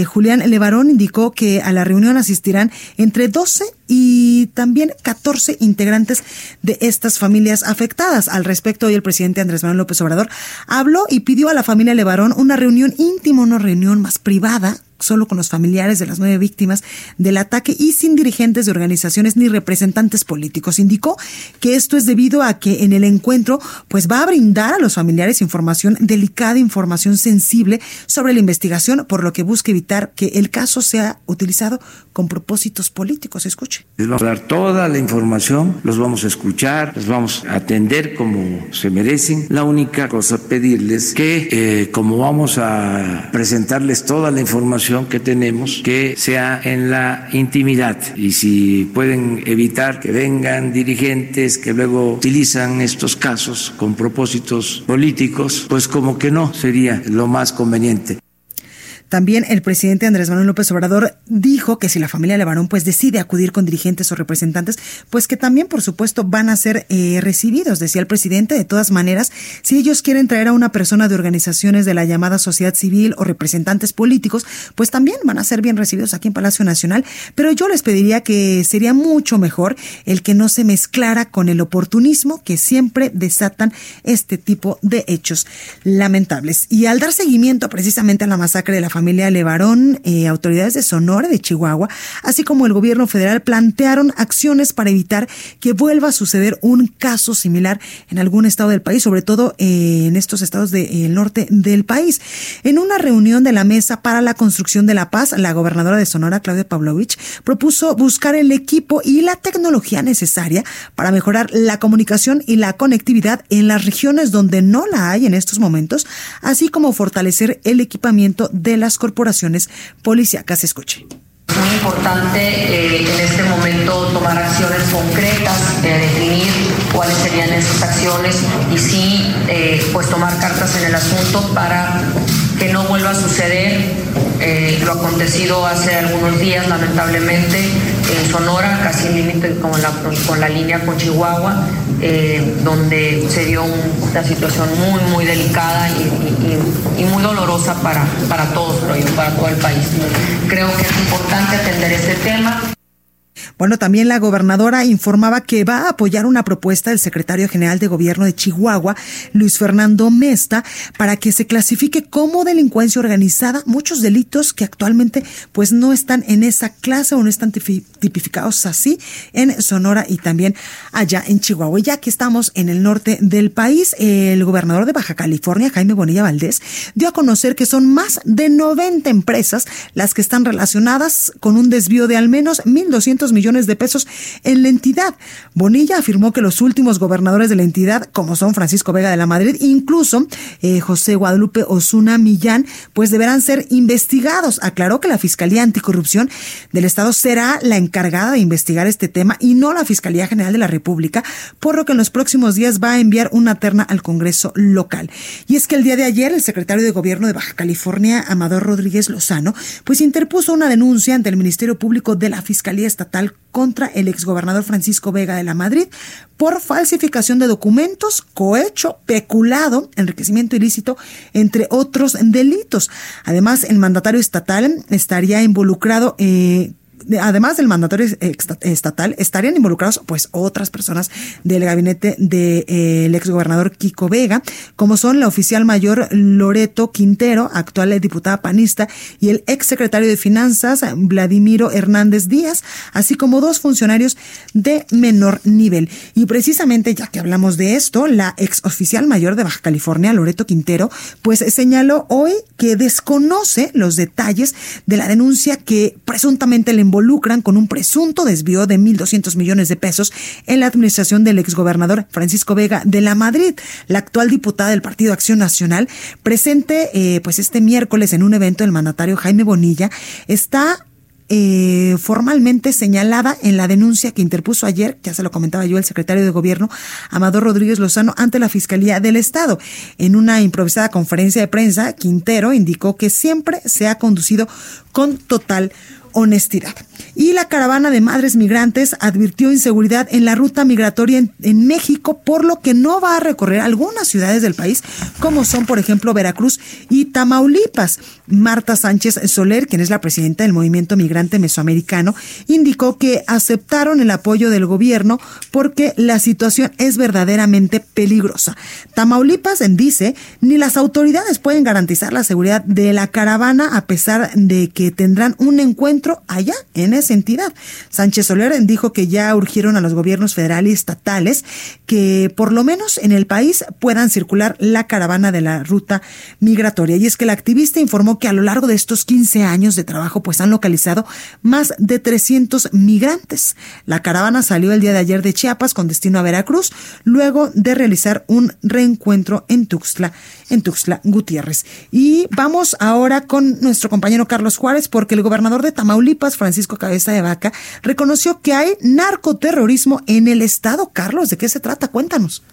Julián 0.05 0.43
Levarón 0.51 0.91
indicó 0.91 1.31
que 1.31 1.63
a 1.63 1.73
la 1.73 1.85
reunión 1.85 2.17
asistirán 2.17 2.73
entre 2.97 3.29
12 3.29 3.67
y 3.95 4.32
también 4.47 4.91
14 5.03 5.23
14 5.23 5.59
integrantes 5.61 6.25
de 6.63 6.79
estas 6.81 7.19
familias 7.19 7.63
afectadas. 7.63 8.29
Al 8.29 8.45
respecto, 8.45 8.87
hoy 8.87 8.95
el 8.95 9.03
presidente 9.03 9.41
Andrés 9.41 9.63
Manuel 9.63 9.79
López 9.79 10.01
Obrador 10.01 10.29
habló 10.67 11.05
y 11.09 11.21
pidió 11.21 11.49
a 11.49 11.55
la 11.55 11.63
familia 11.63 11.95
Levarón 11.95 12.35
una 12.37 12.57
reunión 12.57 12.93
íntima, 12.99 13.43
una 13.43 13.59
reunión 13.59 14.03
más 14.03 14.19
privada 14.19 14.79
solo 15.03 15.27
con 15.27 15.39
los 15.39 15.49
familiares 15.49 15.99
de 15.99 16.07
las 16.07 16.19
nueve 16.19 16.39
víctimas 16.39 16.83
del 17.19 17.37
ataque 17.37 17.75
y 17.79 17.93
sin 17.93 18.15
dirigentes 18.15 18.67
de 18.67 18.71
organizaciones 18.71 19.37
ni 19.37 19.49
representantes 19.49 20.25
políticos. 20.25 20.79
Indicó 20.79 21.17
que 21.61 21.75
esto 21.75 21.97
es 21.97 22.07
debido 22.07 22.43
a 22.43 22.59
que 22.59 22.85
en 22.85 22.93
el 22.93 23.05
encuentro 23.05 23.61
pues 23.89 24.09
va 24.09 24.23
a 24.23 24.27
brindar 24.27 24.75
a 24.75 24.79
los 24.79 24.95
familiares 24.95 25.43
información 25.43 25.97
delicada, 26.01 26.59
información 26.59 27.17
sensible 27.17 27.81
sobre 28.07 28.33
la 28.33 28.41
investigación, 28.41 29.07
por 29.09 29.25
lo 29.25 29.33
que 29.33 29.43
busca 29.43 29.71
evitar 29.71 30.13
que 30.15 30.27
el 30.35 30.51
caso 30.51 30.83
sea 30.83 31.19
utilizado 31.27 31.81
con 32.13 32.29
propósitos 32.29 32.91
políticos. 32.91 33.47
Escuche. 33.47 33.87
Les 33.97 34.07
vamos 34.07 34.23
a 34.23 34.27
dar 34.27 34.41
toda 34.41 34.89
la 34.89 34.99
información, 34.99 35.81
los 35.83 35.99
vamos 35.99 36.25
a 36.25 36.27
escuchar, 36.27 36.93
los 36.95 37.07
vamos 37.07 37.45
a 37.49 37.57
atender 37.57 38.15
como 38.15 38.67
se 38.73 38.91
merecen. 38.91 39.47
La 39.49 39.65
única 39.65 40.09
cosa 40.09 40.39
pedirles 40.39 41.15
que 41.15 41.49
eh, 41.51 41.91
como 41.91 42.19
vamos 42.19 42.59
a 42.59 43.29
presentarles 43.33 44.05
toda 44.05 44.31
la 44.31 44.41
información 44.41 44.92
que 45.09 45.21
tenemos 45.21 45.81
que 45.83 46.15
sea 46.17 46.61
en 46.63 46.91
la 46.91 47.29
intimidad 47.33 47.97
y 48.17 48.33
si 48.33 48.91
pueden 48.93 49.43
evitar 49.47 50.01
que 50.01 50.13
vengan 50.13 50.73
dirigentes 50.73 51.59
que 51.59 51.73
luego 51.73 52.13
utilizan 52.13 52.81
estos 52.81 53.17
casos 53.17 53.73
con 53.77 53.95
propósitos 53.95 54.85
políticos, 54.87 55.67
pues 55.69 55.89
como 55.89 56.19
que 56.19 56.31
no 56.31 56.53
sería 56.53 57.03
lo 57.07 57.27
más 57.27 57.53
conveniente. 57.53 58.22
También 59.13 59.45
el 59.47 59.61
presidente 59.61 60.07
Andrés 60.07 60.31
Manuel 60.31 60.47
López 60.47 60.73
Obrador 60.73 61.19
dijo 61.27 61.79
que 61.79 61.91
si 61.91 61.99
la 61.99 62.09
familia 62.09 62.39
Levarón 62.39 62.67
pues 62.67 62.87
decide 62.87 63.21
acudir 63.21 63.53
con 63.53 63.67
dirigentes 63.67 64.11
o 64.11 64.15
representantes, 64.15 64.79
pues 65.11 65.29
que 65.29 65.37
también 65.37 65.67
por 65.67 65.83
supuesto 65.83 66.25
van 66.25 66.49
a 66.49 66.57
ser 66.57 66.87
eh, 66.89 67.21
recibidos, 67.21 67.79
decía 67.79 68.01
el 68.01 68.07
presidente. 68.07 68.55
De 68.55 68.65
todas 68.65 68.91
maneras, 68.91 69.31
si 69.61 69.77
ellos 69.77 70.01
quieren 70.01 70.29
traer 70.29 70.49
a 70.49 70.55
una 70.55 70.73
persona 70.73 71.09
de 71.09 71.15
organizaciones 71.15 71.85
de 71.85 71.93
la 71.93 72.07
llamada 72.07 72.39
sociedad 72.39 72.75
civil 72.75 73.15
o 73.19 73.25
representantes 73.25 73.93
políticos, 73.93 74.47
pues 74.77 74.91
también 74.91 75.19
van 75.25 75.37
a 75.37 75.45
ser 75.45 75.61
bien 75.61 75.77
recibidos 75.77 76.15
aquí 76.15 76.29
en 76.29 76.35
Palacio 76.35 76.65
Nacional. 76.65 77.05
Pero 77.35 77.53
yo 77.53 77.69
les 77.69 77.83
pediría 77.83 78.23
que 78.23 78.65
sería 78.65 78.95
mucho 78.95 79.37
mejor 79.37 79.77
el 80.07 80.23
que 80.23 80.33
no 80.33 80.49
se 80.49 80.65
mezclara 80.65 81.27
con 81.27 81.51
el 81.51 81.61
oportunismo 81.61 82.43
que 82.43 82.57
siempre 82.57 83.11
desatan 83.13 83.75
este 84.05 84.39
tipo 84.39 84.79
de 84.81 85.05
hechos 85.07 85.47
lamentables. 85.85 86.67
Y 86.71 86.87
al 86.87 86.99
dar 86.99 87.13
seguimiento 87.13 87.69
precisamente 87.69 88.25
a 88.25 88.27
la 88.27 88.39
masacre 88.39 88.77
de 88.77 88.81
la 88.81 88.89
familia 88.89 89.02
familia 89.03 89.33
Levarón, 89.33 90.01
eh, 90.05 90.29
autoridades 90.29 90.75
de 90.75 90.83
Sonora, 90.83 91.27
de 91.27 91.41
Chihuahua, 91.41 91.89
así 92.23 92.45
como 92.45 92.67
el 92.67 92.73
gobierno 92.73 93.09
federal 93.09 93.43
plantearon 93.43 94.13
acciones 94.17 94.73
para 94.73 94.91
evitar 94.91 95.29
que 95.59 95.73
vuelva 95.73 96.11
a 96.11 96.13
suceder 96.13 96.57
un 96.63 96.87
caso 96.87 97.35
similar 97.35 97.81
en 98.11 98.21
algún 98.21 98.47
estado 98.47 98.71
del 98.71 98.81
país, 98.81 99.03
sobre 99.03 99.23
todo 99.23 99.57
eh, 99.59 100.05
en 100.07 100.15
estos 100.15 100.41
estados 100.41 100.71
del 100.71 100.87
eh, 100.89 101.09
norte 101.09 101.49
del 101.51 101.85
país. 101.85 102.21
En 102.63 102.79
una 102.79 102.97
reunión 102.97 103.43
de 103.43 103.51
la 103.51 103.65
Mesa 103.65 104.03
para 104.03 104.21
la 104.21 104.35
Construcción 104.35 104.87
de 104.87 104.95
la 104.95 105.11
Paz, 105.11 105.35
la 105.37 105.53
gobernadora 105.53 105.97
de 105.97 106.07
Sonora, 106.07 106.39
Claudia 106.39 106.69
Pavlovich, 106.69 107.19
propuso 107.43 107.97
buscar 107.97 108.37
el 108.37 108.53
equipo 108.53 109.01
y 109.05 109.23
la 109.23 109.35
tecnología 109.35 110.03
necesaria 110.03 110.63
para 110.95 111.11
mejorar 111.11 111.51
la 111.53 111.81
comunicación 111.81 112.45
y 112.47 112.55
la 112.55 112.75
conectividad 112.75 113.45
en 113.51 113.67
las 113.67 113.85
regiones 113.85 114.31
donde 114.31 114.63
no 114.63 114.87
la 114.87 115.11
hay 115.11 115.27
en 115.27 115.35
estos 115.35 115.59
momentos, 115.59 116.07
así 116.41 116.69
como 116.69 116.93
fortalecer 116.93 117.61
el 117.65 117.81
equipamiento 117.81 118.49
de 118.53 118.77
las 118.77 118.92
corporaciones 118.99 119.71
policíacas. 120.03 120.65
Escuche. 120.65 121.07
Es 121.49 121.57
muy 121.57 121.69
importante 121.75 122.39
eh, 122.39 123.03
en 123.03 123.21
este 123.21 123.43
momento 123.43 124.07
tomar 124.13 124.39
acciones 124.39 124.83
concretas, 124.91 125.85
eh, 125.85 125.99
definir 125.99 126.53
cuáles 126.95 127.17
serían 127.19 127.53
esas 127.53 127.83
acciones 127.83 128.37
y 128.75 128.79
sí, 128.79 129.35
eh, 129.49 129.91
pues 129.93 130.09
tomar 130.09 130.39
cartas 130.39 130.77
en 130.77 130.85
el 130.85 130.95
asunto 130.95 131.53
para 131.53 132.01
que 132.63 132.73
no 132.73 132.85
vuelva 132.85 133.11
a 133.11 133.15
suceder 133.15 133.81
lo 134.85 134.93
acontecido 134.93 135.67
hace 135.67 135.97
algunos 135.97 136.39
días, 136.39 136.69
lamentablemente, 136.69 137.59
en 137.59 138.31
Sonora, 138.31 138.81
casi 138.85 139.09
en 139.09 139.17
límite 139.17 139.57
con 139.57 139.71
la, 139.83 139.91
con 140.27 140.41
la 140.41 140.49
línea 140.49 140.85
con 140.85 140.97
Chihuahua, 140.97 141.67
eh, 142.01 142.55
donde 142.63 143.27
se 143.29 143.47
dio 143.47 143.65
una 143.65 144.23
situación 144.23 144.69
muy, 144.79 145.01
muy 145.11 145.25
delicada 145.25 145.89
y, 145.91 147.05
muy 147.05 147.23
dolorosa 147.23 147.75
para, 147.83 148.05
para 148.29 148.45
todos, 148.55 148.77
para 149.17 149.31
todo 149.35 149.49
el 149.49 149.57
país. 149.57 149.89
Creo 150.49 150.69
que 150.77 150.83
es 150.83 150.99
importante 150.99 151.57
atender 151.57 151.93
este 151.93 152.15
tema. 152.15 152.61
Bueno, 153.59 153.79
también 153.79 154.09
la 154.09 154.19
gobernadora 154.19 154.85
informaba 154.85 155.43
que 155.43 155.65
va 155.65 155.83
a 155.83 155.91
apoyar 155.91 156.27
una 156.27 156.45
propuesta 156.45 156.91
del 156.91 156.99
secretario 156.99 157.49
general 157.49 157.79
de 157.79 157.87
gobierno 157.87 158.25
de 158.25 158.35
Chihuahua, 158.35 158.97
Luis 159.33 159.59
Fernando 159.59 160.11
Mesta, 160.11 160.65
para 160.97 161.17
que 161.17 161.33
se 161.33 161.47
clasifique 161.47 162.05
como 162.05 162.45
delincuencia 162.45 163.01
organizada 163.01 163.63
muchos 163.67 164.01
delitos 164.01 164.53
que 164.53 164.65
actualmente 164.65 165.25
pues 165.53 165.73
no 165.73 165.93
están 165.93 166.25
en 166.27 166.43
esa 166.43 166.71
clase 166.71 167.15
o 167.15 167.23
no 167.23 167.29
están 167.29 167.53
tipificados 167.53 168.67
así 168.67 168.99
en 169.33 169.61
Sonora 169.61 170.07
y 170.09 170.17
también 170.17 170.55
allá 170.93 171.23
en 171.27 171.41
Chihuahua. 171.41 171.81
ya 171.81 171.99
que 171.99 172.11
estamos 172.11 172.53
en 172.55 172.69
el 172.69 172.83
norte 172.83 173.19
del 173.21 173.51
país, 173.51 173.95
el 173.99 174.45
gobernador 174.45 174.87
de 174.87 174.93
Baja 174.93 175.15
California, 175.15 175.71
Jaime 175.71 175.95
Bonilla 175.95 176.23
Valdés, 176.23 176.63
dio 176.95 177.09
a 177.09 177.13
conocer 177.13 177.55
que 177.55 177.67
son 177.67 177.93
más 177.93 178.21
de 178.25 178.49
90 178.49 179.11
empresas 179.11 179.67
las 179.95 180.15
que 180.15 180.21
están 180.21 180.45
relacionadas 180.45 181.33
con 181.41 181.57
un 181.57 181.71
desvío 181.71 182.09
de 182.09 182.17
al 182.17 182.29
menos 182.29 182.63
1.200 182.65 183.33
millones 183.33 183.42
de 183.43 183.77
pesos 183.77 184.07
en 184.45 184.63
la 184.63 184.69
entidad. 184.69 185.15
Bonilla 185.53 185.99
afirmó 185.99 186.33
que 186.33 186.41
los 186.41 186.61
últimos 186.61 187.01
gobernadores 187.01 187.49
de 187.51 187.57
la 187.57 187.65
entidad, 187.65 188.05
como 188.13 188.37
son 188.37 188.55
Francisco 188.55 188.93
Vega 188.93 189.11
de 189.11 189.17
la 189.17 189.27
Madrid, 189.27 189.57
incluso 189.61 190.27
eh, 190.63 190.81
José 190.81 191.17
Guadalupe 191.17 191.65
Osuna 191.67 192.19
Millán, 192.19 192.67
pues 192.93 193.11
deberán 193.11 193.43
ser 193.43 193.67
investigados. 193.71 194.61
Aclaró 194.63 195.01
que 195.01 195.09
la 195.09 195.19
Fiscalía 195.19 195.65
Anticorrupción 195.65 196.31
del 196.73 196.85
Estado 196.85 197.13
será 197.13 197.59
la 197.63 197.77
encargada 197.77 198.31
de 198.31 198.39
investigar 198.39 198.87
este 198.87 199.09
tema 199.09 199.37
y 199.41 199.55
no 199.55 199.73
la 199.73 199.85
Fiscalía 199.85 200.29
General 200.29 200.53
de 200.53 200.59
la 200.59 200.69
República, 200.69 201.25
por 201.59 201.77
lo 201.77 201.85
que 201.85 201.93
en 201.93 201.99
los 201.99 202.11
próximos 202.11 202.55
días 202.55 202.79
va 202.81 202.93
a 202.93 203.01
enviar 203.01 203.29
una 203.33 203.57
terna 203.57 203.83
al 203.83 204.03
Congreso 204.03 204.53
local. 204.55 205.11
Y 205.49 205.57
es 205.57 205.67
que 205.67 205.75
el 205.75 205.83
día 205.83 205.97
de 205.97 206.05
ayer 206.05 206.33
el 206.33 206.43
secretario 206.43 206.85
de 206.85 206.93
Gobierno 206.93 207.27
de 207.27 207.33
Baja 207.33 207.55
California, 207.55 208.25
Amador 208.29 208.63
Rodríguez 208.63 209.11
Lozano, 209.11 209.53
pues 209.85 210.01
interpuso 210.01 210.53
una 210.53 210.69
denuncia 210.69 211.15
ante 211.15 211.29
el 211.29 211.37
Ministerio 211.37 211.79
Público 211.79 212.15
de 212.15 212.31
la 212.31 212.41
Fiscalía 212.41 212.87
Estatal 212.87 213.32
contra 213.51 213.87
el 213.87 214.09
exgobernador 214.09 214.65
Francisco 214.65 215.13
Vega 215.13 215.37
de 215.37 215.45
la 215.45 215.55
Madrid 215.55 215.87
por 216.37 216.61
falsificación 216.61 217.39
de 217.39 217.47
documentos, 217.47 218.23
cohecho, 218.23 218.99
peculado, 219.07 219.91
enriquecimiento 219.97 220.57
ilícito, 220.57 220.97
entre 221.33 221.67
otros 221.71 222.17
delitos. 222.21 222.91
Además, 223.25 223.65
el 223.65 223.79
mandatario 223.79 224.21
estatal 224.21 224.85
estaría 224.89 225.43
involucrado 225.43 226.17
eh, 226.19 226.73
además 227.21 227.57
del 227.57 227.69
mandatorio 227.69 228.07
estatal, 228.61 229.15
estarían 229.19 229.57
involucrados 229.57 230.01
pues 230.07 230.29
otras 230.33 230.71
personas 230.71 231.11
del 231.45 231.65
gabinete 231.65 232.17
del 232.19 232.65
eh, 232.69 233.07
ex 233.07 233.23
exgobernador 233.23 233.73
Kiko 233.73 234.09
Vega, 234.09 234.43
como 234.77 234.97
son 234.97 235.21
la 235.21 235.29
oficial 235.29 235.65
mayor 235.65 236.09
Loreto 236.11 236.93
Quintero, 236.93 237.51
actual 237.53 237.99
diputada 238.01 238.43
panista, 238.43 238.89
y 239.21 239.29
el 239.29 239.45
ex 239.47 239.67
secretario 239.67 240.09
de 240.09 240.17
Finanzas 240.17 240.85
Vladimiro 240.97 241.71
Hernández 241.71 242.29
Díaz, 242.29 242.63
así 242.93 243.15
como 243.15 243.41
dos 243.41 243.61
funcionarios 243.61 244.17
de 244.55 244.87
menor 244.91 245.41
nivel. 245.45 245.89
Y 246.15 246.27
precisamente, 246.27 246.95
ya 246.95 247.07
que 247.07 247.21
hablamos 247.21 247.57
de 247.57 247.77
esto, 247.77 248.07
la 248.07 248.35
ex 248.39 248.65
oficial 248.65 249.07
mayor 249.07 249.37
de 249.37 249.45
Baja 249.45 249.61
California, 249.61 250.13
Loreto 250.13 250.47
Quintero, 250.47 250.91
pues 251.23 251.45
señaló 251.49 252.07
hoy 252.09 252.33
que 252.57 252.77
desconoce 252.77 253.71
los 253.75 253.97
detalles 253.97 254.55
de 254.87 254.97
la 254.97 255.09
denuncia 255.09 255.57
que 255.57 255.97
presuntamente 256.05 256.73
le 256.73 256.81
involucran 256.93 257.41
con 257.41 257.57
un 257.57 257.69
presunto 257.69 258.27
desvío 258.27 258.67
de 258.67 258.79
1.200 258.79 259.35
millones 259.37 259.71
de 259.71 259.77
pesos 259.77 260.13
en 260.47 260.61
la 260.61 260.67
administración 260.67 261.25
del 261.25 261.39
exgobernador 261.39 262.07
Francisco 262.11 262.55
Vega 262.55 262.83
de 262.85 263.01
la 263.01 263.15
Madrid, 263.15 263.55
la 263.87 264.01
actual 264.01 264.29
diputada 264.29 264.69
del 264.69 264.83
Partido 264.83 265.15
Acción 265.15 265.39
Nacional, 265.39 265.89
presente 266.23 266.91
eh, 266.93 267.23
pues 267.23 267.39
este 267.39 267.63
miércoles 267.63 268.13
en 268.13 268.23
un 268.23 268.35
evento 268.35 268.63
del 268.63 268.73
mandatario 268.73 269.17
Jaime 269.17 269.43
Bonilla, 269.43 269.91
está 270.29 270.85
eh, 271.31 271.97
formalmente 271.99 272.75
señalada 272.75 273.39
en 273.43 273.57
la 273.57 273.69
denuncia 273.69 274.11
que 274.11 274.21
interpuso 274.21 274.67
ayer, 274.67 274.99
ya 275.03 275.15
se 275.15 275.23
lo 275.23 275.31
comentaba 275.31 275.65
yo, 275.65 275.79
el 275.79 275.85
secretario 275.85 276.23
de 276.23 276.29
Gobierno, 276.29 276.69
Amador 277.09 277.45
Rodríguez 277.45 277.79
Lozano, 277.79 278.13
ante 278.19 278.39
la 278.39 278.51
Fiscalía 278.51 279.01
del 279.01 279.17
Estado. 279.17 279.59
En 279.97 280.15
una 280.15 280.43
improvisada 280.43 280.91
conferencia 280.91 281.41
de 281.41 281.49
prensa, 281.49 281.95
Quintero 281.95 282.53
indicó 282.53 282.99
que 282.99 283.09
siempre 283.09 283.63
se 283.65 283.89
ha 283.89 283.95
conducido 283.95 284.47
con 284.93 285.17
total 285.17 285.73
honestidad. 286.13 286.75
Y 287.15 287.33
la 287.33 287.49
caravana 287.49 287.91
de 287.91 288.01
madres 288.01 288.37
migrantes 288.37 288.97
advirtió 289.01 289.53
inseguridad 289.53 290.09
en 290.11 290.25
la 290.25 290.35
ruta 290.35 290.65
migratoria 290.65 291.23
en, 291.43 291.67
México, 291.67 292.23
por 292.25 292.45
lo 292.45 292.61
que 292.61 292.75
no 292.75 293.01
va 293.01 293.17
a 293.17 293.21
recorrer 293.21 293.61
algunas 293.61 294.09
ciudades 294.09 294.43
del 294.43 294.55
país, 294.55 294.83
como 295.21 295.45
son, 295.45 295.67
por 295.67 295.79
ejemplo, 295.79 296.15
Veracruz 296.15 296.59
y 296.89 297.07
Tamaulipas. 297.07 297.99
Marta 298.27 298.77
Sánchez 298.77 299.21
Soler, 299.27 299.67
quien 299.67 299.83
es 299.83 299.91
la 299.91 300.01
presidenta 300.01 300.45
del 300.45 300.55
Movimiento 300.55 300.97
Migrante 300.97 301.39
Mesoamericano, 301.39 302.15
indicó 302.47 302.97
que 302.97 303.25
aceptaron 303.27 304.01
el 304.01 304.11
apoyo 304.11 304.49
del 304.49 304.65
gobierno 304.65 305.21
porque 305.51 305.93
la 305.97 306.19
situación 306.19 306.73
es 306.79 306.97
verdaderamente 306.97 307.81
peligrosa. 307.81 308.57
Tamaulipas 308.95 309.63
dice, 309.77 310.15
ni 310.41 310.57
las 310.57 310.77
autoridades 310.77 311.39
pueden 311.39 311.65
garantizar 311.65 312.13
la 312.13 312.25
seguridad 312.25 312.65
de 312.65 312.93
la 312.93 313.09
caravana 313.09 313.77
a 313.77 313.87
pesar 313.87 314.31
de 314.35 314.71
que 314.71 314.91
tendrán 314.91 315.35
un 315.39 315.61
encuentro 315.61 316.23
allá 316.27 316.55
en 316.75 316.95
entidad. 317.11 317.53
Sánchez 317.91 318.27
Soler 318.27 318.53
dijo 318.63 318.93
que 318.93 319.09
ya 319.09 319.35
urgieron 319.35 319.77
a 319.77 319.81
los 319.81 319.95
gobiernos 319.95 320.35
federales 320.35 320.71
y 320.71 320.75
estatales 320.75 321.45
que 321.87 322.33
por 322.37 322.53
lo 322.53 322.65
menos 322.65 322.99
en 322.99 323.13
el 323.13 323.27
país 323.27 323.65
puedan 323.79 324.11
circular 324.11 324.57
la 324.59 324.87
caravana 324.87 325.33
de 325.33 325.41
la 325.41 325.63
ruta 325.63 326.03
migratoria. 326.41 326.97
Y 326.97 327.07
es 327.07 327.17
que 327.17 327.25
el 327.25 327.31
activista 327.31 327.81
informó 327.81 328.19
que 328.19 328.29
a 328.29 328.33
lo 328.33 328.43
largo 328.43 328.67
de 328.67 328.75
estos 328.75 329.05
15 329.05 329.45
años 329.45 329.75
de 329.75 329.85
trabajo 329.85 330.23
pues 330.23 330.41
han 330.41 330.51
localizado 330.51 331.07
más 331.43 331.75
de 331.79 331.99
300 331.99 332.71
migrantes. 332.73 333.57
La 333.87 334.03
caravana 334.03 334.43
salió 334.43 334.73
el 334.73 334.81
día 334.81 334.93
de 334.93 334.99
ayer 334.99 335.23
de 335.23 335.33
Chiapas 335.33 335.75
con 335.75 335.89
destino 335.89 336.19
a 336.19 336.23
Veracruz 336.23 336.73
luego 337.05 337.51
de 337.55 337.75
realizar 337.75 338.25
un 338.27 338.53
reencuentro 338.63 339.45
en 339.49 339.67
Tuxtla, 339.67 340.13
en 340.51 340.63
Tuxtla 340.63 341.01
Gutiérrez. 341.05 341.65
Y 341.91 342.27
vamos 342.31 342.77
ahora 342.81 343.27
con 343.27 343.61
nuestro 343.61 343.91
compañero 343.91 344.29
Carlos 344.29 344.57
Juárez 344.57 344.89
porque 344.89 345.15
el 345.15 345.23
gobernador 345.23 345.63
de 345.63 345.73
Tamaulipas, 345.73 346.37
Francisco 346.37 346.77
Cabeza 346.93 347.13
de 347.13 347.23
Vaca, 347.23 347.53
reconoció 347.83 348.43
que 348.43 348.53
hay 348.53 348.75
narcoterrorismo 348.83 350.01
en 350.07 350.29
el 350.29 350.43
estado. 350.43 350.91
Carlos, 350.93 351.31
¿de 351.31 351.39
qué 351.39 351.49
se 351.49 351.59
trata? 351.59 351.89
Cuéntanos. 351.89 352.45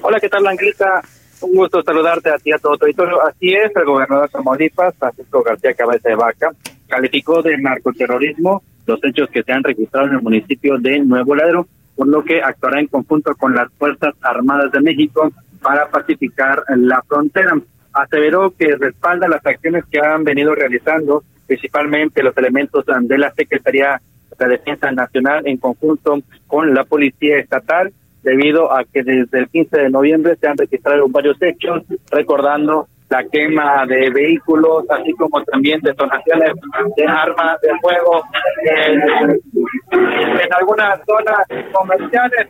Hola, 0.00 0.18
¿qué 0.18 0.30
tal, 0.30 0.44
Blanquita? 0.44 1.02
Un 1.42 1.54
gusto 1.56 1.82
saludarte 1.82 2.30
a 2.30 2.38
ti 2.38 2.52
a 2.52 2.58
todo 2.58 2.78
tu 2.78 2.86
auditorio. 2.86 3.22
Así 3.22 3.52
es, 3.52 3.70
el 3.76 3.84
gobernador 3.84 4.24
de 4.24 4.32
Tamaulipas, 4.32 4.94
Francisco 4.98 5.42
García 5.42 5.74
Cabeza 5.74 6.08
de 6.08 6.14
Vaca, 6.14 6.52
calificó 6.88 7.42
de 7.42 7.58
narcoterrorismo 7.58 8.62
los 8.86 8.98
hechos 9.04 9.28
que 9.28 9.42
se 9.42 9.52
han 9.52 9.62
registrado 9.62 10.06
en 10.06 10.14
el 10.14 10.22
municipio 10.22 10.78
de 10.78 11.00
Nuevo 11.00 11.34
Ladero, 11.34 11.66
por 11.96 12.08
lo 12.08 12.24
que 12.24 12.42
actuará 12.42 12.80
en 12.80 12.86
conjunto 12.86 13.34
con 13.34 13.54
las 13.54 13.70
Fuerzas 13.78 14.14
Armadas 14.22 14.72
de 14.72 14.80
México 14.80 15.30
para 15.60 15.90
pacificar 15.90 16.64
la 16.78 17.02
frontera. 17.02 17.60
Aseveró 17.92 18.54
que 18.56 18.74
respalda 18.76 19.28
las 19.28 19.44
acciones 19.44 19.84
que 19.90 20.00
han 20.00 20.24
venido 20.24 20.54
realizando, 20.54 21.24
principalmente 21.50 22.22
los 22.22 22.36
elementos 22.36 22.84
de 22.86 23.18
la 23.18 23.32
Secretaría 23.32 24.00
de 24.38 24.46
Defensa 24.46 24.92
Nacional 24.92 25.42
en 25.48 25.56
conjunto 25.56 26.20
con 26.46 26.72
la 26.72 26.84
Policía 26.84 27.38
Estatal 27.38 27.92
debido 28.22 28.72
a 28.72 28.84
que 28.84 29.02
desde 29.02 29.40
el 29.40 29.48
15 29.48 29.80
de 29.80 29.90
noviembre 29.90 30.36
se 30.36 30.46
han 30.46 30.56
registrado 30.56 31.08
varios 31.08 31.42
hechos, 31.42 31.82
recordando 32.12 32.86
la 33.08 33.24
quema 33.24 33.84
de 33.84 34.10
vehículos, 34.10 34.84
así 34.90 35.10
como 35.14 35.42
también 35.42 35.80
detonaciones 35.80 36.52
de 36.96 37.04
armas 37.04 37.60
de 37.62 37.70
fuego 37.80 38.22
en, 38.62 39.02
algunas 40.56 41.00
zonas 41.04 41.40
comerciales. 41.72 42.46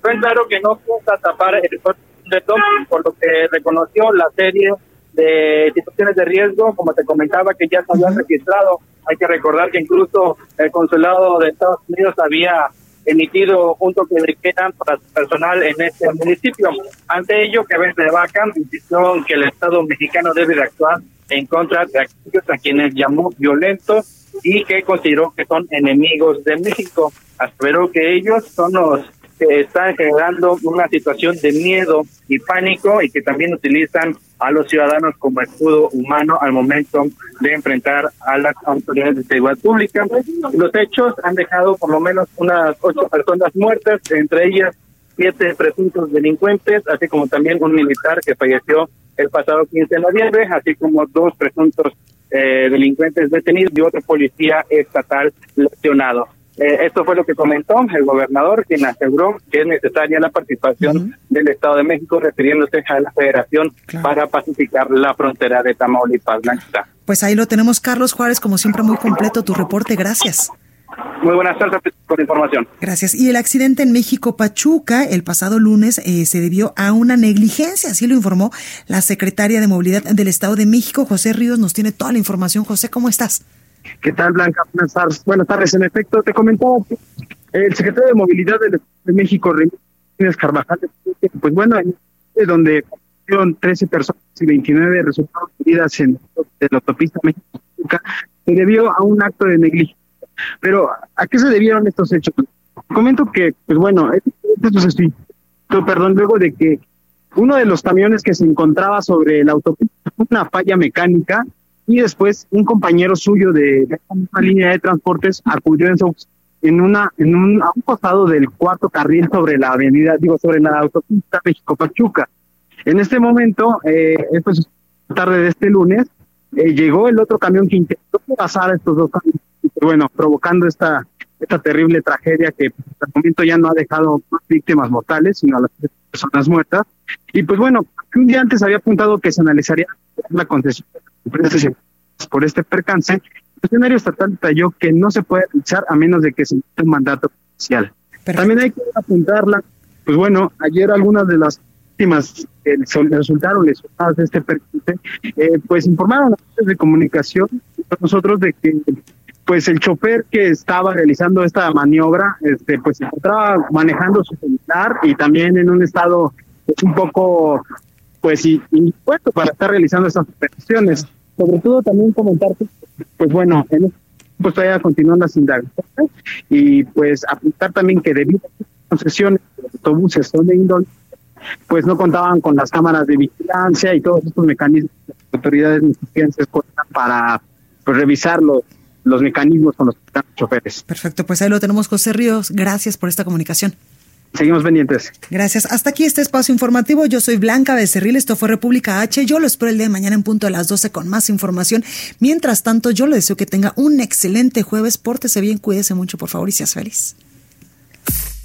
Fue 0.00 0.16
claro 0.20 0.46
que 0.48 0.60
no 0.60 0.76
pudo 0.76 1.00
tapar 1.20 1.56
el 1.56 1.62
de 1.62 2.40
por 2.88 3.04
lo 3.04 3.12
que 3.14 3.48
reconoció 3.50 4.12
la 4.12 4.28
serie 4.36 4.70
de 5.14 5.72
situaciones 5.74 6.16
de 6.16 6.24
riesgo, 6.24 6.74
como 6.74 6.92
te 6.92 7.04
comentaba, 7.04 7.54
que 7.54 7.68
ya 7.68 7.82
se 7.82 7.92
habían 7.92 8.16
registrado. 8.16 8.80
Hay 9.06 9.16
que 9.16 9.26
recordar 9.26 9.70
que 9.70 9.80
incluso 9.80 10.36
el 10.58 10.70
consulado 10.70 11.38
de 11.38 11.48
Estados 11.48 11.80
Unidos 11.88 12.14
había 12.18 12.66
emitido 13.06 13.76
un 13.80 13.92
toque 13.92 14.14
de 14.14 14.34
queda 14.34 14.70
para 14.78 14.96
su 14.96 15.12
personal 15.12 15.62
en 15.62 15.80
este 15.80 16.12
municipio. 16.12 16.70
Ante 17.08 17.44
ello, 17.44 17.64
que 17.64 17.76
de 17.76 18.10
Vaca 18.10 18.44
insistió 18.54 18.98
que 19.26 19.34
el 19.34 19.44
Estado 19.44 19.82
mexicano 19.82 20.32
debe 20.32 20.54
de 20.54 20.62
actuar 20.62 21.00
en 21.30 21.46
contra 21.46 21.84
de 21.86 22.00
aquellos 22.00 22.50
a 22.50 22.58
quienes 22.58 22.94
llamó 22.94 23.30
violentos 23.38 24.24
y 24.42 24.64
que 24.64 24.82
consideró 24.82 25.32
que 25.36 25.44
son 25.44 25.66
enemigos 25.70 26.42
de 26.44 26.56
México. 26.56 27.12
Aseveró 27.38 27.90
que 27.90 28.14
ellos 28.14 28.46
son 28.46 28.72
los 28.72 29.00
que 29.38 29.60
están 29.60 29.96
generando 29.96 30.58
una 30.62 30.88
situación 30.88 31.36
de 31.42 31.52
miedo 31.52 32.02
y 32.28 32.38
pánico 32.38 33.02
y 33.02 33.10
que 33.10 33.22
también 33.22 33.54
utilizan 33.54 34.16
a 34.38 34.50
los 34.50 34.68
ciudadanos 34.68 35.14
como 35.18 35.40
escudo 35.40 35.88
humano 35.90 36.38
al 36.40 36.52
momento 36.52 37.04
de 37.40 37.52
enfrentar 37.52 38.10
a 38.20 38.38
las 38.38 38.54
autoridades 38.64 39.16
de 39.16 39.22
seguridad 39.24 39.58
pública. 39.58 40.06
Los 40.52 40.74
hechos 40.74 41.14
han 41.22 41.34
dejado 41.34 41.76
por 41.76 41.90
lo 41.90 42.00
menos 42.00 42.28
unas 42.36 42.76
ocho 42.80 43.08
personas 43.08 43.54
muertas, 43.54 44.00
entre 44.10 44.46
ellas 44.46 44.76
siete 45.16 45.54
presuntos 45.54 46.12
delincuentes, 46.12 46.82
así 46.88 47.08
como 47.08 47.26
también 47.26 47.62
un 47.62 47.74
militar 47.74 48.20
que 48.20 48.34
falleció 48.34 48.88
el 49.16 49.30
pasado 49.30 49.64
15 49.66 49.94
de 49.94 50.00
noviembre, 50.00 50.48
así 50.50 50.74
como 50.74 51.06
dos 51.06 51.34
presuntos 51.36 51.92
eh, 52.30 52.68
delincuentes 52.68 53.30
detenidos 53.30 53.72
y 53.76 53.80
otro 53.80 54.00
policía 54.02 54.64
estatal 54.68 55.32
lesionado. 55.54 56.26
Eh, 56.56 56.86
esto 56.86 57.04
fue 57.04 57.16
lo 57.16 57.24
que 57.24 57.34
comentó 57.34 57.74
el 57.80 58.04
gobernador, 58.04 58.64
quien 58.66 58.84
aseguró 58.84 59.38
que 59.50 59.62
es 59.62 59.66
necesaria 59.66 60.20
la 60.20 60.30
participación 60.30 61.16
del 61.28 61.48
Estado 61.48 61.76
de 61.76 61.82
México, 61.84 62.20
refiriéndose 62.20 62.84
a 62.86 63.00
la 63.00 63.10
Federación 63.10 63.72
para 64.02 64.26
pacificar 64.26 64.90
la 64.90 65.14
frontera 65.14 65.62
de 65.62 65.74
Tamaulipas. 65.74 66.42
Blanca. 66.42 66.88
Pues 67.04 67.22
ahí 67.22 67.34
lo 67.34 67.46
tenemos, 67.46 67.80
Carlos 67.80 68.12
Juárez, 68.12 68.40
como 68.40 68.58
siempre, 68.58 68.82
muy 68.82 68.96
completo 68.96 69.42
tu 69.42 69.54
reporte. 69.54 69.96
Gracias. 69.96 70.50
Muy 71.22 71.34
buenas 71.34 71.58
tardes 71.58 71.80
por 72.06 72.18
la 72.18 72.22
información. 72.22 72.68
Gracias. 72.80 73.14
Y 73.14 73.28
el 73.28 73.36
accidente 73.36 73.82
en 73.82 73.92
México 73.92 74.36
Pachuca 74.36 75.04
el 75.04 75.24
pasado 75.24 75.58
lunes 75.58 75.98
eh, 76.04 76.26
se 76.26 76.40
debió 76.40 76.72
a 76.76 76.92
una 76.92 77.16
negligencia, 77.16 77.90
así 77.90 78.06
lo 78.06 78.14
informó 78.14 78.52
la 78.86 79.00
secretaria 79.00 79.60
de 79.60 79.66
Movilidad 79.66 80.02
del 80.02 80.28
Estado 80.28 80.54
de 80.54 80.66
México, 80.66 81.04
José 81.04 81.32
Ríos. 81.32 81.58
Nos 81.58 81.72
tiene 81.72 81.92
toda 81.92 82.12
la 82.12 82.18
información. 82.18 82.64
José, 82.64 82.90
¿cómo 82.90 83.08
estás? 83.08 83.42
¿Qué 84.00 84.12
tal, 84.12 84.32
Blanca? 84.32 84.62
Buenas 84.72 84.92
tardes. 84.92 85.24
Buenas 85.24 85.46
tardes. 85.46 85.74
En 85.74 85.82
efecto, 85.82 86.22
te 86.22 86.32
comentaba 86.32 86.76
el 87.52 87.74
secretario 87.74 88.08
de 88.08 88.14
Movilidad 88.14 88.58
de 88.60 89.12
México, 89.12 89.52
René 89.52 89.72
Carvajal, 90.36 90.80
pues 91.40 91.54
bueno, 91.54 91.76
de 92.34 92.46
donde 92.46 92.84
fueron 93.26 93.54
13 93.54 93.86
personas 93.86 94.22
y 94.40 94.46
29 94.46 95.02
resultados 95.02 95.50
heridas 95.60 95.98
en, 96.00 96.18
la 96.60 96.78
autopista 96.78 97.20
México 97.22 97.60
se 98.44 98.52
debió 98.52 98.90
a 98.90 99.02
un 99.02 99.22
acto 99.22 99.46
de 99.46 99.58
negligencia. 99.58 99.96
Pero, 100.60 100.90
¿a 101.14 101.26
qué 101.26 101.38
se 101.38 101.48
debieron 101.48 101.86
estos 101.86 102.12
hechos? 102.12 102.34
Comento 102.88 103.30
que, 103.30 103.54
pues 103.66 103.78
bueno, 103.78 104.10
esto 104.12 104.80
se 104.80 105.12
perdón, 105.68 106.14
luego 106.14 106.38
de 106.38 106.52
que 106.52 106.80
uno 107.36 107.56
de 107.56 107.64
los 107.64 107.82
camiones 107.82 108.22
que 108.22 108.34
se 108.34 108.44
encontraba 108.44 109.02
sobre 109.02 109.44
la 109.44 109.52
autopista 109.52 109.94
una 110.16 110.44
falla 110.44 110.76
mecánica 110.76 111.44
y 111.86 112.00
después 112.00 112.46
un 112.50 112.64
compañero 112.64 113.14
suyo 113.16 113.52
de, 113.52 113.98
una 114.08 114.40
línea 114.40 114.70
de 114.70 114.78
transportes 114.78 115.42
acudió 115.44 115.88
en, 115.88 115.96
en 116.62 116.80
una 116.80 117.12
en 117.18 117.34
un, 117.34 117.62
a 117.62 117.70
un 117.74 117.82
costado 117.82 118.26
del 118.26 118.48
cuarto 118.50 118.88
carril 118.88 119.28
sobre 119.30 119.58
la 119.58 119.72
avenida, 119.72 120.16
digo, 120.18 120.38
sobre 120.38 120.60
la 120.60 120.78
autopista 120.80 121.40
México-Pachuca. 121.44 122.28
En 122.84 123.00
este 123.00 123.18
momento, 123.18 123.80
eh, 123.84 124.16
esto 124.32 124.50
es 124.50 124.68
tarde 125.14 125.38
de 125.38 125.48
este 125.48 125.68
lunes, 125.68 126.06
eh, 126.56 126.74
llegó 126.74 127.08
el 127.08 127.18
otro 127.18 127.38
camión 127.38 127.68
que 127.68 127.76
intentó 127.76 128.18
pasar 128.36 128.74
estos 128.74 128.96
dos 128.96 129.10
camiones, 129.10 129.40
bueno, 129.80 130.08
provocando 130.14 130.66
esta 130.66 131.06
esta 131.40 131.58
terrible 131.58 132.00
tragedia 132.00 132.52
que 132.52 132.68
hasta 132.68 133.06
el 133.06 133.12
momento 133.14 133.44
ya 133.44 133.58
no 133.58 133.68
ha 133.68 133.74
dejado 133.74 134.22
víctimas 134.48 134.90
mortales, 134.90 135.38
sino 135.38 135.58
a 135.58 135.62
las 135.62 135.70
personas 136.10 136.48
muertas. 136.48 136.86
Y 137.32 137.42
pues 137.42 137.58
bueno, 137.58 137.86
un 138.14 138.26
día 138.26 138.40
antes 138.40 138.62
había 138.62 138.78
apuntado 138.78 139.18
que 139.18 139.30
se 139.30 139.42
analizaría 139.42 139.86
la 140.30 140.44
concesión 140.44 140.86
por 142.30 142.44
este 142.44 142.62
percance, 142.62 143.14
el 143.14 143.20
funcionario 143.60 143.96
estatal 143.96 144.30
detalló 144.30 144.70
que 144.70 144.92
no 144.92 145.10
se 145.10 145.22
puede 145.22 145.44
realizar 145.52 145.84
a 145.88 145.94
menos 145.94 146.22
de 146.22 146.32
que 146.32 146.44
se 146.44 146.56
un 146.56 146.88
mandato 146.88 147.30
oficial. 147.54 147.92
También 148.24 148.58
hay 148.58 148.70
que 148.70 148.82
apuntarla, 148.94 149.62
pues 150.04 150.16
bueno, 150.16 150.52
ayer 150.60 150.90
algunas 150.90 151.26
de 151.26 151.38
las 151.38 151.60
víctimas 151.90 152.46
que 152.64 152.76
resultaron 153.10 153.66
lesionadas 153.66 154.16
de 154.16 154.24
este 154.24 154.40
percance, 154.40 154.94
eh, 155.36 155.58
pues 155.66 155.86
informaron 155.86 156.26
a 156.26 156.30
los 156.30 156.40
medios 156.50 156.66
de 156.66 156.76
comunicación 156.76 157.48
nosotros 158.00 158.40
de 158.40 158.52
que 158.54 158.74
pues 159.44 159.68
el 159.68 159.78
chofer 159.78 160.24
que 160.30 160.48
estaba 160.48 160.94
realizando 160.94 161.44
esta 161.44 161.70
maniobra, 161.70 162.36
este, 162.40 162.78
pues 162.78 162.96
se 162.96 163.04
encontraba 163.04 163.66
manejando 163.70 164.24
su 164.24 164.34
celular 164.36 164.98
y 165.02 165.14
también 165.14 165.58
en 165.58 165.68
un 165.68 165.82
estado 165.82 166.32
pues, 166.64 166.82
un 166.82 166.94
poco 166.94 167.62
pues 168.24 168.46
impuesto 168.46 169.30
para 169.32 169.52
estar 169.52 169.70
realizando 169.70 170.08
estas 170.08 170.26
operaciones. 170.26 171.06
Sobre 171.36 171.58
todo 171.58 171.82
también 171.82 172.10
comentarte, 172.12 172.66
pues 173.18 173.30
bueno, 173.30 173.66
en 173.68 173.84
este 173.84 173.98
pues 174.38 174.54
todavía 174.54 174.80
continúan 174.80 175.18
las 175.18 175.36
indagaciones 175.36 176.10
y 176.48 176.84
pues 176.84 177.22
apuntar 177.28 177.74
también 177.74 178.00
que 178.00 178.14
debido 178.14 178.40
a 178.42 178.48
las 178.60 178.68
concesiones 178.88 179.40
de 179.58 179.68
autobuses 179.74 180.26
son 180.26 180.46
de 180.46 180.56
índole, 180.56 180.86
pues 181.66 181.84
no 181.84 181.98
contaban 181.98 182.40
con 182.40 182.56
las 182.56 182.70
cámaras 182.70 183.06
de 183.06 183.18
vigilancia 183.18 183.94
y 183.94 184.00
todos 184.00 184.24
estos 184.24 184.46
mecanismos 184.46 184.90
que 185.06 185.12
las 185.12 185.34
autoridades 185.34 185.82
mexicanas 185.82 186.36
para 186.94 187.42
pues, 187.84 187.98
revisar 187.98 188.40
los, 188.42 188.62
los 189.04 189.20
mecanismos 189.20 189.76
con 189.76 189.88
los 189.88 189.96
choferes. 190.34 190.82
Perfecto, 190.82 191.26
pues 191.26 191.42
ahí 191.42 191.50
lo 191.50 191.60
tenemos, 191.60 191.88
José 191.88 192.14
Ríos. 192.14 192.52
Gracias 192.52 192.96
por 192.96 193.10
esta 193.10 193.22
comunicación. 193.24 193.74
Seguimos 194.34 194.64
pendientes. 194.64 195.12
Gracias. 195.30 195.66
Hasta 195.66 195.90
aquí 195.90 196.04
este 196.04 196.20
espacio 196.20 196.52
informativo. 196.52 197.06
Yo 197.06 197.20
soy 197.20 197.36
Blanca 197.36 197.74
Becerril. 197.74 198.16
Esto 198.16 198.34
fue 198.34 198.48
República 198.48 199.00
H. 199.00 199.24
Yo 199.26 199.38
lo 199.38 199.46
espero 199.46 199.70
el 199.70 199.78
día 199.78 199.86
de 199.86 199.92
mañana 199.92 200.16
en 200.16 200.24
punto 200.24 200.48
a 200.48 200.50
las 200.50 200.66
12 200.66 200.90
con 200.90 201.08
más 201.08 201.30
información. 201.30 201.84
Mientras 202.18 202.64
tanto, 202.64 202.90
yo 202.90 203.06
le 203.06 203.16
deseo 203.16 203.36
que 203.36 203.46
tenga 203.46 203.72
un 203.76 204.00
excelente 204.00 204.62
jueves. 204.62 204.98
Pórtese 204.98 205.40
bien, 205.40 205.58
cuídese 205.58 205.94
mucho, 205.94 206.18
por 206.18 206.28
favor, 206.28 206.48
y 206.48 206.52
seas 206.52 206.74
feliz. 206.74 207.14